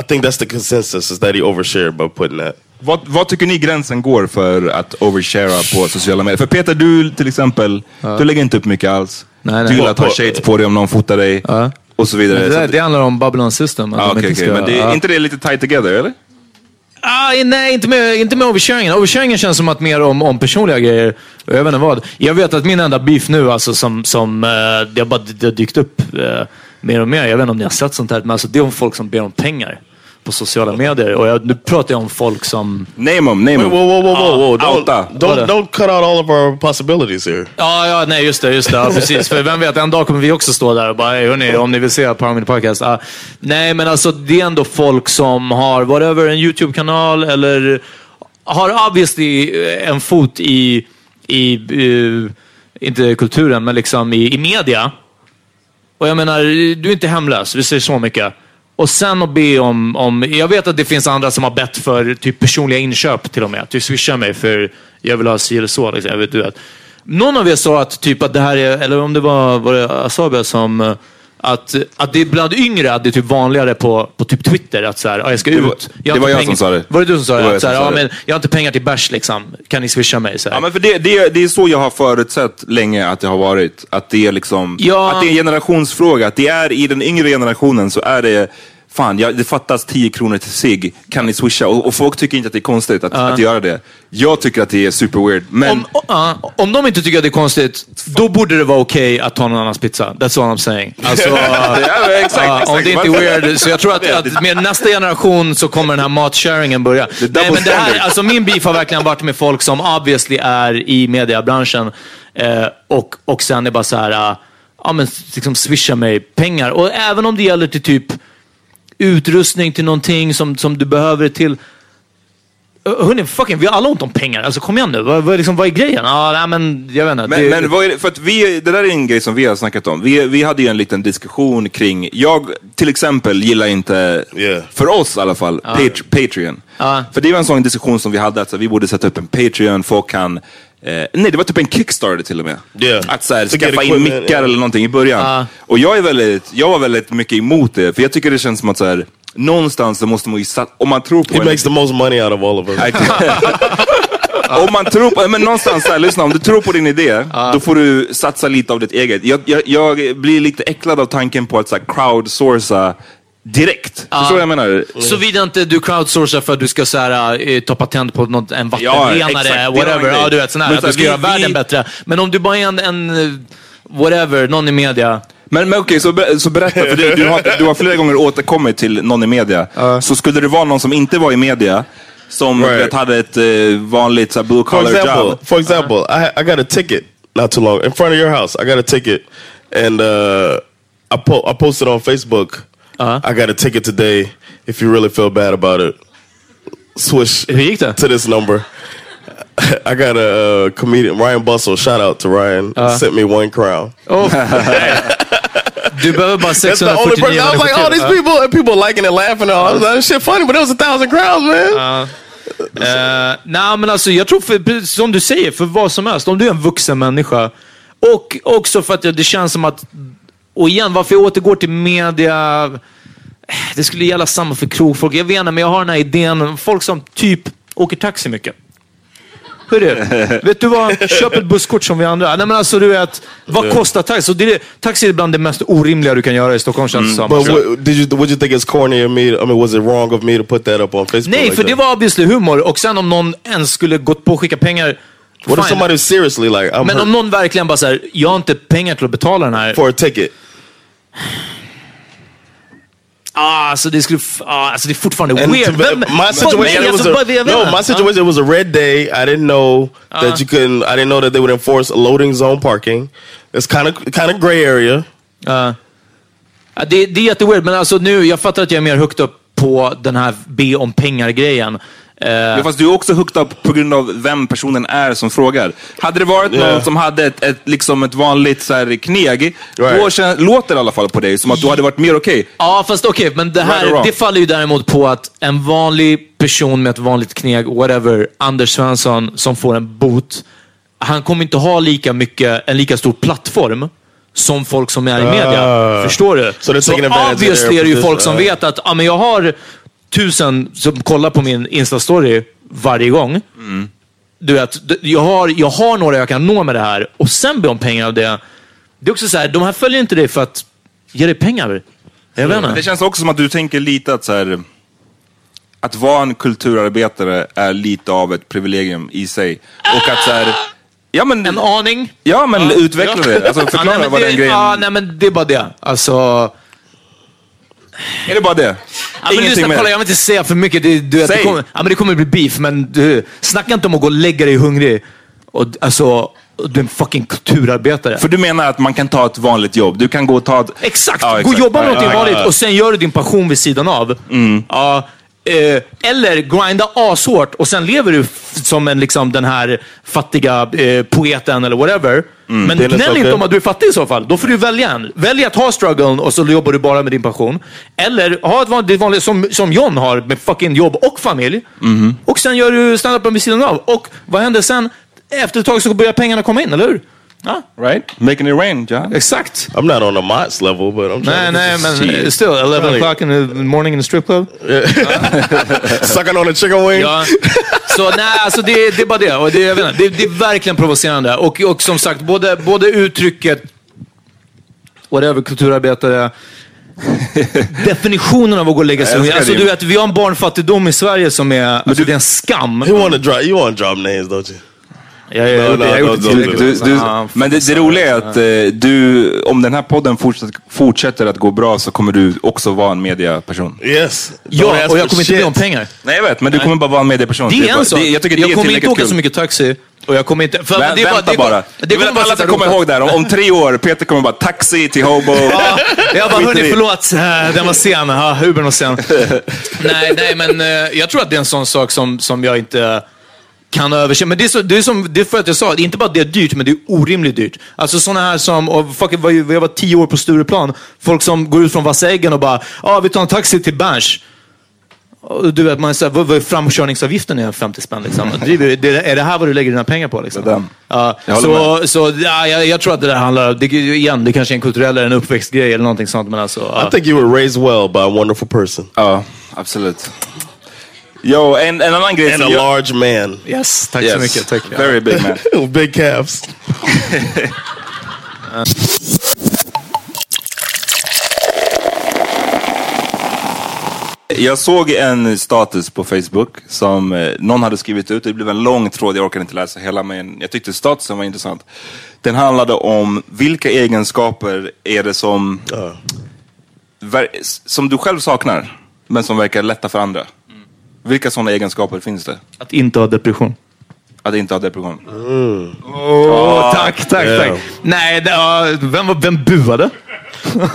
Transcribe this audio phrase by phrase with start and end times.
[0.00, 2.56] I think that's the consensus is that he overshared by putting that.
[2.78, 6.36] Vad, vad tycker ni gränsen går för att overshara på sociala medier?
[6.36, 7.82] För Peter, du till exempel,
[8.18, 9.26] du lägger inte upp mycket alls.
[9.42, 9.64] Nej, nej.
[9.68, 11.42] Du gillar att ha shades på dig om någon fotar dig.
[11.48, 11.70] Ja.
[11.96, 12.38] Och så vidare.
[12.38, 13.94] Det, där, det handlar om Babylon System.
[13.94, 14.94] Att Ah, de okej, inte ska- Men det, är ja.
[14.94, 16.12] inte det lite tight together, eller?
[17.04, 18.94] Ah, nej, inte med, inte med overkörningen.
[18.94, 21.14] Oversharingen känns som att mer om, om personliga grejer.
[21.44, 22.04] Jag vet inte vad.
[22.18, 24.50] Jag vet att min enda beef nu, alltså som, som eh,
[24.94, 26.46] det har bara det har dykt upp eh,
[26.80, 27.26] mer och mer.
[27.26, 28.94] Jag vet inte om ni har sett sånt här, men alltså, det är om folk
[28.94, 29.80] som ber om pengar
[30.24, 31.14] på sociala medier.
[31.14, 32.86] Och jag, nu pratar jag om folk som...
[32.96, 33.70] Name them, name them.
[33.70, 34.56] whoa, whoa, whoa, whoa, whoa!
[34.56, 34.84] Don't,
[35.18, 37.46] don't, don't cut out all of our possibilities here.
[37.56, 38.54] Ja, ja, nej, just det.
[38.54, 39.28] Just det ja, precis.
[39.28, 41.72] För vem vet, en dag kommer vi också stå där och bara, "Hey, hörni, om
[41.72, 42.82] ni vill se Mini Podcast.
[42.82, 42.98] Ah,
[43.40, 47.80] nej, men alltså det är ändå folk som har, whatever, en YouTube-kanal eller
[48.44, 50.86] har obviously eh, en fot i,
[51.26, 52.30] i eh,
[52.88, 54.92] inte kulturen, men liksom i, i media.
[55.98, 56.38] Och jag menar,
[56.74, 58.34] du är inte hemlös, vi säger så mycket.
[58.76, 61.76] Och sen att be om, om, jag vet att det finns andra som har bett
[61.76, 63.68] för typ personliga inköp till och med.
[63.68, 65.90] Typ swisha mig för jag vill ha si eller så.
[65.90, 66.10] Liksom.
[66.10, 66.58] Jag vet, du vet.
[67.04, 69.74] Någon av er sa att, typ att det här är, eller om det var, var
[69.74, 70.94] det Asabia som, eh,
[71.44, 74.82] att, att det är bland yngre att det är typ vanligare på, på typ Twitter
[74.82, 75.62] att så här, ah, jag ska Det ut.
[75.62, 76.84] var- har det inte var jag pengar- som sa det.
[76.88, 77.46] Var det du som sa Det det?
[77.48, 77.90] jag Att, så här, det.
[77.96, 79.42] men, jag har inte pengar till bärs liksom.
[79.68, 80.38] Kan ni swisha mig?
[80.38, 80.56] Så här.
[80.56, 83.38] Ja, men för det, det, det är så jag har förutsett länge att det har
[83.38, 83.84] varit.
[83.90, 85.12] Att det är liksom, Ja.
[85.12, 86.26] att det är en generationsfråga.
[86.26, 88.50] Att det är i den yngre generationen så är det
[88.92, 90.92] fan jag, det fattas 10 kronor till sig.
[91.08, 91.66] kan ni swisha?
[91.66, 93.80] Och, och folk tycker inte att det är konstigt att, att göra det.
[94.10, 95.44] Jag tycker att det är super weird.
[95.50, 98.78] Men Om, ja, om de inte tycker att det är konstigt, då borde det vara
[98.78, 100.14] okej att ta någon annans pizza.
[100.18, 100.94] That's all I'm saying.
[101.02, 101.28] Alltså,
[101.86, 103.58] Ja, exakt, om det inte är weird.
[103.58, 107.08] Så jag tror att, att med nästa generation så kommer den här matsharingen börja.
[107.20, 110.88] Nej, men det här, alltså min beef har verkligen varit med folk som obviously är
[110.88, 111.92] i mediebranschen
[112.34, 114.36] eh, och, och sen är bara så här, eh,
[114.84, 116.70] ja men liksom swisha mig pengar.
[116.70, 118.04] Och även om det gäller till typ
[119.02, 121.56] utrustning till någonting som, som du behöver till.
[122.88, 124.42] Uh, Hörni, fucking, vi har alla ont om pengar.
[124.42, 125.02] Alltså kom igen nu.
[125.02, 126.06] Vad, vad, liksom, vad är grejen?
[126.06, 127.28] Ah, nej, men jag vet inte.
[127.28, 129.34] Men, det, men vad är det, för att vi, det där är en grej som
[129.34, 130.00] vi har snackat om.
[130.00, 134.62] Vi, vi hade ju en liten diskussion kring, jag till exempel gillar inte, Yeah.
[134.72, 136.62] för oss i alla fall, Pat- Patreon.
[136.78, 137.04] Ja.
[137.12, 139.18] För det var en sån diskussion som vi hade, att så, vi borde sätta upp
[139.18, 140.40] en Patreon, folk kan
[140.84, 142.56] Eh, nej, det var typ en Kickstarter till och med.
[142.80, 143.04] Yeah.
[143.08, 144.44] Att så här, To get skaffa in equipment, mickar yeah.
[144.44, 145.20] eller någonting i början.
[145.20, 145.46] Ja.
[145.60, 148.60] Och jag, är väldigt, jag var väldigt mycket emot det, för jag tycker det känns
[148.60, 151.40] som att så här, någonstans så måste man ju sat- om man tror på He
[151.40, 152.78] en- makes the most money out of all of us.
[154.48, 157.60] om man tror på, men någonstans här, lyssna, om du tror på din idé, då
[157.60, 159.24] får du satsa lite av ditt eget.
[159.24, 162.94] Jag, jag, jag blir lite äcklad av tanken på att så här, crowdsourca
[163.42, 163.98] direkt.
[164.00, 164.84] Förstår du vad jag menar?
[165.00, 168.52] Såvida inte du crowdsourcar för att du ska så här, eh, ta patent på något,
[168.52, 169.56] en Ja, vattenrenare, exakt.
[169.56, 170.08] En whatever.
[170.12, 171.84] Ja, du vet, sån här, Men att du ska vi- göra världen vi- bättre.
[172.04, 173.32] Men om du bara är en, en eh,
[173.90, 175.20] whatever, någon i media.
[175.52, 178.16] Men, men okej, så, ber- så berätta, för du, du, har, du har flera gånger
[178.16, 179.66] återkommit till någon i media.
[180.00, 181.84] Så skulle det vara någon som inte var i media,
[182.28, 182.80] som Right.
[182.86, 183.44] vet, hade ett eh,
[183.80, 185.38] vanligt så blue For collar example, job.
[185.46, 188.62] for example, I I got a ticket not too long in front of your house.
[188.62, 189.22] I got a ticket,
[189.86, 190.06] and uh,
[191.14, 192.48] I po- I posted on Facebook.
[192.98, 194.30] I got a ticket today.
[194.66, 195.94] If you really feel bad about it,
[196.96, 198.64] swish to this number.
[199.86, 201.76] I got a uh, comedian Ryan Bustle.
[201.76, 202.72] Shout out to Ryan.
[202.98, 203.92] Sent me one crown.
[204.08, 204.28] Oh,
[206.02, 207.38] du behöver bara That's the only 649 person.
[207.38, 209.50] I was like, all these people and people liking it, laughing.
[209.50, 209.68] And all.
[209.70, 212.08] I was like, this shit funny, but it was a thousand crowns, man.
[212.76, 216.28] Uh, nej, men alltså jag tror, för, som du säger, för vad som helst.
[216.28, 217.50] Om du är en vuxen människa.
[218.14, 219.84] Och också för att det känns som att,
[220.54, 222.64] och igen, varför jag återgår till media.
[223.48, 225.14] eh, Det skulle gälla samma för krogfolk.
[225.14, 226.56] Jag vet inte, men jag har den här idén.
[226.56, 227.40] Folk som typ
[227.74, 228.54] åker taxi mycket.
[229.72, 231.10] Hörru, vet du vad?
[231.10, 232.36] Köp ett busskort som vi andra.
[232.36, 234.22] Nej, men alltså, du vet, vad kostar taxi?
[234.22, 237.10] Så det är, taxi är bland det mest orimliga du kan göra i Stockholm känns
[237.10, 237.28] det som.
[237.30, 238.06] But what, did you?
[238.16, 239.22] Would you think it's corny of me?
[239.22, 241.26] I mean, was it wrong of me to put that up on Facebook?
[241.26, 241.70] Nej, like för that?
[241.70, 242.68] det var obviously humor.
[242.68, 244.98] Och sen om någon ens skulle gått på och skicka pengar.
[245.46, 245.68] What if fine.
[245.68, 246.70] somebody seriously like?
[246.70, 249.44] I'm Men hurt om någon verkligen bara såhär, jag har inte pengar till att betala
[249.44, 249.74] den här.
[249.74, 250.30] for a ticket.
[253.34, 255.68] Ah, alltså det skulle, ah, alltså det är fortfarande And weird.
[255.68, 258.66] to- Vem- my situation, it was alltså, a, no, my situation it was a red
[258.66, 259.02] day.
[259.02, 260.82] I didn't know that you couldn't.
[260.84, 263.08] I didn't know that they would enforce loading zone parking.
[263.52, 265.04] It's kind of kind of gray area.
[265.40, 265.74] Ja.
[266.74, 269.20] Ja, det, det är jätteweird, men alltså nu, jag fattar att jag är mer högt
[269.20, 271.78] upp på den här be om pengar-grejen.
[272.26, 275.30] Eh, Ja, fast du är också hooked up på grund av vem personen är som
[275.30, 275.72] frågar.
[276.00, 276.72] Hade det varit Yeah.
[276.72, 280.12] någon som hade ett, ett, liksom ett vanligt så här, kneg, då Right.
[280.12, 282.48] kän, låter det i alla fall på dig som att du hade varit mer okej.
[282.58, 284.02] Ja, fast okej, men det Right här wrong?
[284.06, 288.70] det faller ju däremot på att en vanlig person med ett vanligt kneg, whatever, Anders
[288.70, 290.44] Svensson, som får en bot,
[290.98, 293.88] han kommer inte ha lika mycket, en lika stor plattform
[294.34, 295.62] som folk som är i media.
[295.64, 296.02] Ah.
[296.02, 296.52] Förstår du?
[296.60, 296.72] Så
[297.06, 298.38] of obviously är det ju folk som Ah.
[298.38, 299.52] vet att ah, men jag har
[300.14, 303.40] tusen som kollar på min Insta-story varje gång.
[304.38, 307.60] Du vet, jag har, jag har några jag kan nå med det här och sen
[307.60, 308.38] be om pengar av det.
[308.98, 310.64] Det är också så här, de här följer inte dig för att
[311.12, 311.82] ge dig pengar.
[312.34, 312.74] Jag vet inte.
[312.74, 314.60] Det känns också som att du tänker lite att så här,
[315.80, 319.60] att vara en kulturarbetare är lite av ett privilegium i sig.
[319.96, 320.54] Och att så här,
[321.12, 322.12] ja men, En aning.
[322.22, 323.46] ja, men utveckla det.
[323.46, 324.52] Alltså, Ja, förklara nej, men vad det, den grejen...
[324.52, 325.66] Ja, nej, men det är bara det.
[325.80, 326.50] Alltså...
[328.28, 328.76] Är det bara det?
[329.22, 329.76] Ja, men lyssna, mer?
[329.76, 330.82] kolla, jag vill inte säga för mycket.
[330.82, 331.44] Det, du vet, det, Säg.
[331.44, 334.12] kommer, ja, men det kommer bli beef, men du, snacka inte om att gå och
[334.12, 335.04] lägga dig hungrig.
[335.52, 338.18] Och, alltså, du är en fucking kulturarbetare.
[338.18, 339.98] För du menar att man kan ta ett vanligt jobb?
[339.98, 340.70] Du kan gå och ta ett...
[340.80, 341.22] Exakt!
[341.22, 343.88] Ja, Gå och jobba med någonting vanligt och sen gör du din passion vid sidan
[343.88, 344.18] av.
[344.68, 345.08] Ja,
[345.44, 348.24] eh, eller grinda ashårt och sen lever du
[348.62, 352.24] som en, liksom, den här fattiga eh, poeten eller whatever.
[352.46, 354.28] Men Det är gnäll inte om att du är fattig i så fall.
[354.28, 355.12] Då får du välja en.
[355.14, 357.58] Välj att ha strugglen och så jobbar du bara med din passion.
[357.96, 361.60] Eller ha ett vanligt, vanligt som, som John har med fucking jobb och familj.
[362.24, 363.76] Och sen gör du standupen vid sidan av.
[363.76, 364.88] Och vad händer sen?
[365.30, 367.00] Efter ett tag så börjar pengarna komma in, eller hur?
[367.44, 368.20] Ja, Right?
[368.20, 369.12] Making it rain, John.
[369.12, 369.68] exakt.
[369.74, 372.54] I'm not on the Mott's level, but I'm Nej, trying nej, to men eh, still,
[372.54, 374.46] 11 o'clock in the morning in a strip club.
[376.02, 377.00] sucking on a chicken wing.
[377.00, 377.24] Ja.
[377.96, 379.36] Så nej, alltså det, det är bara det.
[379.36, 381.36] Och det, jag vet inte, det, det är verkligen provocerande.
[381.36, 383.62] Och, och som sagt, både, både uttrycket,
[385.10, 386.30] whatever, kulturarbetare,
[387.84, 389.32] definitionen av att gå och lägga sig.
[389.32, 392.20] Alltså, du vet, vi har en barnfattigdom i Sverige som är, alltså, det är en
[392.20, 392.84] skam.
[392.88, 393.42] You want to drop?
[393.42, 394.58] You want to drop names, don't you?
[395.34, 395.42] Jag
[395.78, 396.58] har gjort det tillräckligt.
[396.84, 397.00] Du, du,
[397.32, 401.36] men det, det roliga är att eh, du, om den här podden fortsätter, fortsätter att
[401.36, 403.78] gå bra så kommer du också vara en mediaperson.
[403.82, 404.32] Yes.
[404.48, 405.86] Ja, och jag kommer inte be om pengar.
[406.02, 407.50] Nej jag vet, men du kommer bara vara en medieperson.
[407.50, 407.98] Det är en sak.
[408.00, 409.08] det- Jag tycker det är kommer inte åka kul.
[409.08, 409.76] så mycket taxi
[410.06, 410.64] och jag kommer inte...
[410.64, 411.62] För Men, det är vänta det bara.
[411.78, 413.00] jag vill att alla ska komma ihåg det här.
[413.00, 415.32] Om, om tre år, Peter kommer bara taxi till Hobo.
[415.50, 415.78] Ja,
[416.14, 418.08] jag bara, hörni förlåt, Eh, den var sen.
[418.08, 418.96] Ja, Ubern var sen.
[419.84, 420.66] nej, nej, men eh,
[420.98, 423.02] jag tror att det är en sån sak som, som jag inte
[423.72, 424.26] kan överse.
[424.26, 425.84] Men det är, så, det är som, det är för att jag sa, det är
[425.84, 427.58] inte bara det är dyrt, men det är orimligt dyrt.
[427.76, 431.22] Alltså sådana här som, och fuck, jag var jag var tio år på Stureplan, folk
[431.22, 433.74] som går ut från Vassa Äggen och bara, ja ah, vi tar en taxi till
[433.74, 434.18] Berns.
[435.20, 438.30] Och Du vet, man är såhär, vad, vad är framkörningsavgiften är 50 spänn liksom.
[438.46, 440.20] Det, det, är det här vad du lägger dina pengar på?
[440.20, 440.44] Liksom?
[440.44, 440.68] Det den.
[440.88, 444.32] Ja, Jag så så ja, jag, jag tror att det där handlar, det, igen, det
[444.32, 446.28] kanske är en kulturell eller en uppväxtgrej eller någonting sånt.
[446.28, 446.88] Men alltså, ja.
[446.88, 448.88] I think you were raised well by a wonderful person.
[448.94, 450.10] Ja, absolut.
[451.22, 452.34] Jo, en, en annan grej.
[452.34, 453.40] And a jag- large man.
[453.46, 454.48] Yes, tack Yes, så mycket.
[454.48, 454.62] Tack.
[454.78, 455.68] Very big man.
[455.72, 456.42] Big calves.
[464.36, 468.24] Jag såg en status på Facebook som eh, någon hade skrivit ut.
[468.24, 471.24] Det blev en lång tråd, jag orkade inte läsa hela men jag tyckte statusen var
[471.24, 471.64] intressant.
[472.20, 475.60] Den handlade om vilka egenskaper är det som,
[477.66, 480.26] som du själv saknar men som verkar lätta för andra.
[481.04, 482.38] Vilka sådana egenskaper finns det?
[482.58, 483.54] Att inte ha depression.
[484.22, 484.98] Att inte ha depression.
[485.94, 487.60] Åh, tack, tack, tack.
[487.82, 489.90] Nej, det, ja, vem, var- vem buade?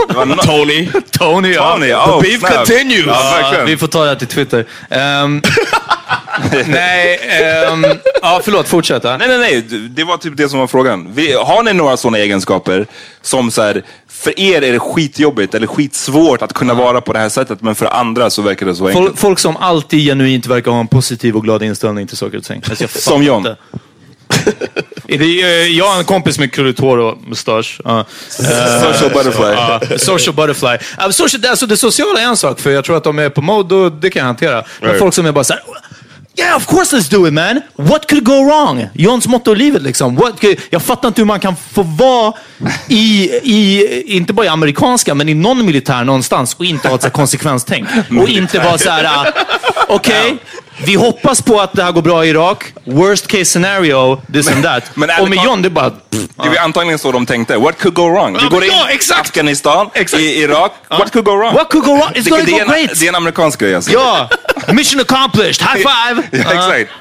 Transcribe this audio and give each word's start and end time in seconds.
Det 0.08 0.14
var 0.16 0.26
Tony. 0.46 0.90
Tony, 1.12 1.54
ja. 1.54 1.74
Tony, 1.74 1.94
oh, 1.94 2.22
beef 2.22 2.40
snap. 2.40 2.52
continues. 2.56 3.06
Ja, 3.08 3.32
Ja, 3.36 3.42
verkligen. 3.42 3.66
vi 3.66 3.78
får 3.78 3.88
ta 3.88 4.04
det 4.04 4.10
här 4.10 4.16
till 4.16 4.28
Twitter. 4.28 4.66
Ehm, 4.90 5.42
nej, 6.68 7.20
ehm, 7.42 7.86
ja, 8.22 8.42
förlåt, 8.44 8.68
fortsätta. 8.68 9.18
Nej, 9.18 9.28
nej, 9.28 9.38
nej. 9.38 9.62
Det 9.90 10.04
var 10.04 10.18
typ 10.18 10.38
det 10.38 10.50
som 10.50 10.60
var 10.60 10.68
frågan. 10.68 11.08
Vi, 11.14 11.34
har 11.34 11.64
ni 11.64 11.74
några 11.74 11.98
sådana 11.98 12.18
egenskaper 12.18 12.86
som 13.22 13.52
så 13.52 13.62
här, 13.62 13.84
för 14.20 14.40
er 14.40 14.62
är 14.64 14.72
det 14.72 14.80
skitjobbigt 14.80 15.56
eller 15.56 15.68
skitsvårt 15.68 16.42
att 16.42 16.54
kunna 16.54 16.74
vara 16.74 17.02
på 17.02 17.14
det 17.14 17.20
här 17.20 17.30
sättet, 17.30 17.62
men 17.62 17.76
för 17.76 17.86
andra 17.86 18.30
så 18.30 18.42
verkar 18.42 18.66
det 18.66 18.76
så 18.76 18.88
enkelt? 18.88 19.06
Folk, 19.08 19.18
folk 19.18 19.40
som 19.40 19.58
alltid 19.58 20.00
genuint 20.06 20.46
verkar 20.48 20.72
ha 20.72 20.80
en 20.80 20.88
positiv 20.88 21.36
och 21.36 21.44
glad 21.44 21.64
inställning 21.64 22.08
till 22.08 22.18
saker 22.18 22.38
och 22.38 22.44
ting. 22.44 22.62
Alltså, 22.70 22.88
Som 23.00 23.24
John. 23.24 23.38
inte. 23.38 23.56
Det 25.08 25.14
är, 25.16 25.46
eh, 25.62 25.68
Jag 25.78 25.86
har 25.86 26.00
en 26.00 26.06
kompis 26.06 26.40
med 26.40 26.52
krulligt 26.54 26.80
hår 26.80 26.98
och 26.98 27.18
mustasch. 27.28 27.82
Ja. 27.84 28.06
Social 28.30 29.10
butterfly. 29.14 29.46
Ja, 29.46 29.82
social 29.98 30.36
butterfly. 30.36 30.78
Ja, 30.98 31.12
social, 31.12 31.46
alltså 31.50 31.66
det 31.66 31.78
sociala 31.78 32.20
är 32.20 32.26
en 32.26 32.38
sak, 32.38 32.60
för 32.60 32.72
jag 32.72 32.86
tror 32.86 32.98
att 32.98 33.04
de 33.04 33.20
är 33.20 33.30
på 33.30 33.42
mode 33.42 33.76
och 33.76 33.92
det 33.92 34.10
kan 34.10 34.20
jag 34.20 34.26
hantera. 34.26 34.64
Men 34.82 34.90
Right. 34.90 35.00
folk 35.00 35.14
som 35.14 35.26
är 35.26 35.32
bara 35.32 35.44
såhär, 35.44 35.62
Yeah, 36.40 36.56
of 36.56 36.68
course 36.68 36.96
let's 36.96 37.10
do 37.10 37.28
it 37.28 37.34
man! 37.34 37.62
What 37.76 38.08
could 38.08 38.24
go 38.24 38.44
wrong? 38.44 38.88
Johns 38.94 39.28
motto 39.28 39.52
i 39.52 39.56
livet 39.56 39.82
liksom. 39.82 40.16
What 40.16 40.40
could, 40.40 40.60
jag 40.70 40.82
fattar 40.82 41.08
inte 41.08 41.22
hur 41.22 41.26
man 41.26 41.40
kan 41.40 41.56
få 41.56 41.84
vara 41.84 42.34
i, 42.88 43.30
i, 43.44 44.04
inte 44.06 44.34
bara 44.34 44.46
i 44.46 44.50
amerikanska, 44.50 45.16
men 45.16 45.30
i 45.30 45.34
någon 45.34 45.66
militär 45.66 46.04
någonstans 46.04 46.56
och 46.56 46.66
inte 46.66 46.88
ha 46.88 46.96
ett 46.96 47.02
så 47.02 47.10
konsekvenstänk. 47.10 47.88
Och 48.22 48.30
inte 48.30 48.60
vara 48.60 48.78
så 48.78 48.90
här, 48.90 49.04
ah, 49.04 49.26
okej, 49.88 50.16
okej, 50.22 50.38
vi 50.86 50.96
hoppas 50.96 51.42
på 51.42 51.60
att 51.62 51.74
det 51.74 51.84
här 51.84 51.92
går 51.92 52.02
bra 52.02 52.26
i 52.26 52.30
Irak. 52.30 52.74
Worst 52.86 53.28
case 53.28 53.46
scenario, 53.46 54.22
this 54.34 54.48
and 54.52 54.64
that. 54.64 54.84
men 54.96 55.10
och 55.22 55.30
med 55.30 55.40
John, 55.46 55.62
det 55.62 55.70
bara... 55.70 55.92
Det 56.10 56.58
är 56.58 56.62
antagligen 56.62 57.00
så 57.00 57.12
de 57.12 57.26
tänkte. 57.26 57.58
What 57.58 57.80
could 57.80 57.96
go 57.96 58.10
wrong? 58.10 58.38
Vi 58.42 58.48
går 58.48 58.64
in 58.64 58.70
ja, 58.72 58.90
exakt. 58.90 59.20
Afghanistan, 59.30 59.90
Exakt. 59.94 60.24
i 60.24 60.42
Irak. 60.42 60.72
What 60.90 61.12
could 61.12 61.26
go 61.26 61.32
wrong? 61.36 61.54
What 61.56 61.70
could 61.70 61.86
go 61.86 61.92
wrong? 61.96 62.12
It's 62.16 62.24
Det- 62.24 62.30
gonna 62.30 62.44
go 62.44 62.72
great. 62.72 63.00
det 63.00 63.06
är 63.06 63.10
en 63.10 63.16
amerikansk 63.16 63.60
grej 63.60 63.76
alltså. 63.76 63.92
Ja! 63.92 64.30
Mission 64.74 65.02
accomplished! 65.02 65.62
High 65.68 65.78
five! 65.78 66.24
Ja, 66.44 66.54
exakt. 66.54 66.92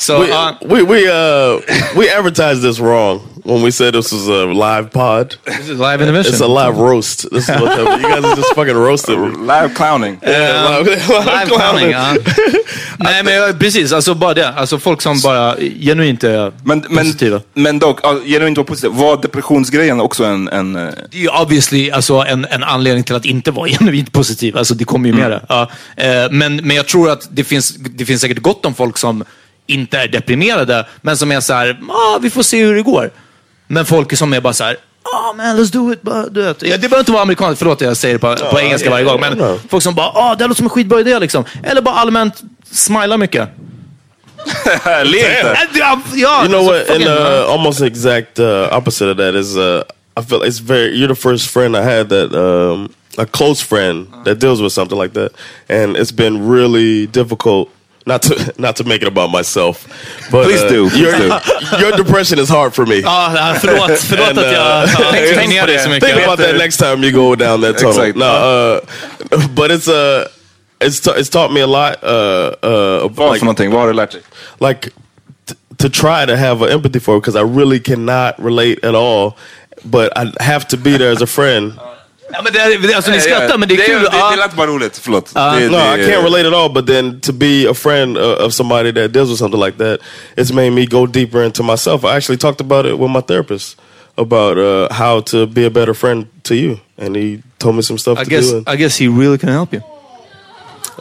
Så, 0.00 0.18
we, 0.18 0.28
ja, 0.28 0.56
we 0.66 0.82
we 0.82 0.98
uh 1.12 1.60
we 1.96 2.18
advertised 2.18 2.62
this 2.62 2.80
wrong 2.80 3.20
when 3.44 3.62
we 3.64 3.72
said 3.72 3.92
this 3.94 4.12
was 4.12 4.28
a 4.28 4.44
live 4.44 4.88
pod. 4.90 5.36
this 5.44 5.68
is 5.68 5.78
live 5.78 6.00
intermission. 6.00 6.34
It's 6.34 6.44
a 6.44 6.66
live 6.66 6.78
roast. 6.78 7.30
This 7.30 7.42
is 7.48 7.48
what 7.48 7.68
happened. 7.68 8.02
You 8.02 8.08
guys 8.14 8.24
are 8.24 8.36
just 8.36 8.54
fucking 8.54 8.76
roasted. 8.76 9.18
Live 9.46 9.74
clowning. 9.74 10.18
Yeah, 10.22 10.78
live, 10.78 11.08
Live 11.08 11.46
clowning, 11.46 11.90
ja. 11.90 12.14
Nej 12.98 13.22
men 13.24 13.34
jag- 13.34 13.58
precis, 13.58 13.92
alltså 13.92 14.14
bara 14.14 14.34
det. 14.34 14.48
Alltså 14.48 14.78
folk 14.78 15.02
som 15.02 15.20
bara 15.20 15.56
genuint 15.80 16.24
är 16.24 16.52
Men, 16.64 16.84
men, 16.90 17.04
positiva. 17.04 17.40
men 17.54 17.78
dock, 17.78 18.00
ja, 18.02 18.16
genuint 18.26 18.56
vara 18.58 18.66
positiv. 18.66 18.90
Var 18.90 19.16
depressionsgrejen 19.22 20.00
också 20.00 20.24
en... 20.24 20.48
en 20.48 20.76
eh, 20.76 20.88
Det 21.10 21.16
är 21.16 21.20
ju 21.22 21.28
obviously 21.28 21.90
alltså, 21.90 22.14
en, 22.14 22.44
en 22.50 22.62
anledning 22.64 23.04
till 23.04 23.14
att 23.14 23.24
inte 23.24 23.50
vara 23.50 23.68
genuint 23.78 24.12
positiv. 24.12 24.56
Alltså, 24.58 24.74
det 24.74 24.84
kommer 24.84 25.08
ju 25.08 25.14
med 25.14 25.30
det. 25.30 25.40
Ja. 25.48 25.70
Eh, 25.96 26.30
men, 26.30 26.56
men 26.56 26.76
jag 26.76 26.86
tror 26.86 27.10
att 27.10 27.28
det 27.30 27.44
finns, 27.44 27.74
det 27.76 28.04
finns 28.04 28.20
säkert 28.20 28.38
gott 28.42 28.66
om 28.66 28.74
folk 28.74 28.98
som 28.98 29.24
inte 29.70 29.98
är 29.98 30.08
deprimerade, 30.08 30.86
men 31.00 31.16
som 31.16 31.32
är 31.32 31.40
så 31.40 31.52
här, 31.54 31.80
ah, 31.88 32.18
vi 32.18 32.30
får 32.30 32.42
se 32.42 32.64
hur 32.64 32.74
det 32.74 32.82
går. 32.82 33.10
Men 33.66 33.86
folk 33.86 34.16
som 34.16 34.32
är 34.32 34.40
bara 34.40 34.52
så 34.52 34.64
här, 34.64 34.76
ah 35.02 35.32
man, 35.32 35.58
let's 35.58 35.72
do 35.72 35.92
it. 35.92 36.02
Bara, 36.02 36.26
du 36.26 36.42
vet. 36.42 36.62
Ja, 36.62 36.76
det 36.76 36.78
behöver 36.78 36.98
inte 36.98 37.12
vara 37.12 37.22
amerikanskt, 37.22 37.58
förlåt 37.58 37.80
jag 37.80 37.96
säger 37.96 38.14
det 38.14 38.18
på, 38.18 38.36
på 38.50 38.60
engelska 38.60 38.90
varje 38.90 39.04
gång. 39.04 39.20
Men 39.20 39.58
folk 39.68 39.82
som 39.82 39.94
bara, 39.94 40.08
ah, 40.14 40.34
det 40.34 40.44
här 40.44 40.48
låter 40.48 40.56
som 40.56 40.66
en 40.66 40.70
skitbra 40.70 41.00
idé 41.00 41.18
liksom. 41.18 41.44
Eller 41.62 41.80
bara 41.82 41.94
allmänt 41.94 42.42
smilar 42.70 43.18
mycket. 43.18 43.48
Ja, 44.84 45.04
you 46.14 46.48
know 46.48 46.58
alltså, 46.58 46.72
what? 46.72 46.90
And 46.90 47.04
uh, 47.04 47.52
almost 47.52 47.82
exact 47.82 48.38
uh, 48.38 48.68
opposite 48.72 49.10
of 49.10 49.16
that 49.16 49.34
is 49.34 49.56
uh, 49.56 49.84
I 50.16 50.22
feel 50.22 50.42
it's 50.42 50.58
very. 50.58 50.90
You're 50.96 51.08
the 51.08 51.14
first 51.14 51.48
friend 51.48 51.76
I 51.76 51.82
had 51.82 52.08
that 52.08 52.34
um, 52.34 52.92
a 53.18 53.26
close 53.26 53.62
friend 53.62 54.06
that 54.24 54.38
deals 54.38 54.60
with 54.60 54.72
something 54.72 54.98
like 54.98 55.14
that, 55.14 55.32
and 55.68 55.96
it's 55.96 56.12
been 56.12 56.48
really 56.48 57.06
difficult. 57.06 57.70
Not 58.06 58.22
to 58.22 58.34
not 58.56 58.76
to 58.76 58.84
make 58.84 59.02
it 59.02 59.08
about 59.08 59.30
myself, 59.30 59.86
but 60.30 60.44
Please 60.44 60.62
uh, 60.62 60.68
do, 60.68 60.88
please 60.90 61.00
your, 61.00 61.18
do. 61.18 61.28
your 61.80 61.92
depression 61.96 62.38
is 62.38 62.48
hard 62.48 62.74
for 62.74 62.86
me. 62.86 63.00
Ja, 63.00 63.32
ja, 63.34 63.54
förlåt, 63.60 63.98
förlåt 64.00 64.28
And, 64.28 64.38
att 64.38 64.52
jag 64.52 64.88
ja, 64.88 65.12
tänkte 65.12 65.46
ner 65.46 65.66
dig 65.66 65.78
så 65.78 65.88
Think 65.90 66.26
about 66.26 66.38
that 66.40 66.56
next 66.56 66.78
time 66.78 67.06
you 67.06 67.12
go 67.12 67.34
down 67.34 67.60
that 67.60 67.78
tunnel. 67.78 68.00
Exact. 68.00 68.16
No, 68.16 68.24
uh, 68.24 69.46
but 69.54 69.70
it's 69.70 69.88
uh, 69.88 70.26
it's 70.80 71.00
ta- 71.04 71.14
it's 71.16 71.28
taught 71.30 71.52
me 71.52 71.60
a 71.60 71.66
lot. 71.66 72.02
Uh, 72.02 72.08
uh, 72.62 73.08
Vad 73.10 73.28
like- 73.32 73.38
för 73.38 73.44
någonting? 73.44 73.70
Vad 73.70 73.80
har 73.80 73.88
du 73.88 73.94
lärt 73.94 74.12
dig? 74.12 74.22
like 74.60 74.90
t- 75.46 75.54
to 75.76 75.88
try 75.88 76.26
to 76.26 76.36
have 76.36 76.62
an 76.66 76.72
empathy 76.72 77.00
for 77.00 77.20
because 77.20 77.36
I 77.36 77.42
really 77.42 77.80
cannot 77.80 78.34
relate 78.38 78.88
at 78.88 78.94
all. 78.94 79.32
But 79.82 80.12
I 80.16 80.42
have 80.42 80.64
to 80.68 80.76
be 80.76 80.98
there 80.98 81.12
as 81.12 81.22
a 81.22 81.26
friend. 81.26 81.72
Ja, 82.32 82.42
men 82.42 82.52
det, 82.52 82.58
är- 82.58 82.96
alltså, 82.96 83.10
ni 83.10 83.20
skrattar, 83.20 83.58
men 83.58 83.68
det 83.68 83.74
är 83.74 83.86
kul. 83.86 84.02
Det, 84.02 84.36
lät 84.36 84.56
bara 84.56 84.66
roligt, 84.66 84.98
förlåt. 84.98 85.34
det, 85.34 85.40
no, 85.40 85.76
det, 85.76 86.02
I 86.02 86.06
can't 86.10 86.24
relate 86.24 86.48
at 86.48 86.54
all. 86.54 86.70
But 86.72 86.86
then 86.86 87.20
to 87.20 87.32
be 87.32 87.66
a 87.70 87.74
friend 87.74 88.16
uh, 88.18 88.46
of 88.46 88.52
somebody 88.54 88.92
that 88.92 89.12
deals 89.12 89.28
with 89.30 89.38
something 89.38 89.60
like 89.60 89.78
that, 89.78 90.00
it's 90.36 90.52
made 90.52 90.70
me 90.70 90.86
go 90.86 91.06
deeper 91.06 91.42
into 91.44 91.62
myself. 91.62 92.04
I 92.04 92.16
actually 92.16 92.38
talked 92.38 92.60
about 92.60 92.86
it 92.86 92.98
with 92.98 93.10
my 93.10 93.20
therapist 93.20 93.76
about 94.16 94.58
uh, 94.58 94.88
how 94.94 95.20
to 95.20 95.46
be 95.46 95.64
a 95.66 95.70
better 95.70 95.94
friend 95.94 96.26
to 96.42 96.54
you, 96.54 96.78
and 96.98 97.16
he 97.16 97.42
told 97.58 97.74
me 97.76 97.82
some 97.82 97.98
stuff 97.98 98.18
I 98.18 98.24
to 98.24 98.30
guess 98.30 98.50
do. 98.50 98.56
And, 98.58 98.68
I 98.68 98.76
guess 98.76 98.96
he 98.98 99.08
really 99.08 99.38
can 99.38 99.48
help 99.48 99.72
you. 99.72 99.82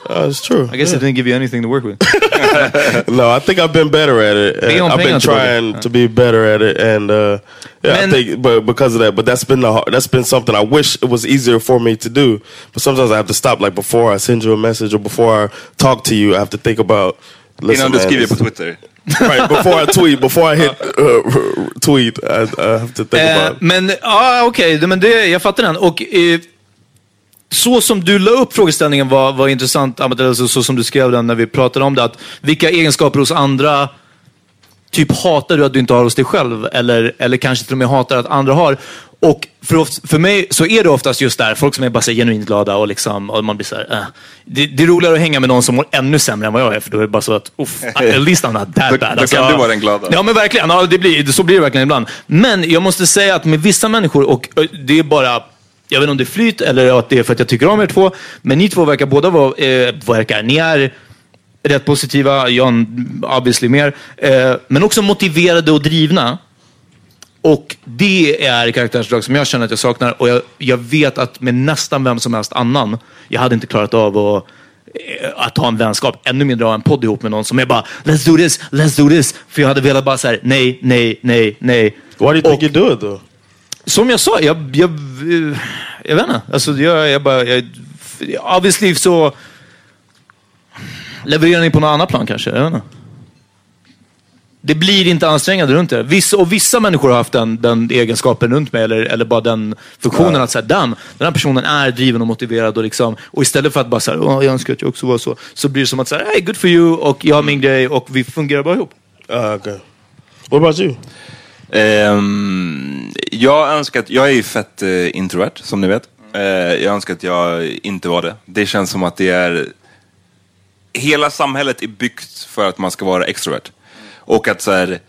Uh, 0.10 0.28
it's 0.30 0.42
true. 0.42 0.68
I 0.72 0.78
guess 0.78 0.90
yeah. 0.90 0.96
he 1.00 1.06
didn't 1.06 1.16
give 1.16 1.28
you 1.28 1.36
anything 1.36 1.62
to 1.62 1.68
work 1.70 1.84
with. 1.84 2.00
no, 3.08 3.30
I 3.30 3.40
think 3.40 3.60
I've 3.60 3.74
been 3.74 3.90
better 3.90 4.20
at 4.22 4.36
it. 4.38 4.62
Be 4.62 4.68
and 4.74 4.82
on 4.82 4.92
I've 4.92 4.98
been 4.98 5.08
pengar 5.08 5.20
trying 5.22 5.80
to 5.82 5.90
be 5.90 6.08
better 6.08 6.46
at 6.46 6.62
it, 6.62 6.78
and 6.82 7.12
uh, 7.12 7.40
yeah, 7.84 7.94
Men- 7.94 8.10
I 8.10 8.12
think, 8.12 8.42
but 8.42 8.62
because 8.66 8.96
of 8.96 9.02
that, 9.02 9.16
but 9.16 9.26
that's 9.26 9.44
been 9.44 9.62
the 9.62 9.84
that's 9.92 10.08
been 10.08 10.24
something 10.24 10.56
I 10.56 10.64
wish 10.64 10.96
it 11.04 11.10
was 11.10 11.26
easier 11.26 11.60
for 11.60 11.80
me 11.80 11.96
to 11.98 12.10
do. 12.10 12.40
But 12.74 12.82
sometimes 12.82 13.12
I 13.12 13.18
have 13.18 13.28
to 13.28 13.34
stop, 13.34 13.60
like 13.60 13.76
before 13.76 14.12
I 14.12 14.18
send 14.18 14.44
you 14.44 14.54
a 14.54 14.58
message 14.58 14.94
or 14.94 15.00
before 15.00 15.44
I 15.44 15.48
talk 15.78 16.04
to 16.06 16.16
you, 16.16 16.36
I 16.36 16.40
have 16.40 16.50
to 16.50 16.58
think 16.58 16.80
about. 16.80 17.18
Listen, 17.62 17.86
Innan 17.88 17.92
du 17.92 17.98
man, 17.98 18.08
skriver 18.08 18.28
på 18.28 18.36
Twitter. 18.36 18.78
right 19.22 19.50
before 19.50 19.74
I 19.82 19.86
tweet, 19.86 20.20
before 20.22 20.44
I 20.54 20.56
hit 20.56 20.72
uh, 20.98 21.70
tweet, 21.82 22.20
I, 22.24 22.44
I 22.58 22.80
have 22.80 22.94
to 22.94 23.04
think 23.06 23.14
Eh, 23.24 23.46
about. 23.48 23.62
men 23.62 23.92
ja, 24.02 24.44
okej, 24.46 24.78
det- 24.78 24.88
men 24.88 25.00
det, 25.00 25.28
jag 25.28 25.42
fattar 25.42 25.64
den. 25.64 25.78
Och, 25.78 26.02
eh, 26.02 26.40
så 27.52 27.82
som 27.82 28.04
du 28.04 28.20
la 28.20 28.32
upp 28.32 28.54
frågeställningen 28.54 29.10
var, 29.10 29.34
var 29.34 29.48
intressant, 29.48 30.00
Ahmed, 30.00 30.22
alltså, 30.22 30.48
så 30.48 30.64
som 30.64 30.76
du 30.76 30.84
skrev 30.84 31.12
den 31.12 31.28
när 31.28 31.36
vi 31.36 31.48
pratade 31.48 31.86
om 31.86 31.96
det. 31.96 32.04
Att 32.04 32.18
vilka 32.42 32.70
egenskaper 32.70 33.20
hos 33.20 33.32
andra 33.32 33.90
typ 34.92 35.12
hatar 35.12 35.58
du 35.58 35.66
att 35.66 35.74
du 35.74 35.80
inte 35.80 35.94
har 35.94 36.04
hos 36.04 36.16
dig 36.16 36.26
själv? 36.26 36.68
Eller, 36.74 37.16
eller 37.20 37.38
kanske 37.38 37.66
till 37.66 37.74
och 37.74 37.78
med 37.78 37.88
hatar 37.88 38.18
att 38.18 38.26
andra 38.26 38.54
har. 38.54 38.78
Och 39.22 39.48
för, 39.64 40.08
för 40.08 40.20
mig 40.20 40.48
så 40.50 40.66
är 40.66 40.84
det 40.84 40.90
oftast 40.90 41.22
just 41.22 41.38
där, 41.38 41.56
folk 41.56 41.76
som 41.76 41.84
är 41.84 41.90
bara 41.90 42.02
så 42.02 42.12
genuint 42.12 42.48
glada 42.48 42.76
och, 42.76 42.88
liksom, 42.88 43.30
och 43.30 43.44
man 43.44 43.58
blir 43.58 43.66
så 43.66 43.76
här, 43.76 43.88
äh. 43.92 44.04
det, 44.46 44.66
det 44.66 44.84
är 44.84 44.88
roligare 44.88 45.16
att 45.16 45.22
hänga 45.22 45.40
med 45.40 45.50
någon 45.50 45.64
som 45.64 45.76
mår 45.76 45.86
ännu 45.92 46.20
sämre 46.20 46.48
än 46.48 46.54
vad 46.54 46.62
jag 46.62 46.76
är, 46.76 46.80
för 46.80 46.92
då 46.92 46.98
är 46.98 47.02
det 47.02 47.08
bara 47.08 47.22
så 47.22 47.34
att, 47.34 47.52
uff, 47.58 47.84
at 47.96 48.22
least 48.22 48.46
I'm 48.46 48.54
not 48.54 48.76
that 48.76 49.00
bad. 49.00 49.18
då 49.18 49.28
kan 49.28 49.52
du 49.52 49.58
vara 49.58 49.68
den 49.68 49.80
glada. 49.80 50.08
Ja 50.12 50.24
men 50.24 50.36
verkligen, 50.36 50.70
ja, 50.70 50.86
det 50.86 50.98
blir, 50.98 51.26
så 51.26 51.44
blir 51.44 51.56
det 51.56 51.62
verkligen 51.62 51.84
ibland. 51.84 52.08
Men 52.28 52.72
jag 52.72 52.82
måste 52.82 53.08
säga 53.08 53.36
att 53.36 53.46
med 53.46 53.62
vissa 53.62 53.90
människor, 53.90 54.30
och 54.30 54.50
det 54.86 55.00
är 55.00 55.04
bara 55.04 55.44
jag 55.90 56.00
vet 56.00 56.04
inte 56.04 56.12
om 56.12 56.18
det 56.18 56.24
är 56.24 56.26
flyt 56.26 56.62
eller 56.62 57.00
att 57.00 57.10
det 57.10 57.20
är 57.20 57.24
för 57.24 57.34
att 57.34 57.40
jag 57.40 57.48
tycker 57.48 57.68
om 57.68 57.82
er 57.82 57.88
två. 57.88 58.12
Men 58.42 58.58
ni 58.58 58.70
två 58.70 58.86
verkar 58.86 59.06
båda 59.06 59.30
vara, 59.30 59.56
eh, 59.58 59.96
verkar, 60.06 60.44
ni 60.44 60.58
är 60.58 60.94
rätt 61.64 61.86
positiva, 61.86 62.50
Jan 62.50 63.24
obviously 63.38 63.70
mer. 63.70 63.96
Eh, 64.18 64.54
men 64.68 64.84
också 64.84 65.02
motiverade 65.02 65.72
och 65.72 65.82
drivna. 65.82 66.38
Och 67.42 67.76
det 67.86 68.46
är 68.46 68.72
karaktärsdrag 68.72 69.24
som 69.24 69.36
jag 69.36 69.48
känner 69.48 69.66
att 69.66 69.72
jag 69.72 69.80
saknar. 69.80 70.22
Och 70.22 70.30
jag, 70.30 70.42
jag 70.58 70.78
vet 70.78 71.18
att 71.18 71.42
med 71.42 71.54
nästan 71.54 72.04
vem 72.04 72.20
som 72.20 72.34
helst 72.34 72.54
annan, 72.54 72.98
jag 73.28 73.42
hade 73.42 73.56
inte 73.56 73.68
klarat 73.68 73.94
av 73.94 74.18
att 74.18 74.46
eh, 74.96 75.30
att 75.36 75.58
ha 75.58 75.68
en 75.68 75.78
vänskap, 75.78 76.22
ännu 76.28 76.46
mindre 76.46 76.66
ha 76.66 76.74
en 76.74 76.82
podd 76.82 77.04
ihop 77.04 77.22
med 77.22 77.32
någon 77.32 77.46
som 77.46 77.60
är 77.60 77.66
bara 77.66 77.84
let's 78.04 78.26
do 78.26 78.38
this, 78.38 78.60
let's 78.72 78.98
do 78.98 79.10
this. 79.10 79.36
För 79.48 79.62
jag 79.62 79.70
hade 79.70 79.82
velat 79.82 80.06
bara 80.06 80.18
säga 80.18 80.40
nej, 80.44 80.80
nej, 80.82 81.20
nej, 81.22 81.56
nej. 81.60 81.98
Why 82.18 82.26
do 82.28 82.36
you 82.36 82.42
think 82.42 82.64
you 82.64 82.72
do 82.72 82.94
it 82.94 83.00
though? 83.00 83.22
Som 83.90 84.10
jag 84.10 84.20
sa, 84.20 84.40
jag, 84.42 84.76
jag, 84.76 85.00
jag 86.04 86.16
vet 86.16 86.28
inte. 86.28 86.42
Alltså, 86.54 86.72
jag, 86.72 87.10
jag 87.10 87.24
bara, 87.24 87.44
jag, 87.44 87.66
obviously 88.58 88.96
så 88.96 89.34
levererar 91.26 91.62
ni 91.62 91.70
på 91.70 91.80
något 91.80 91.88
annat 91.88 92.10
plan 92.10 92.26
kanske. 92.26 92.50
Jag 92.50 92.64
vet 92.64 92.74
inte. 92.74 92.88
Det 94.62 94.76
blir 94.76 95.08
inte 95.08 95.30
ansträngande 95.30 95.74
runt 95.74 95.90
det. 95.90 96.04
Vissa, 96.04 96.38
och 96.38 96.54
vissa 96.54 96.80
människor 96.80 97.10
har 97.10 97.16
haft 97.18 97.32
den, 97.32 97.62
den 97.62 97.90
egenskapen 97.92 98.52
runt 98.52 98.74
mig, 98.74 98.84
eller, 98.84 99.02
eller 99.02 99.26
bara 99.26 99.42
den 99.42 99.76
funktionen 100.00 100.34
Ja. 100.34 100.42
att 100.42 100.52
säga, 100.52 100.62
damn, 100.62 100.96
den 101.18 101.26
här 101.26 101.32
personen 101.34 101.66
är 101.66 101.92
driven 101.92 102.22
och 102.22 102.28
motiverad. 102.28 102.78
Och, 102.78 102.84
liksom, 102.84 103.16
och 103.22 103.42
istället 103.42 103.74
för 103.74 103.82
att 103.82 103.88
bara 103.88 104.00
säga, 104.00 104.18
jag 104.18 104.44
önskar 104.44 104.74
att 104.74 104.82
jag 104.82 104.90
också 104.90 105.06
var 105.08 105.18
så, 105.18 105.36
så 105.54 105.70
blir 105.70 105.84
det 105.84 105.88
som 105.88 106.00
att 106.00 106.08
säga, 106.08 106.26
hey, 106.26 106.42
good 106.42 106.58
for 106.58 106.70
you, 106.70 106.96
och 106.96 107.26
jag 107.26 107.36
har 107.36 107.44
min 107.44 107.62
grej 107.62 107.88
och 107.88 108.08
vi 108.12 108.24
fungerar 108.24 108.64
bara 108.64 108.76
ihop. 108.76 108.94
Uh, 109.34 109.54
okay. 109.54 109.78
What 110.50 110.58
about 110.58 110.80
you? 110.80 110.96
Um, 111.72 113.14
jag 113.32 113.70
önskar 113.70 114.00
att, 114.00 114.10
jag 114.10 114.28
är 114.28 114.32
ju 114.32 114.44
fett 114.44 114.84
uh, 114.84 115.18
introvert 115.18 115.52
som 115.56 115.82
ni 115.82 115.88
vet. 115.88 116.10
Uh, 116.36 116.42
jag 116.84 116.94
önskar 116.94 117.14
att 117.14 117.24
jag 117.24 117.68
inte 117.68 118.10
var 118.10 118.22
det. 118.22 118.36
Det 118.46 118.66
känns 118.66 118.90
som 118.90 119.04
att 119.04 119.18
det 119.18 119.30
är, 119.30 119.68
hela 120.94 121.30
samhället 121.30 121.84
är 121.84 121.88
byggt 121.88 122.44
för 122.44 122.70
att 122.70 122.78
man 122.78 122.92
ska 122.92 123.06
vara 123.06 123.26
extrovert. 123.26 123.72
Och 124.16 124.48
att 124.48 124.62
så 124.62 124.72
här, 124.72 125.00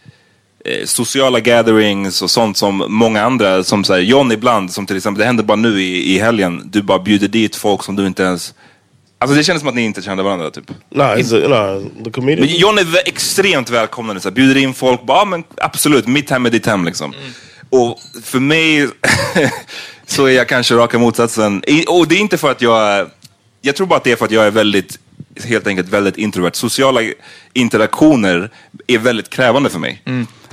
eh, 0.65 0.85
sociala 0.85 1.41
gatherings 1.41 2.23
och 2.23 2.31
sånt 2.31 2.57
som 2.57 2.85
många 2.89 3.23
andra, 3.23 3.65
som 3.65 3.85
så 3.85 3.93
här, 3.93 4.01
John 4.01 4.33
ibland, 4.33 4.73
som 4.73 4.87
till 4.87 4.97
exempel, 4.97 5.19
det 5.19 5.27
hände 5.27 5.43
bara 5.43 5.57
nu 5.57 5.83
i, 5.83 6.15
i 6.15 6.19
helgen, 6.19 6.63
du 6.73 6.83
bara 6.83 6.99
bjuder 6.99 7.29
dit 7.29 7.57
folk 7.57 7.83
som 7.83 7.97
du 7.97 8.07
inte 8.07 8.23
ens 8.23 8.55
Alltså 9.23 9.37
det 9.37 9.45
kändes 9.45 9.61
som 9.61 9.69
att 9.69 9.75
ni 9.75 9.83
inte 9.83 10.03
kände 10.03 10.23
varandra 10.23 10.51
typ. 10.51 10.71
No, 10.91 11.03
it's 11.03 11.45
a, 11.45 11.49
no, 11.73 12.05
the 12.05 12.11
comedian. 12.11 12.47
Men 12.49 12.57
John 12.57 12.79
är 12.79 13.09
extremt 13.09 13.71
välkomnande, 13.71 14.21
så 14.21 14.29
här, 14.29 14.35
bjuder 14.35 14.61
in 14.61 14.75
folk, 14.75 15.03
bara, 15.03 15.19
ja, 15.19 15.25
men 15.25 15.45
absolut, 15.57 16.07
mitt 16.07 16.31
hem 16.31 16.47
är 16.47 16.51
ditt 16.51 16.67
hem 16.67 16.85
liksom. 16.85 17.15
Och 17.71 17.99
för 18.23 18.41
mig 18.41 18.89
så 20.07 20.27
är 20.27 20.31
jag 20.33 20.49
kanske 20.49 20.75
raka 20.75 20.99
motsatsen. 20.99 21.63
Och 21.89 22.09
det 22.09 22.15
är 22.15 22.21
inte 22.21 22.39
för 22.39 22.51
att 22.51 22.63
jag, 22.63 23.11
jag 23.63 23.77
tror 23.77 23.87
bara 23.87 23.97
att 23.97 24.05
det 24.05 24.13
är 24.13 24.17
för 24.17 24.25
att 24.25 24.31
jag 24.31 24.47
är 24.47 24.51
väldigt, 24.51 24.99
helt 25.45 25.67
enkelt 25.67 25.89
väldigt 25.89 26.19
introvert. 26.19 26.51
Sociala 26.55 27.01
interaktioner 27.53 28.51
är 28.87 28.99
väldigt 28.99 29.31
krävande 29.31 29.71
för 29.71 29.79
mig. 29.79 30.03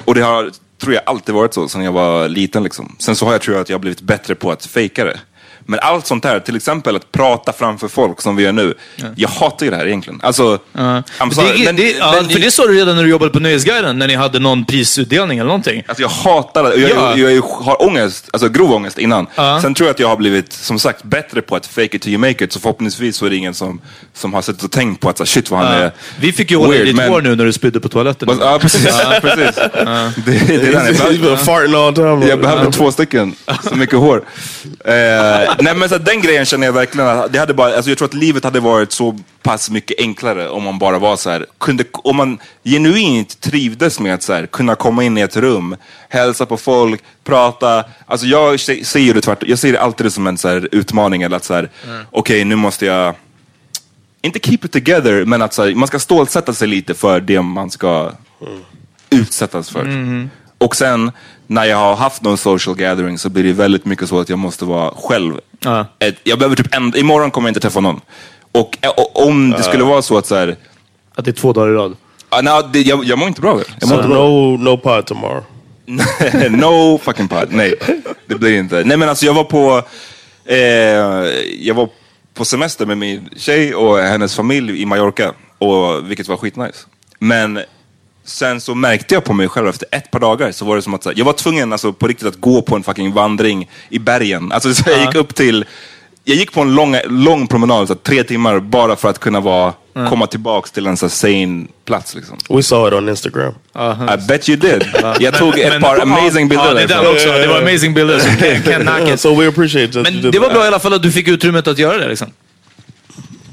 Och 0.05 0.15
det 0.15 0.21
har, 0.21 0.51
tror 0.81 0.93
jag, 0.93 1.03
alltid 1.05 1.35
varit 1.35 1.53
så 1.53 1.67
sedan 1.67 1.83
jag 1.83 1.91
var 1.91 2.27
liten 2.27 2.63
liksom. 2.63 2.95
Sen 2.99 3.15
så 3.15 3.25
har 3.25 3.31
jag 3.31 3.41
tror 3.41 3.55
jag 3.55 3.61
att 3.61 3.69
jag 3.69 3.77
har 3.77 3.81
blivit 3.81 4.01
bättre 4.01 4.35
på 4.35 4.51
att 4.51 4.65
fejka 4.65 5.05
det. 5.05 5.19
Men 5.69 5.79
allt 5.79 6.07
sånt 6.07 6.25
här, 6.25 6.39
till 6.39 6.55
exempel 6.55 6.95
att 6.95 7.11
prata 7.11 7.53
framför 7.53 7.87
folk 7.87 8.21
som 8.21 8.35
vi 8.35 8.43
gör 8.43 8.51
nu. 8.51 8.73
Jag 9.15 9.29
hatar 9.29 9.65
ju 9.65 9.69
det 9.69 9.77
här 9.77 9.87
egentligen. 9.87 10.19
Alltså, 10.23 10.59
sorry, 11.31 11.57
det, 11.57 11.65
men- 11.65 11.75
det, 11.75 11.91
ja, 11.91 12.11
men- 12.21 12.29
för 12.29 12.39
det 12.39 12.51
sa 12.51 12.67
du 12.67 12.73
redan 12.73 12.95
när 12.95 13.03
du 13.03 13.09
jobbade 13.09 13.31
på 13.31 13.39
Nöjesguiden, 13.39 13.99
när 13.99 14.07
ni 14.07 14.15
hade 14.15 14.39
någon 14.39 14.65
prisutdelning 14.65 15.37
eller 15.39 15.47
någonting. 15.47 15.83
Alltså 15.87 16.01
jag 16.01 16.09
hatar 16.09 16.63
det. 16.63 16.75
Jag, 16.75 16.89
Ja. 16.91 17.17
jag, 17.17 17.31
jag 17.33 17.41
har 17.41 17.81
ångest, 17.87 18.29
alltså 18.33 18.49
grov 18.49 18.71
ångest 18.73 18.97
innan. 18.99 19.27
Sen 19.61 19.73
tror 19.73 19.87
jag 19.87 19.93
att 19.93 19.99
jag 19.99 20.07
har 20.07 20.17
blivit, 20.17 20.53
som 20.53 20.79
sagt, 20.79 21.03
bättre 21.03 21.41
på 21.41 21.55
att 21.55 21.65
fake 21.67 21.95
it 21.95 22.01
till 22.01 22.11
you 22.11 22.19
make 22.19 22.43
it. 22.43 22.53
Så 22.53 22.59
förhoppningsvis 22.59 23.17
så 23.17 23.25
är 23.25 23.29
det 23.29 23.35
ingen 23.35 23.53
som, 23.53 23.81
som 24.13 24.33
har 24.33 24.41
suttit 24.41 24.63
och 24.63 24.71
tänkt 24.71 24.99
på 25.01 25.09
att 25.09 25.17
så, 25.17 25.25
shit 25.25 25.51
vad 25.51 25.59
han 25.59 25.73
Ja. 25.73 25.79
är 25.79 25.91
Vi 26.19 26.31
fick 26.33 26.51
ju 26.51 26.57
hålla 26.57 26.75
i 26.75 26.83
ditt 26.85 26.95
men- 26.95 27.09
hår 27.09 27.21
nu 27.21 27.35
när 27.35 27.45
du 27.45 27.53
spydde 27.53 27.79
på 27.79 27.89
toaletten. 27.89 28.37
Ja, 28.41 28.59
precis. 28.61 28.85
Ja. 28.85 29.19
precis. 29.21 29.55
Ja. 29.57 30.11
Det, 30.25 30.31
det 30.47 30.55
är 30.55 30.71
den 30.71 30.85
jag 30.85 31.95
time. 31.95 32.27
Jag 32.29 32.39
behövde 32.41 32.71
två 32.71 32.91
stycken. 32.91 33.35
Så 33.69 33.75
mycket 33.75 33.95
hår. 33.99 34.23
Eh, 34.85 34.93
nej 35.59 35.75
men 35.75 35.89
så 35.89 35.97
den 35.97 36.21
grejen 36.21 36.45
känner 36.45 36.65
jag 36.67 36.73
verkligen 36.73 37.07
att 37.07 37.33
det 37.33 37.39
hade 37.39 37.53
bara, 37.53 37.75
alltså 37.75 37.91
jag 37.91 37.97
tror 37.97 38.07
att 38.07 38.13
livet 38.13 38.43
hade 38.43 38.59
varit 38.59 38.91
så 38.91 39.19
pass 39.43 39.69
mycket 39.69 39.99
enklare 39.99 40.49
om 40.49 40.63
man 40.63 40.79
bara 40.79 40.99
var 40.99 41.17
så 41.17 41.29
här, 41.29 41.45
kunde, 41.57 41.83
om 41.91 42.15
man 42.15 42.37
genuint 42.63 43.41
trivdes 43.41 43.99
med 43.99 44.13
att 44.13 44.23
så 44.23 44.33
här, 44.33 44.45
kunna 44.45 44.75
komma 44.75 45.03
in 45.03 45.17
i 45.17 45.21
ett 45.21 45.37
rum, 45.37 45.75
hälsa 46.09 46.45
på 46.45 46.57
folk, 46.57 47.03
prata. 47.23 47.83
Alltså 48.05 48.27
jag 48.27 48.59
se- 48.59 48.85
ser 48.85 48.99
ju 48.99 49.13
det 49.13 49.21
tvärtom, 49.21 49.49
jag 49.49 49.59
ser 49.59 49.71
det 49.71 49.81
alltid 49.81 50.13
som 50.13 50.27
en 50.27 50.37
så 50.37 50.47
här, 50.47 50.69
utmaning 50.71 51.21
eller 51.21 51.37
att 51.37 51.43
så 51.45 51.53
här, 51.53 51.69
okej 52.11 52.45
nu 52.45 52.55
måste 52.55 52.85
jag 52.85 53.15
inte 54.21 54.39
keep 54.39 54.59
it 54.63 54.71
together, 54.71 55.25
men 55.25 55.41
att 55.41 55.53
så 55.53 55.63
här, 55.63 55.75
man 55.75 55.87
ska 55.87 55.99
stålsätta 55.99 56.53
sig 56.53 56.67
lite 56.67 56.93
för 56.93 57.19
det 57.19 57.41
man 57.41 57.69
ska 57.71 58.11
utsättas 59.09 59.69
för. 59.69 59.83
Mhm. 59.85 60.29
Och 60.57 60.75
sen 60.75 61.11
när 61.47 61.65
jag 61.65 61.77
har 61.77 61.95
haft 61.95 62.21
någon 62.21 62.37
social 62.37 62.75
gathering 62.75 63.17
så 63.17 63.29
blir 63.29 63.43
det 63.43 63.53
väldigt 63.53 63.85
mycket 63.85 64.09
så 64.09 64.19
att 64.19 64.29
jag 64.29 64.39
måste 64.39 64.65
vara 64.65 64.91
själv. 64.91 65.39
Ett, 65.99 66.15
jag 66.23 66.39
behöver 66.39 66.55
typ 66.55 66.75
en, 66.75 66.97
imorgon 66.97 67.31
kommer 67.31 67.47
jag 67.47 67.51
inte 67.51 67.59
träffa 67.59 67.79
någon. 67.79 68.01
Och, 68.51 68.77
och 68.97 69.27
om 69.27 69.51
det 69.51 69.63
skulle 69.63 69.83
vara 69.83 70.01
så 70.01 70.17
att 70.17 70.25
så 70.25 70.35
här, 70.35 70.55
Att 71.15 71.25
det 71.25 71.31
är 71.31 71.33
två 71.33 71.53
dagar 71.53 71.69
i 71.69 71.75
rad? 71.75 71.95
Ah, 72.29 72.41
nej, 72.41 72.63
det, 72.73 72.81
jag, 72.81 73.03
jag 73.03 73.19
mår 73.19 73.27
inte 73.27 73.41
bra 73.41 73.51
av 73.51 73.57
det. 73.57 73.65
Jag 73.79 73.89
mår 73.89 73.95
So 73.95 74.01
inte 74.01 74.09
bra. 74.15 74.27
no, 74.29 74.57
no 74.57 74.77
pod 74.77 75.05
tomorrow. 75.05 75.43
no 76.49 76.97
fucking 76.97 77.27
pod. 77.27 77.47
Nej, 77.51 77.73
det 78.25 78.35
blir 78.35 78.57
inte. 78.57 78.83
Nej 78.83 78.97
men 78.97 79.09
alltså 79.09 79.25
jag 79.25 79.33
var 79.33 79.43
på, 79.43 79.83
eh, 80.45 80.57
jag 81.67 81.73
var 81.73 81.89
på 82.33 82.45
semester 82.45 82.85
med 82.85 82.97
min 82.97 83.29
tjej 83.37 83.75
och 83.75 83.97
hennes 83.97 84.35
familj 84.35 84.81
i 84.81 84.85
Mallorca. 84.85 85.33
Och, 85.57 86.09
vilket 86.09 86.27
var 86.27 86.37
skitnice. 86.37 86.85
Men 87.19 87.59
sen 88.27 88.61
så 88.61 88.75
märkte 88.75 89.13
jag 89.13 89.23
på 89.23 89.33
mig 89.33 89.47
själv 89.47 89.67
efter 89.67 89.87
ett 89.91 90.11
par 90.11 90.19
dagar 90.19 90.51
så 90.51 90.65
var 90.65 90.75
det 90.75 90.81
som 90.81 90.93
att 90.93 91.03
så 91.03 91.09
här, 91.09 91.17
jag 91.17 91.25
var 91.25 91.33
tvungen 91.33 91.71
alltså, 91.71 91.93
på 91.93 92.07
riktigt 92.07 92.27
att 92.27 92.41
gå 92.41 92.61
på 92.61 92.75
en 92.75 92.83
fucking 92.83 93.13
vandring 93.13 93.69
i 93.89 93.99
bergen. 93.99 94.51
Alltså 94.51 94.73
så 94.73 94.89
jag 94.89 94.99
gick 94.99 95.15
upp 95.15 95.35
till, 95.35 95.65
jag 96.23 96.37
gick 96.37 96.51
på 96.53 96.61
en 96.61 96.75
lång, 96.75 96.95
lång 97.05 97.47
promenad, 97.47 97.87
så 97.87 97.93
här, 97.93 97.99
tre 98.03 98.23
timmar, 98.23 98.59
bara 98.59 98.95
för 98.95 99.09
att 99.09 99.19
kunna 99.19 99.39
vara, 99.39 99.73
Mm. 99.95 100.09
komma 100.09 100.27
tillbaks 100.27 100.71
till 100.71 100.87
en 100.87 100.97
så 100.97 101.05
här, 101.05 101.09
sane 101.11 101.65
plats. 101.85 102.15
Liksom. 102.15 102.37
We 102.49 102.63
saw 102.63 102.87
it 102.87 102.93
on 103.03 103.09
Instagram. 103.09 103.53
I 104.13 104.27
bet 104.27 104.49
you 104.49 104.57
did. 104.59 104.83
Jag 105.19 105.33
tog 105.37 105.59
ett 105.59 105.69
Men- 105.69 105.81
par 105.81 105.99
amazing 106.01 106.47
bilder 106.49 106.87
Ja, 106.89 107.01
det 107.01 107.09
också. 107.09 107.27
Var 107.47 107.61
amazing 107.61 107.93
bilder. 107.93 108.19
Så 108.19 108.27
can, 108.29 108.61
can 108.63 108.81
knock 108.97 109.09
it. 109.13 109.19
So 109.19 109.35
we 109.35 109.47
appreciate 109.47 109.87
that 109.93 109.95
you 109.95 110.03
Men 110.13 110.21
did 110.21 110.31
det 110.31 110.39
var 110.39 110.49
bra 110.49 110.63
i 110.63 110.67
alla 110.67 110.79
fall 110.79 110.93
att 110.93 111.03
du 111.03 111.11
fick 111.11 111.27
utrymmet 111.27 111.67
att 111.67 111.77
göra 111.79 111.97
det. 111.97 112.07
Liksom. 112.07 112.27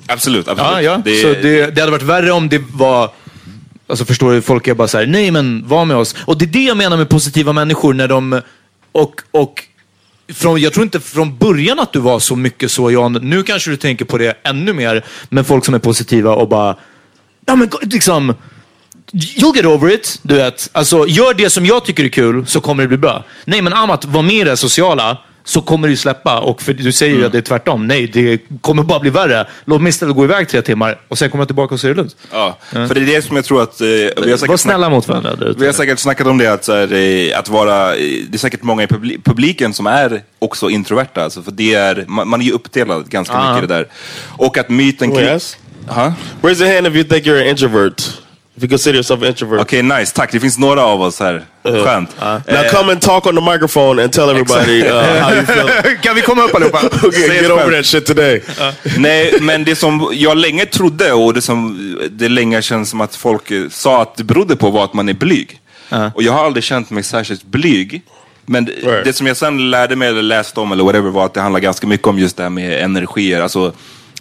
Absolut, 0.06 0.48
absolut. 0.48 0.72
Ja, 0.72 0.82
ja. 0.82 1.00
Det- 1.04 1.22
Så 1.22 1.26
det, 1.28 1.66
det 1.74 1.80
hade 1.80 1.90
varit 1.92 2.02
värre 2.02 2.32
om 2.32 2.48
det 2.48 2.62
var... 2.72 3.10
Alltså 3.86 4.04
förstår 4.04 4.32
du, 4.32 4.42
folk 4.42 4.68
är 4.68 4.74
bara 4.74 4.88
så 4.88 4.98
här, 4.98 5.06
nej 5.06 5.30
men 5.30 5.68
var 5.68 5.84
med 5.84 5.96
oss. 5.96 6.14
Och 6.24 6.38
det 6.38 6.44
är 6.44 6.46
det 6.46 6.64
jag 6.64 6.76
menar 6.76 6.96
med 6.96 7.08
positiva 7.08 7.52
människor 7.52 7.94
när 7.94 8.08
de... 8.08 8.40
Och, 8.92 9.20
och 9.30 9.64
från, 10.32 10.60
jag 10.60 10.72
tror 10.72 10.84
inte 10.84 11.00
från 11.00 11.38
början 11.38 11.80
att 11.80 11.92
du 11.92 11.98
var 11.98 12.18
så 12.18 12.36
mycket 12.36 12.70
så 12.70 12.90
Jan. 12.90 13.12
Nu 13.12 13.42
kanske 13.42 13.70
du 13.70 13.76
tänker 13.76 14.04
på 14.04 14.18
det 14.18 14.38
ännu 14.42 14.72
mer. 14.72 15.04
Men 15.28 15.44
folk 15.44 15.64
som 15.64 15.74
är 15.74 15.78
positiva 15.78 16.34
och 16.34 16.48
bara... 16.48 16.76
Ja 17.46 17.56
men 17.56 17.70
liksom... 17.82 18.34
You'll 19.12 19.56
get 19.56 19.64
over 19.64 19.94
it, 19.94 20.18
du 20.22 20.34
vet. 20.34 20.70
Alltså, 20.72 21.06
gör 21.06 21.34
det 21.34 21.50
som 21.50 21.66
jag 21.66 21.84
tycker 21.84 22.04
är 22.04 22.08
kul 22.08 22.46
så 22.46 22.60
kommer 22.60 22.82
det 22.82 22.88
bli 22.88 22.96
bra. 22.96 23.24
Nej, 23.44 23.62
men 23.62 23.72
Amat, 23.72 24.04
var 24.04 24.22
med 24.22 24.34
i 24.34 24.44
det 24.44 24.56
sociala 24.56 25.18
så 25.46 25.60
kommer 25.60 25.88
du 25.88 25.96
släppa. 25.96 26.40
Och 26.40 26.62
för 26.62 26.72
du 26.72 26.92
säger 26.92 27.12
Mm. 27.12 27.20
ju 27.20 27.26
att 27.26 27.32
det 27.32 27.38
är 27.38 27.42
tvärtom. 27.42 27.86
Nej, 27.86 28.06
det 28.06 28.38
kommer 28.60 28.82
bara 28.82 29.00
bli 29.00 29.10
värre. 29.10 29.46
Låt 29.64 29.80
mig 29.82 29.90
istället 29.90 30.16
gå 30.16 30.24
iväg 30.24 30.48
tre 30.48 30.62
timmar 30.62 31.00
och 31.08 31.18
sen 31.18 31.30
kommer 31.30 31.42
jag 31.42 31.48
tillbaka 31.48 31.74
och 31.74 31.80
så 31.80 31.86
är 31.86 31.88
det 31.90 31.96
lugnt. 31.96 32.16
Ja, 32.32 32.58
för 32.70 32.94
det 32.94 33.00
är 33.00 33.06
det 33.06 33.22
som 33.22 33.36
jag 33.36 33.44
tror 33.44 33.62
att... 33.62 33.80
Eh, 33.80 33.86
vi, 33.86 34.10
har 34.16 34.46
Var 34.48 34.56
snälla 34.56 34.88
mot 34.88 35.08
varandra. 35.08 35.36
vi 35.58 35.66
har 35.66 35.72
säkert 35.72 35.98
snackat 35.98 36.26
om 36.26 36.38
det, 36.38 36.46
att, 36.52 36.64
så 36.64 36.72
här, 36.74 36.92
eh, 36.92 37.38
att 37.38 37.48
vara... 37.48 37.94
eh, 37.94 38.00
Det 38.28 38.36
är 38.36 38.38
säkert 38.38 38.62
många 38.62 38.82
i 38.82 38.86
publi- 38.86 39.22
publiken 39.24 39.74
som 39.74 39.86
är 39.86 40.22
också 40.38 40.70
introverta. 40.70 41.24
Alltså, 41.24 41.42
för 41.42 41.50
det 41.50 41.74
är, 41.74 42.04
man, 42.08 42.28
man 42.28 42.40
är 42.40 42.44
ju 42.44 42.52
uppdelad 42.52 43.08
ganska 43.10 43.34
Ah. 43.34 43.50
mycket 43.54 43.64
i 43.64 43.66
det 43.66 43.74
där. 43.74 43.88
Och 44.28 44.58
att 44.58 44.68
myten 44.68 45.12
Oh, 45.12 45.22
yes? 45.22 45.56
Huh? 45.88 46.12
Raise 46.42 46.64
your 46.64 46.74
hand 46.74 46.86
if 46.86 46.94
you 46.94 47.04
think 47.04 47.26
you're 47.26 47.42
an 47.42 47.48
introvert. 47.48 47.94
If 48.56 48.62
you 48.62 48.68
consider 48.68 48.94
yourself 48.94 49.22
an 49.22 49.28
introvert. 49.28 49.60
Okej, 49.60 49.82
nice. 49.82 50.14
Tack. 50.14 50.32
Det 50.32 50.40
finns 50.40 50.58
några 50.58 50.82
av 50.84 51.02
oss 51.02 51.20
här. 51.20 51.44
Skönt. 51.64 52.20
Now 52.20 52.40
Eh, 52.46 52.70
come 52.70 52.92
and 52.92 53.00
talk 53.02 53.26
on 53.26 53.34
the 53.36 53.52
microphone 53.52 54.02
and 54.02 54.12
tell 54.12 54.30
everybody 54.30 54.82
uh, 54.82 55.22
how 55.22 55.34
you 55.34 55.46
feel. 55.46 55.96
kan 56.02 56.14
vi 56.16 56.22
komma 56.22 56.42
upp 56.44 56.54
allihopa? 56.54 56.78
Okay, 57.06 57.42
get 57.42 57.50
over 57.50 57.76
that 57.76 57.86
shit 57.86 58.06
today. 58.06 58.42
Nej, 58.98 59.34
men 59.40 59.64
det 59.64 59.76
som 59.76 60.10
jag 60.12 60.36
länge 60.36 60.66
trodde 60.66 61.12
och 61.12 61.34
det 61.34 61.42
som 61.42 61.78
det 62.10 62.28
länge 62.28 62.62
känns 62.62 62.90
som 62.90 63.00
att 63.00 63.16
folk 63.16 63.52
sa 63.70 64.02
att 64.02 64.16
det 64.16 64.24
berodde 64.24 64.56
på 64.56 64.70
var 64.70 64.84
att 64.84 64.94
man 64.94 65.08
är 65.08 65.14
blyg. 65.14 65.60
Och 66.14 66.22
jag 66.22 66.32
har 66.32 66.44
aldrig 66.44 66.64
känt 66.64 66.90
mig 66.90 67.02
särskilt 67.02 67.44
blyg. 67.44 68.02
Men 68.46 68.64
det 69.04 69.16
som 69.16 69.26
jag 69.26 69.36
sen 69.36 69.70
lärde 69.70 69.96
mig 69.96 70.08
eller 70.08 70.22
läste 70.22 70.60
om 70.60 70.72
eller 70.72 70.84
whatever 70.84 71.10
var 71.10 71.26
att 71.26 71.34
det 71.34 71.40
handlar 71.40 71.60
ganska 71.60 71.86
mycket 71.86 72.06
om 72.06 72.18
just 72.18 72.36
det 72.36 72.42
här 72.42 72.50
med 72.50 72.84
energier. 72.84 73.40
Alltså, 73.40 73.72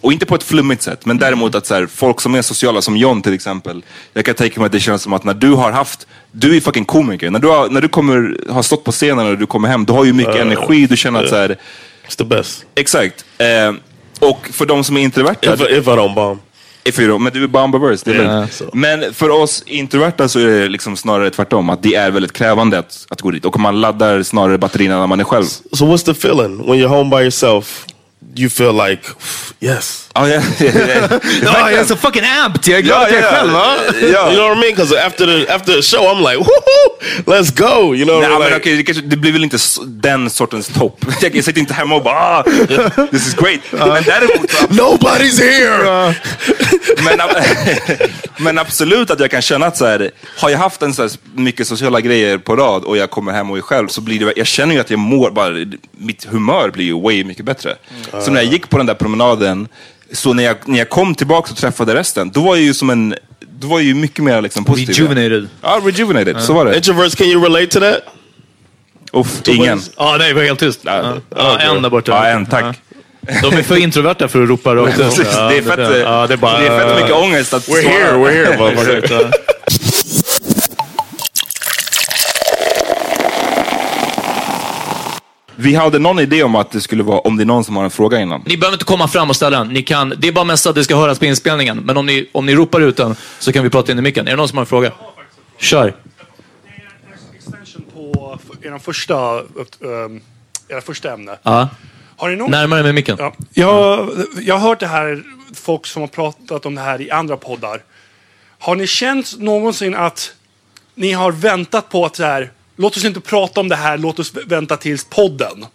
och 0.04 0.12
inte 0.12 0.26
på 0.26 0.34
ett 0.34 0.42
flummigt 0.42 0.82
sätt, 0.82 1.06
men 1.06 1.18
däremot 1.18 1.54
att 1.54 1.66
så 1.66 1.74
här, 1.74 1.86
folk 1.86 2.20
som 2.20 2.34
är 2.34 2.42
sociala, 2.42 2.82
som 2.82 2.96
John 2.96 3.22
till 3.22 3.34
exempel. 3.34 3.84
Jag 4.12 4.24
kan 4.24 4.34
tänka 4.34 4.60
mig 4.60 4.66
att 4.66 4.72
det 4.72 4.80
känns 4.80 5.02
som 5.02 5.12
att 5.12 5.24
när 5.24 5.34
du 5.34 5.50
har 5.50 5.72
haft, 5.72 6.06
du 6.32 6.56
är 6.56 6.60
fucking 6.60 6.84
komiker. 6.84 7.30
När 7.30 7.38
du, 7.38 7.48
har, 7.48 7.68
när 7.68 7.80
du 7.80 7.88
kommer, 7.88 8.36
har 8.50 8.62
stått 8.62 8.84
på 8.84 8.92
scenen 8.92 9.26
och 9.26 9.38
du 9.38 9.46
kommer 9.46 9.68
hem, 9.68 9.84
du 9.84 9.92
har 9.92 10.04
ju 10.04 10.12
mycket 10.12 10.34
Uh, 10.34 10.40
energi, 10.40 10.86
du 10.86 10.96
känner 10.96 11.22
att 11.22 11.28
så 11.28 11.36
här, 11.36 11.56
It's 12.08 12.18
the 12.18 12.24
best. 12.24 12.66
Exakt. 12.74 13.24
Eh, 13.38 13.72
och 14.18 14.48
för 14.52 14.66
de 14.66 14.84
som 14.84 14.96
är 14.96 15.00
introverta... 15.00 15.54
If, 15.54 15.60
if 15.60 15.86
I 15.86 15.90
don't 15.90 16.14
bomb. 16.14 16.40
If 16.84 16.98
you 16.98 17.10
don't, 17.10 17.18
men 17.18 17.32
du 17.32 17.42
är 17.42 17.46
bomb 17.46 17.74
det 18.04 18.10
är 18.10 18.14
Yeah, 18.14 18.48
so. 18.48 18.64
Men 18.72 19.14
för 19.14 19.30
oss 19.30 19.62
introverta 19.66 20.28
så 20.28 20.38
är 20.38 20.46
det 20.46 20.68
liksom 20.68 20.96
snarare 20.96 21.30
tvärtom. 21.30 21.70
Att 21.70 21.82
det 21.82 21.94
är 21.94 22.10
väldigt 22.10 22.32
krävande 22.32 22.78
att, 22.78 23.06
att 23.10 23.20
gå 23.20 23.30
dit. 23.30 23.44
Och 23.44 23.60
man 23.60 23.80
laddar 23.80 24.22
snarare 24.22 24.58
batterierna 24.58 24.98
när 24.98 25.06
man 25.06 25.20
är 25.20 25.24
själv. 25.24 25.44
So 25.44 25.84
what's 25.84 26.04
the 26.04 26.10
feeling 26.10 26.56
when 26.56 26.78
you're 26.78 26.86
home 26.86 27.16
by 27.16 27.22
yourself? 27.22 27.86
You 28.36 28.48
feel 28.48 28.72
like, 28.72 29.02
yes. 29.60 30.10
Oh, 30.16 30.28
yeah. 30.28 30.42
Ja, 31.42 31.70
jag 31.70 31.80
är 31.80 31.84
så 31.84 31.96
fucking 31.96 32.24
amped. 32.24 32.68
Jag 32.68 32.78
är 32.78 32.82
glad 32.82 33.02
att 33.02 33.12
jag 33.12 33.20
är 33.20 33.30
själv. 33.30 33.52
va? 33.52 33.76
You 34.00 34.12
know 34.12 34.48
what 34.48 34.56
I 34.56 34.60
mean? 34.60 34.74
Because 34.74 35.06
after 35.06 35.26
the 35.26 35.52
after 35.52 35.72
the 35.72 35.82
show, 35.82 36.02
I'm 36.02 36.20
like, 36.20 36.38
woohoo, 36.38 37.24
let's 37.26 37.50
go. 37.50 37.94
You 37.94 38.04
know, 38.04 38.20
Nej, 38.20 38.38
like, 38.38 38.56
okej, 38.56 38.76
det, 38.76 38.82
kanske, 38.82 39.02
det 39.02 39.16
blir 39.16 39.32
väl 39.32 39.44
inte 39.44 39.58
den 39.86 40.30
sortens 40.30 40.68
topp. 40.68 41.06
Jag, 41.20 41.44
sitter 41.44 41.58
inte 41.58 41.74
hemma 41.74 41.94
och 41.94 42.02
bara 42.02 42.16
ah, 42.16 42.42
this 43.10 43.26
is 43.26 43.34
great. 43.34 43.60
Men 43.70 44.02
däremot... 44.02 44.50
Nobody's 44.68 45.40
here! 45.42 46.14
men, 47.04 47.20
men 48.36 48.58
absolut 48.58 49.10
att 49.10 49.20
jag 49.20 49.30
kan 49.30 49.42
känna 49.42 49.66
att 49.66 49.76
så 49.76 49.86
här, 49.86 50.10
har 50.38 50.50
jag 50.50 50.58
haft 50.58 50.82
en 50.82 50.94
så 50.94 51.02
här 51.02 51.10
mycket 51.34 51.66
sociala 51.66 52.00
grejer 52.00 52.38
på 52.38 52.56
rad 52.56 52.84
och 52.84 52.96
jag 52.96 53.10
kommer 53.10 53.32
hem 53.32 53.50
och 53.50 53.58
är 53.58 53.62
själv 53.62 53.88
så 53.88 54.00
blir 54.00 54.20
det, 54.20 54.32
jag 54.36 54.46
känner 54.46 54.74
ju 54.74 54.80
att 54.80 54.90
jag 54.90 54.98
mår, 54.98 55.30
bara, 55.30 55.66
mitt 55.90 56.24
humör 56.24 56.70
blir 56.70 56.84
ju 56.84 57.02
way 57.02 57.24
mycket 57.24 57.44
bättre. 57.44 57.76
Så 58.22 58.30
när 58.30 58.42
jag 58.42 58.52
gick 58.52 58.70
på 58.70 58.76
den 58.76 58.86
där 58.86 58.94
promenaden, 58.94 59.68
så 60.12 60.32
när 60.32 60.44
jag, 60.44 60.56
när 60.64 60.78
jag 60.78 60.90
kom 60.90 61.14
tillbaka 61.14 61.50
och 61.50 61.56
träffade 61.56 61.94
resten, 61.94 62.30
då 62.30 62.40
var 62.42 62.56
jag 62.56 62.64
ju 62.64 62.74
som 62.74 62.90
en, 62.90 63.14
då 63.60 63.66
var 63.68 63.78
jag 63.78 63.86
ju 63.86 63.94
mycket 63.94 64.24
mer 64.24 64.42
liksom 64.42 64.64
positiv. 64.64 64.94
Rejuvenated. 64.94 65.48
Ja, 65.62 65.80
rejuvenated. 65.84 66.40
Så 66.40 66.52
var 66.52 66.64
det. 66.64 66.76
Introverts, 66.76 67.14
can 67.14 67.26
you 67.26 67.42
relate 67.42 67.66
to 67.66 67.80
that? 67.80 67.98
Uff, 69.12 69.48
ingen. 69.48 69.80
Ja, 69.96 70.16
nej, 70.18 70.28
det 70.28 70.34
var 70.34 70.42
helt 70.42 70.60
tyst. 70.60 70.80
Ja, 70.82 71.14
ja, 71.36 71.58
en 71.60 71.82
där 71.82 71.90
borta. 71.90 72.12
Ja, 72.12 72.26
en, 72.26 72.46
tack. 72.46 72.76
De 73.42 73.52
är 73.56 73.62
för 73.62 73.76
introverta 73.76 74.28
för 74.28 74.42
att 74.42 74.48
ropa 74.48 74.74
rakt 74.74 74.98
Ja, 74.98 75.48
det 75.48 75.58
är 75.58 75.62
fett, 75.62 75.76
där. 75.76 76.00
Ja, 76.00 76.26
det 76.26 76.34
är 76.34 76.38
bara, 76.38 76.58
det 76.60 76.66
är 76.66 76.78
fett 76.78 76.96
mycket 76.96 77.16
ångest 77.16 77.54
att 77.54 77.68
We're 77.68 77.82
svara. 77.82 77.94
here, 77.94 78.12
we're 78.12 78.32
here, 78.32 78.58
motherfucker. 78.58 78.98
Exakt, 78.98 79.10
ja. 79.10 79.54
Vi 85.56 85.74
hade 85.74 85.98
någon 85.98 86.18
idé 86.18 86.42
om 86.42 86.54
att 86.54 86.70
det 86.70 86.80
skulle 86.80 87.02
vara, 87.02 87.18
om 87.18 87.36
det 87.36 87.42
är 87.42 87.46
någon 87.46 87.64
som 87.64 87.76
har 87.76 87.84
en 87.84 87.90
fråga 87.90 88.20
innan. 88.20 88.42
Ni 88.46 88.56
behöver 88.56 88.74
inte 88.74 88.84
komma 88.84 89.08
fram 89.08 89.30
och 89.30 89.36
ställa 89.36 89.58
den. 89.58 89.68
Ni 89.68 89.82
kan, 89.82 90.14
det 90.18 90.28
är 90.28 90.32
bara 90.32 90.44
mest 90.44 90.66
att 90.66 90.74
det 90.74 90.84
ska 90.84 90.96
höras 90.96 91.18
på 91.18 91.24
inspelningen. 91.24 91.78
Men 91.78 91.96
om 91.96 92.06
ni, 92.06 92.28
om 92.32 92.46
ni 92.46 92.54
ropar 92.54 92.80
ut 92.80 92.96
den 92.96 93.16
så 93.38 93.52
kan 93.52 93.64
vi 93.64 93.70
prata 93.70 93.92
in 93.92 93.98
i 93.98 94.02
micken. 94.02 94.26
Är 94.26 94.30
det 94.30 94.36
någon 94.36 94.48
som 94.48 94.58
har 94.58 94.62
en 94.62 94.66
fråga? 94.66 94.92
Kör. 95.58 95.94
på 97.92 98.38
era 98.62 98.78
första, 98.78 99.40
um, 99.80 100.20
era 100.68 100.80
första 100.80 101.12
ämne. 101.12 101.38
Ja. 101.42 101.68
Har 102.16 102.28
ni 102.28 102.36
någon... 102.36 102.50
Närmare 102.50 102.82
med 102.82 102.94
micken. 102.94 103.16
Ja. 103.18 103.34
Jag, 103.52 104.10
jag 104.40 104.54
har 104.54 104.68
hört 104.68 104.80
det 104.80 104.86
här, 104.86 105.22
folk 105.54 105.86
som 105.86 106.02
har 106.02 106.08
pratat 106.08 106.66
om 106.66 106.74
det 106.74 106.80
här 106.80 107.00
i 107.00 107.10
andra 107.10 107.36
poddar. 107.36 107.82
Har 108.58 108.76
ni 108.76 108.86
känt 108.86 109.38
någonsin 109.38 109.94
att 109.94 110.34
ni 110.94 111.12
har 111.12 111.32
väntat 111.32 111.88
på 111.88 112.04
att 112.04 112.16
så 112.16 112.24
här, 112.24 112.50
låt 112.76 112.96
oss 112.96 113.04
inte 113.04 113.20
prata 113.20 113.60
om 113.60 113.68
det 113.68 113.76
här, 113.76 113.98
låt 113.98 114.18
oss 114.18 114.32
vänta 114.46 114.76
tills 114.76 115.04
podden? 115.04 115.66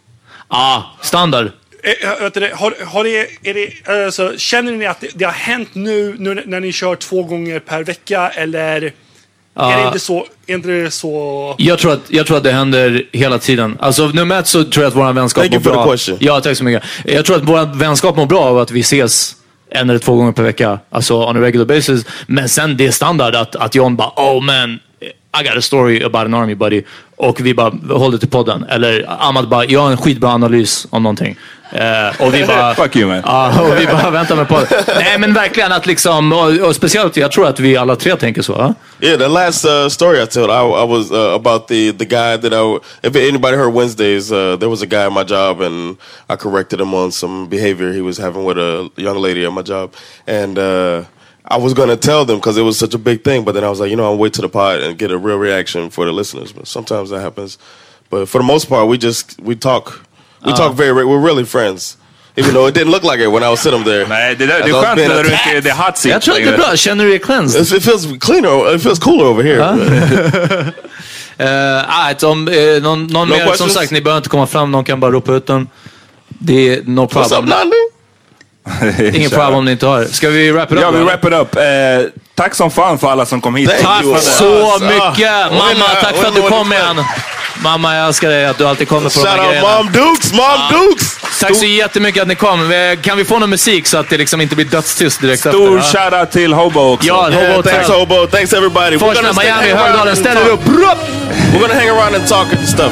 Ah, 0.47 0.81
standard. 1.01 1.51
Eh, 1.83 2.21
vet 2.21 2.33
du 2.33 2.39
det, 2.39 2.51
har, 2.55 2.73
har 2.85 3.03
det, 3.03 3.27
är 3.49 3.53
det, 3.53 3.91
alltså, 4.05 4.33
känner 4.37 4.71
ni 4.71 4.85
att 4.85 5.01
det, 5.01 5.07
det 5.15 5.25
har 5.25 5.31
hänt 5.31 5.69
nu, 5.73 6.15
nu 6.19 6.43
när 6.45 6.59
ni 6.59 6.71
kör 6.71 6.95
två 6.95 7.23
gånger 7.23 7.59
per 7.59 7.83
vecka 7.83 8.29
eller 8.29 8.93
Ja. 9.55 9.71
är 9.73 9.77
det 9.81 9.87
inte 9.87 9.99
så? 9.99 10.25
Är 10.47 10.53
inte 10.55 10.67
det 10.67 10.91
så? 10.91 11.55
Jag 11.57 11.79
tror, 11.79 11.93
att, 11.93 11.99
jag 12.07 12.27
tror 12.27 12.37
att 12.37 12.43
det 12.43 12.51
händer 12.51 13.03
hela 13.11 13.37
tiden. 13.39 13.77
Alltså 13.79 14.07
nummer 14.07 14.39
ett 14.39 14.47
så 14.47 14.63
tror 14.63 14.83
jag 14.83 14.89
att 14.91 14.95
vår 14.95 15.13
vänskap 15.13 15.41
Thank 15.43 15.53
you 15.53 15.59
mår 15.59 15.63
for 15.63 15.71
the 15.71 15.75
bra. 15.75 15.85
question. 15.91 16.17
Ja, 16.19 16.41
tack 16.41 16.57
så 16.57 16.63
mycket. 16.63 16.83
Jag 17.05 17.25
tror 17.25 17.35
att 17.35 17.43
vår 17.43 17.75
vänskap 17.77 18.15
mår 18.15 18.25
bra 18.25 18.41
av 18.41 18.57
att 18.57 18.71
vi 18.71 18.79
ses 18.79 19.35
en 19.71 19.89
eller 19.89 19.99
två 19.99 20.15
gånger 20.15 20.31
per 20.31 20.43
vecka. 20.43 20.79
Alltså 20.89 21.25
on 21.29 21.37
a 21.37 21.41
regular 21.41 21.65
basis. 21.65 22.05
Men 22.27 22.49
sen 22.49 22.77
det 22.77 22.87
är 22.87 22.91
standard 22.91 23.35
att, 23.35 23.55
att 23.55 23.75
John 23.75 23.95
bara 23.95 24.11
oh 24.15 24.41
man, 24.43 24.79
I 25.31 25.43
got 25.43 25.57
a 25.57 25.61
story 25.61 26.03
about 26.03 26.25
an 26.25 26.33
army 26.33 26.55
buddy. 26.55 26.83
Och 27.15 27.41
vi 27.41 27.53
bara 27.53 27.97
håller 27.97 28.17
till 28.17 28.29
podden. 28.29 28.63
Eller 28.63 29.05
Ahmad 29.19 29.49
bara, 29.49 29.65
jag 29.65 29.79
har 29.79 29.91
en 29.91 29.97
skitbra 29.97 30.29
analys 30.29 30.87
om 30.89 31.03
någonting. 31.03 31.37
Eh, 31.71 32.21
och 32.21 32.33
vi 32.33 32.45
bara... 32.45 32.75
Fuck 32.75 32.95
you 32.95 33.07
man. 33.07 33.21
Ja, 33.25 33.61
och 33.61 33.77
vi 33.79 33.85
bara 33.85 34.09
väntar 34.09 34.35
med 34.35 34.47
podden. 34.47 34.67
Nej 34.87 35.19
men 35.19 35.33
verkligen 35.33 35.71
att 35.71 35.85
liksom, 35.85 36.33
och, 36.33 36.67
och 36.67 36.75
speciellt 36.75 37.17
jag 37.17 37.31
tror 37.31 37.47
att 37.47 37.59
vi 37.59 37.77
alla 37.77 37.95
tre 37.95 38.15
tänker 38.15 38.41
så. 38.41 38.53
va? 38.53 38.73
Yeah, 39.01 39.19
the 39.19 39.27
last 39.27 39.65
uh, 39.65 39.87
story 39.87 40.23
I 40.23 40.27
told, 40.27 40.49
I, 40.49 40.83
I 40.83 40.85
was 40.85 41.11
uh, 41.11 41.35
about 41.35 41.67
the 41.67 41.91
the 41.91 42.05
guy 42.05 42.37
that 42.37 42.53
I. 42.53 42.79
If 43.07 43.15
anybody 43.15 43.57
heard 43.57 43.73
Wednesdays, 43.73 44.31
uh, 44.31 44.57
there 44.59 44.69
was 44.69 44.81
a 44.81 44.85
guy 44.85 45.05
at 45.05 45.13
my 45.13 45.23
job, 45.23 45.61
and 45.61 45.97
I 46.29 46.35
corrected 46.35 46.81
him 46.81 46.93
on 46.93 47.11
some 47.11 47.47
behavior 47.49 47.93
he 47.93 48.01
was 48.01 48.17
having 48.17 48.45
with 48.45 48.57
a 48.57 48.89
young 48.95 49.17
lady 49.21 49.45
at 49.45 49.53
my 49.53 49.61
job, 49.61 49.93
and 50.27 50.57
uh, 50.57 51.03
I 51.45 51.57
was 51.57 51.73
gonna 51.73 51.95
tell 51.97 52.25
them 52.25 52.37
because 52.37 52.57
it 52.57 52.63
was 52.63 52.77
such 52.77 52.93
a 52.93 52.97
big 52.97 53.23
thing, 53.23 53.43
but 53.45 53.53
then 53.53 53.63
I 53.63 53.69
was 53.69 53.79
like, 53.79 53.89
you 53.89 53.95
know, 53.95 54.05
I'll 54.11 54.17
wait 54.17 54.33
to 54.33 54.41
the 54.41 54.49
pod 54.49 54.81
and 54.81 54.97
get 54.99 55.11
a 55.11 55.17
real 55.17 55.37
reaction 55.37 55.89
for 55.89 56.05
the 56.05 56.11
listeners. 56.11 56.51
But 56.51 56.67
sometimes 56.67 57.09
that 57.09 57.21
happens. 57.21 57.57
But 58.09 58.27
for 58.27 58.39
the 58.39 58.43
most 58.47 58.69
part, 58.69 58.87
we 58.87 58.97
just 58.97 59.35
we 59.41 59.55
talk, 59.55 60.01
we 60.45 60.51
Uh. 60.51 60.55
talk 60.55 60.73
very. 60.75 60.91
We're 61.05 61.25
really 61.27 61.45
friends. 61.45 61.97
Even 62.37 62.53
though 62.53 62.67
it 62.67 62.73
didn't 62.75 62.91
look 62.91 63.03
like 63.03 63.19
it 63.23 63.27
when 63.31 63.43
I 63.43 63.49
was 63.49 63.59
sitting 63.59 63.83
there. 63.83 64.05
Nej, 64.07 64.35
det, 64.35 64.45
där, 64.45 64.59
det 64.63 64.69
är 64.69 64.73
skönt 64.83 64.97
när 65.07 65.23
du 65.23 65.29
inte 65.31 65.49
är 65.57 65.61
the 65.61 65.71
hot 65.71 65.97
seat 65.97 66.11
Jag 66.13 66.21
tror 66.21 66.35
det 66.35 66.53
är 66.53 66.57
bra. 66.57 66.75
Känner 66.75 67.03
du 67.03 67.09
dig 67.09 67.19
cleansed? 67.19 67.61
It 67.77 67.83
feels 67.83 68.07
cleaner. 68.19 68.75
It 68.75 68.81
feels 68.81 68.99
cooler 68.99 69.25
over 69.25 69.43
here. 69.43 69.59
Uh, 71.39 72.05
right, 72.05 72.23
om, 72.31 72.47
eh, 72.47 72.81
någon 72.81 73.07
någon 73.07 73.27
No 73.29 73.33
mer, 73.33 73.39
som 73.39 73.47
questions? 73.47 73.73
sagt, 73.73 73.91
ni 73.91 74.01
behöver 74.01 74.17
inte 74.17 74.29
komma 74.29 74.47
fram. 74.47 74.71
Någon 74.71 74.83
kan 74.83 74.99
bara 74.99 75.11
ropa 75.11 75.33
ut 75.33 75.47
den. 75.47 75.67
Det 76.27 76.69
är 76.69 76.81
no 76.85 77.01
What's 77.01 77.23
up, 77.23 77.29
problem. 77.29 77.45
Nandi? 77.49 77.75
Ingen 79.13 79.29
problem 79.29 79.53
om 79.53 79.65
ni 79.65 79.71
inte 79.71 79.85
har. 79.85 80.05
Ska 80.05 80.29
vi 80.29 80.51
wrap 80.51 80.71
it 80.71 80.77
up? 80.77 80.81
Ja, 80.81 80.91
vi 80.91 81.03
wrap 81.03 81.25
it 81.25 81.33
up. 81.33 81.55
Eh, 81.55 81.63
tack 82.35 82.55
som 82.55 82.71
fan 82.71 82.99
för 82.99 83.11
alla 83.11 83.25
som 83.25 83.41
kom 83.41 83.55
hit. 83.55 83.69
Tack 83.81 84.03
så 84.03 84.13
Alltså. 84.15 84.85
mycket! 84.85 85.31
Mamma, 85.51 85.85
tack 86.01 86.15
för 86.15 86.27
att 86.27 86.35
du 86.35 86.41
kom 86.41 86.73
igen. 86.73 87.03
Mamma, 87.63 87.95
jag 87.95 88.07
älskar 88.07 88.29
dig 88.29 88.45
att 88.45 88.57
du 88.57 88.67
alltid 88.67 88.87
kommer 88.89 89.09
på 89.09 89.19
de 89.23 89.27
här 89.29 89.39
out 89.39 89.47
grejerna. 89.49 89.77
Mom 89.77 89.91
Dukes, 89.91 90.33
Mom 90.33 90.59
Dukes. 90.71 91.15
Tack 91.39 91.55
så 91.55 91.65
jättemycket 91.65 92.21
att 92.21 92.27
ni 92.27 92.35
kom. 92.35 92.73
Kan 93.01 93.17
vi 93.17 93.25
få 93.25 93.39
någon 93.39 93.49
musik 93.49 93.87
så 93.87 93.97
att 93.97 94.09
det 94.09 94.17
liksom 94.17 94.41
inte 94.41 94.55
blir 94.55 94.65
dödstyst 94.65 95.21
direkt 95.21 95.39
Stor 95.39 95.77
efter? 95.77 95.99
ja? 95.99 96.09
shoutout 96.09 96.31
till 96.31 96.53
Hobo 96.53 96.79
också. 96.93 97.07
Ja, 97.07 97.23
Hobo 97.25 97.35
Yeah, 97.37 97.55
Hotel. 97.55 97.73
thanks 97.73 97.89
Hobo. 97.89 98.27
Thanks 98.27 98.53
everybody. 98.53 98.97
Stay- 98.97 99.33
Miami, 99.33 99.67
Högdalen. 99.73 100.07
and 100.07 100.17
Ställer 100.17 100.41
talk. 100.41 100.51
upp. 100.51 100.65
We're 101.53 101.59
gonna 101.59 101.73
hang 101.73 101.89
around 101.89 102.15
and 102.15 102.27
talk 102.27 102.47
and 102.57 102.67
stuff. 102.69 102.91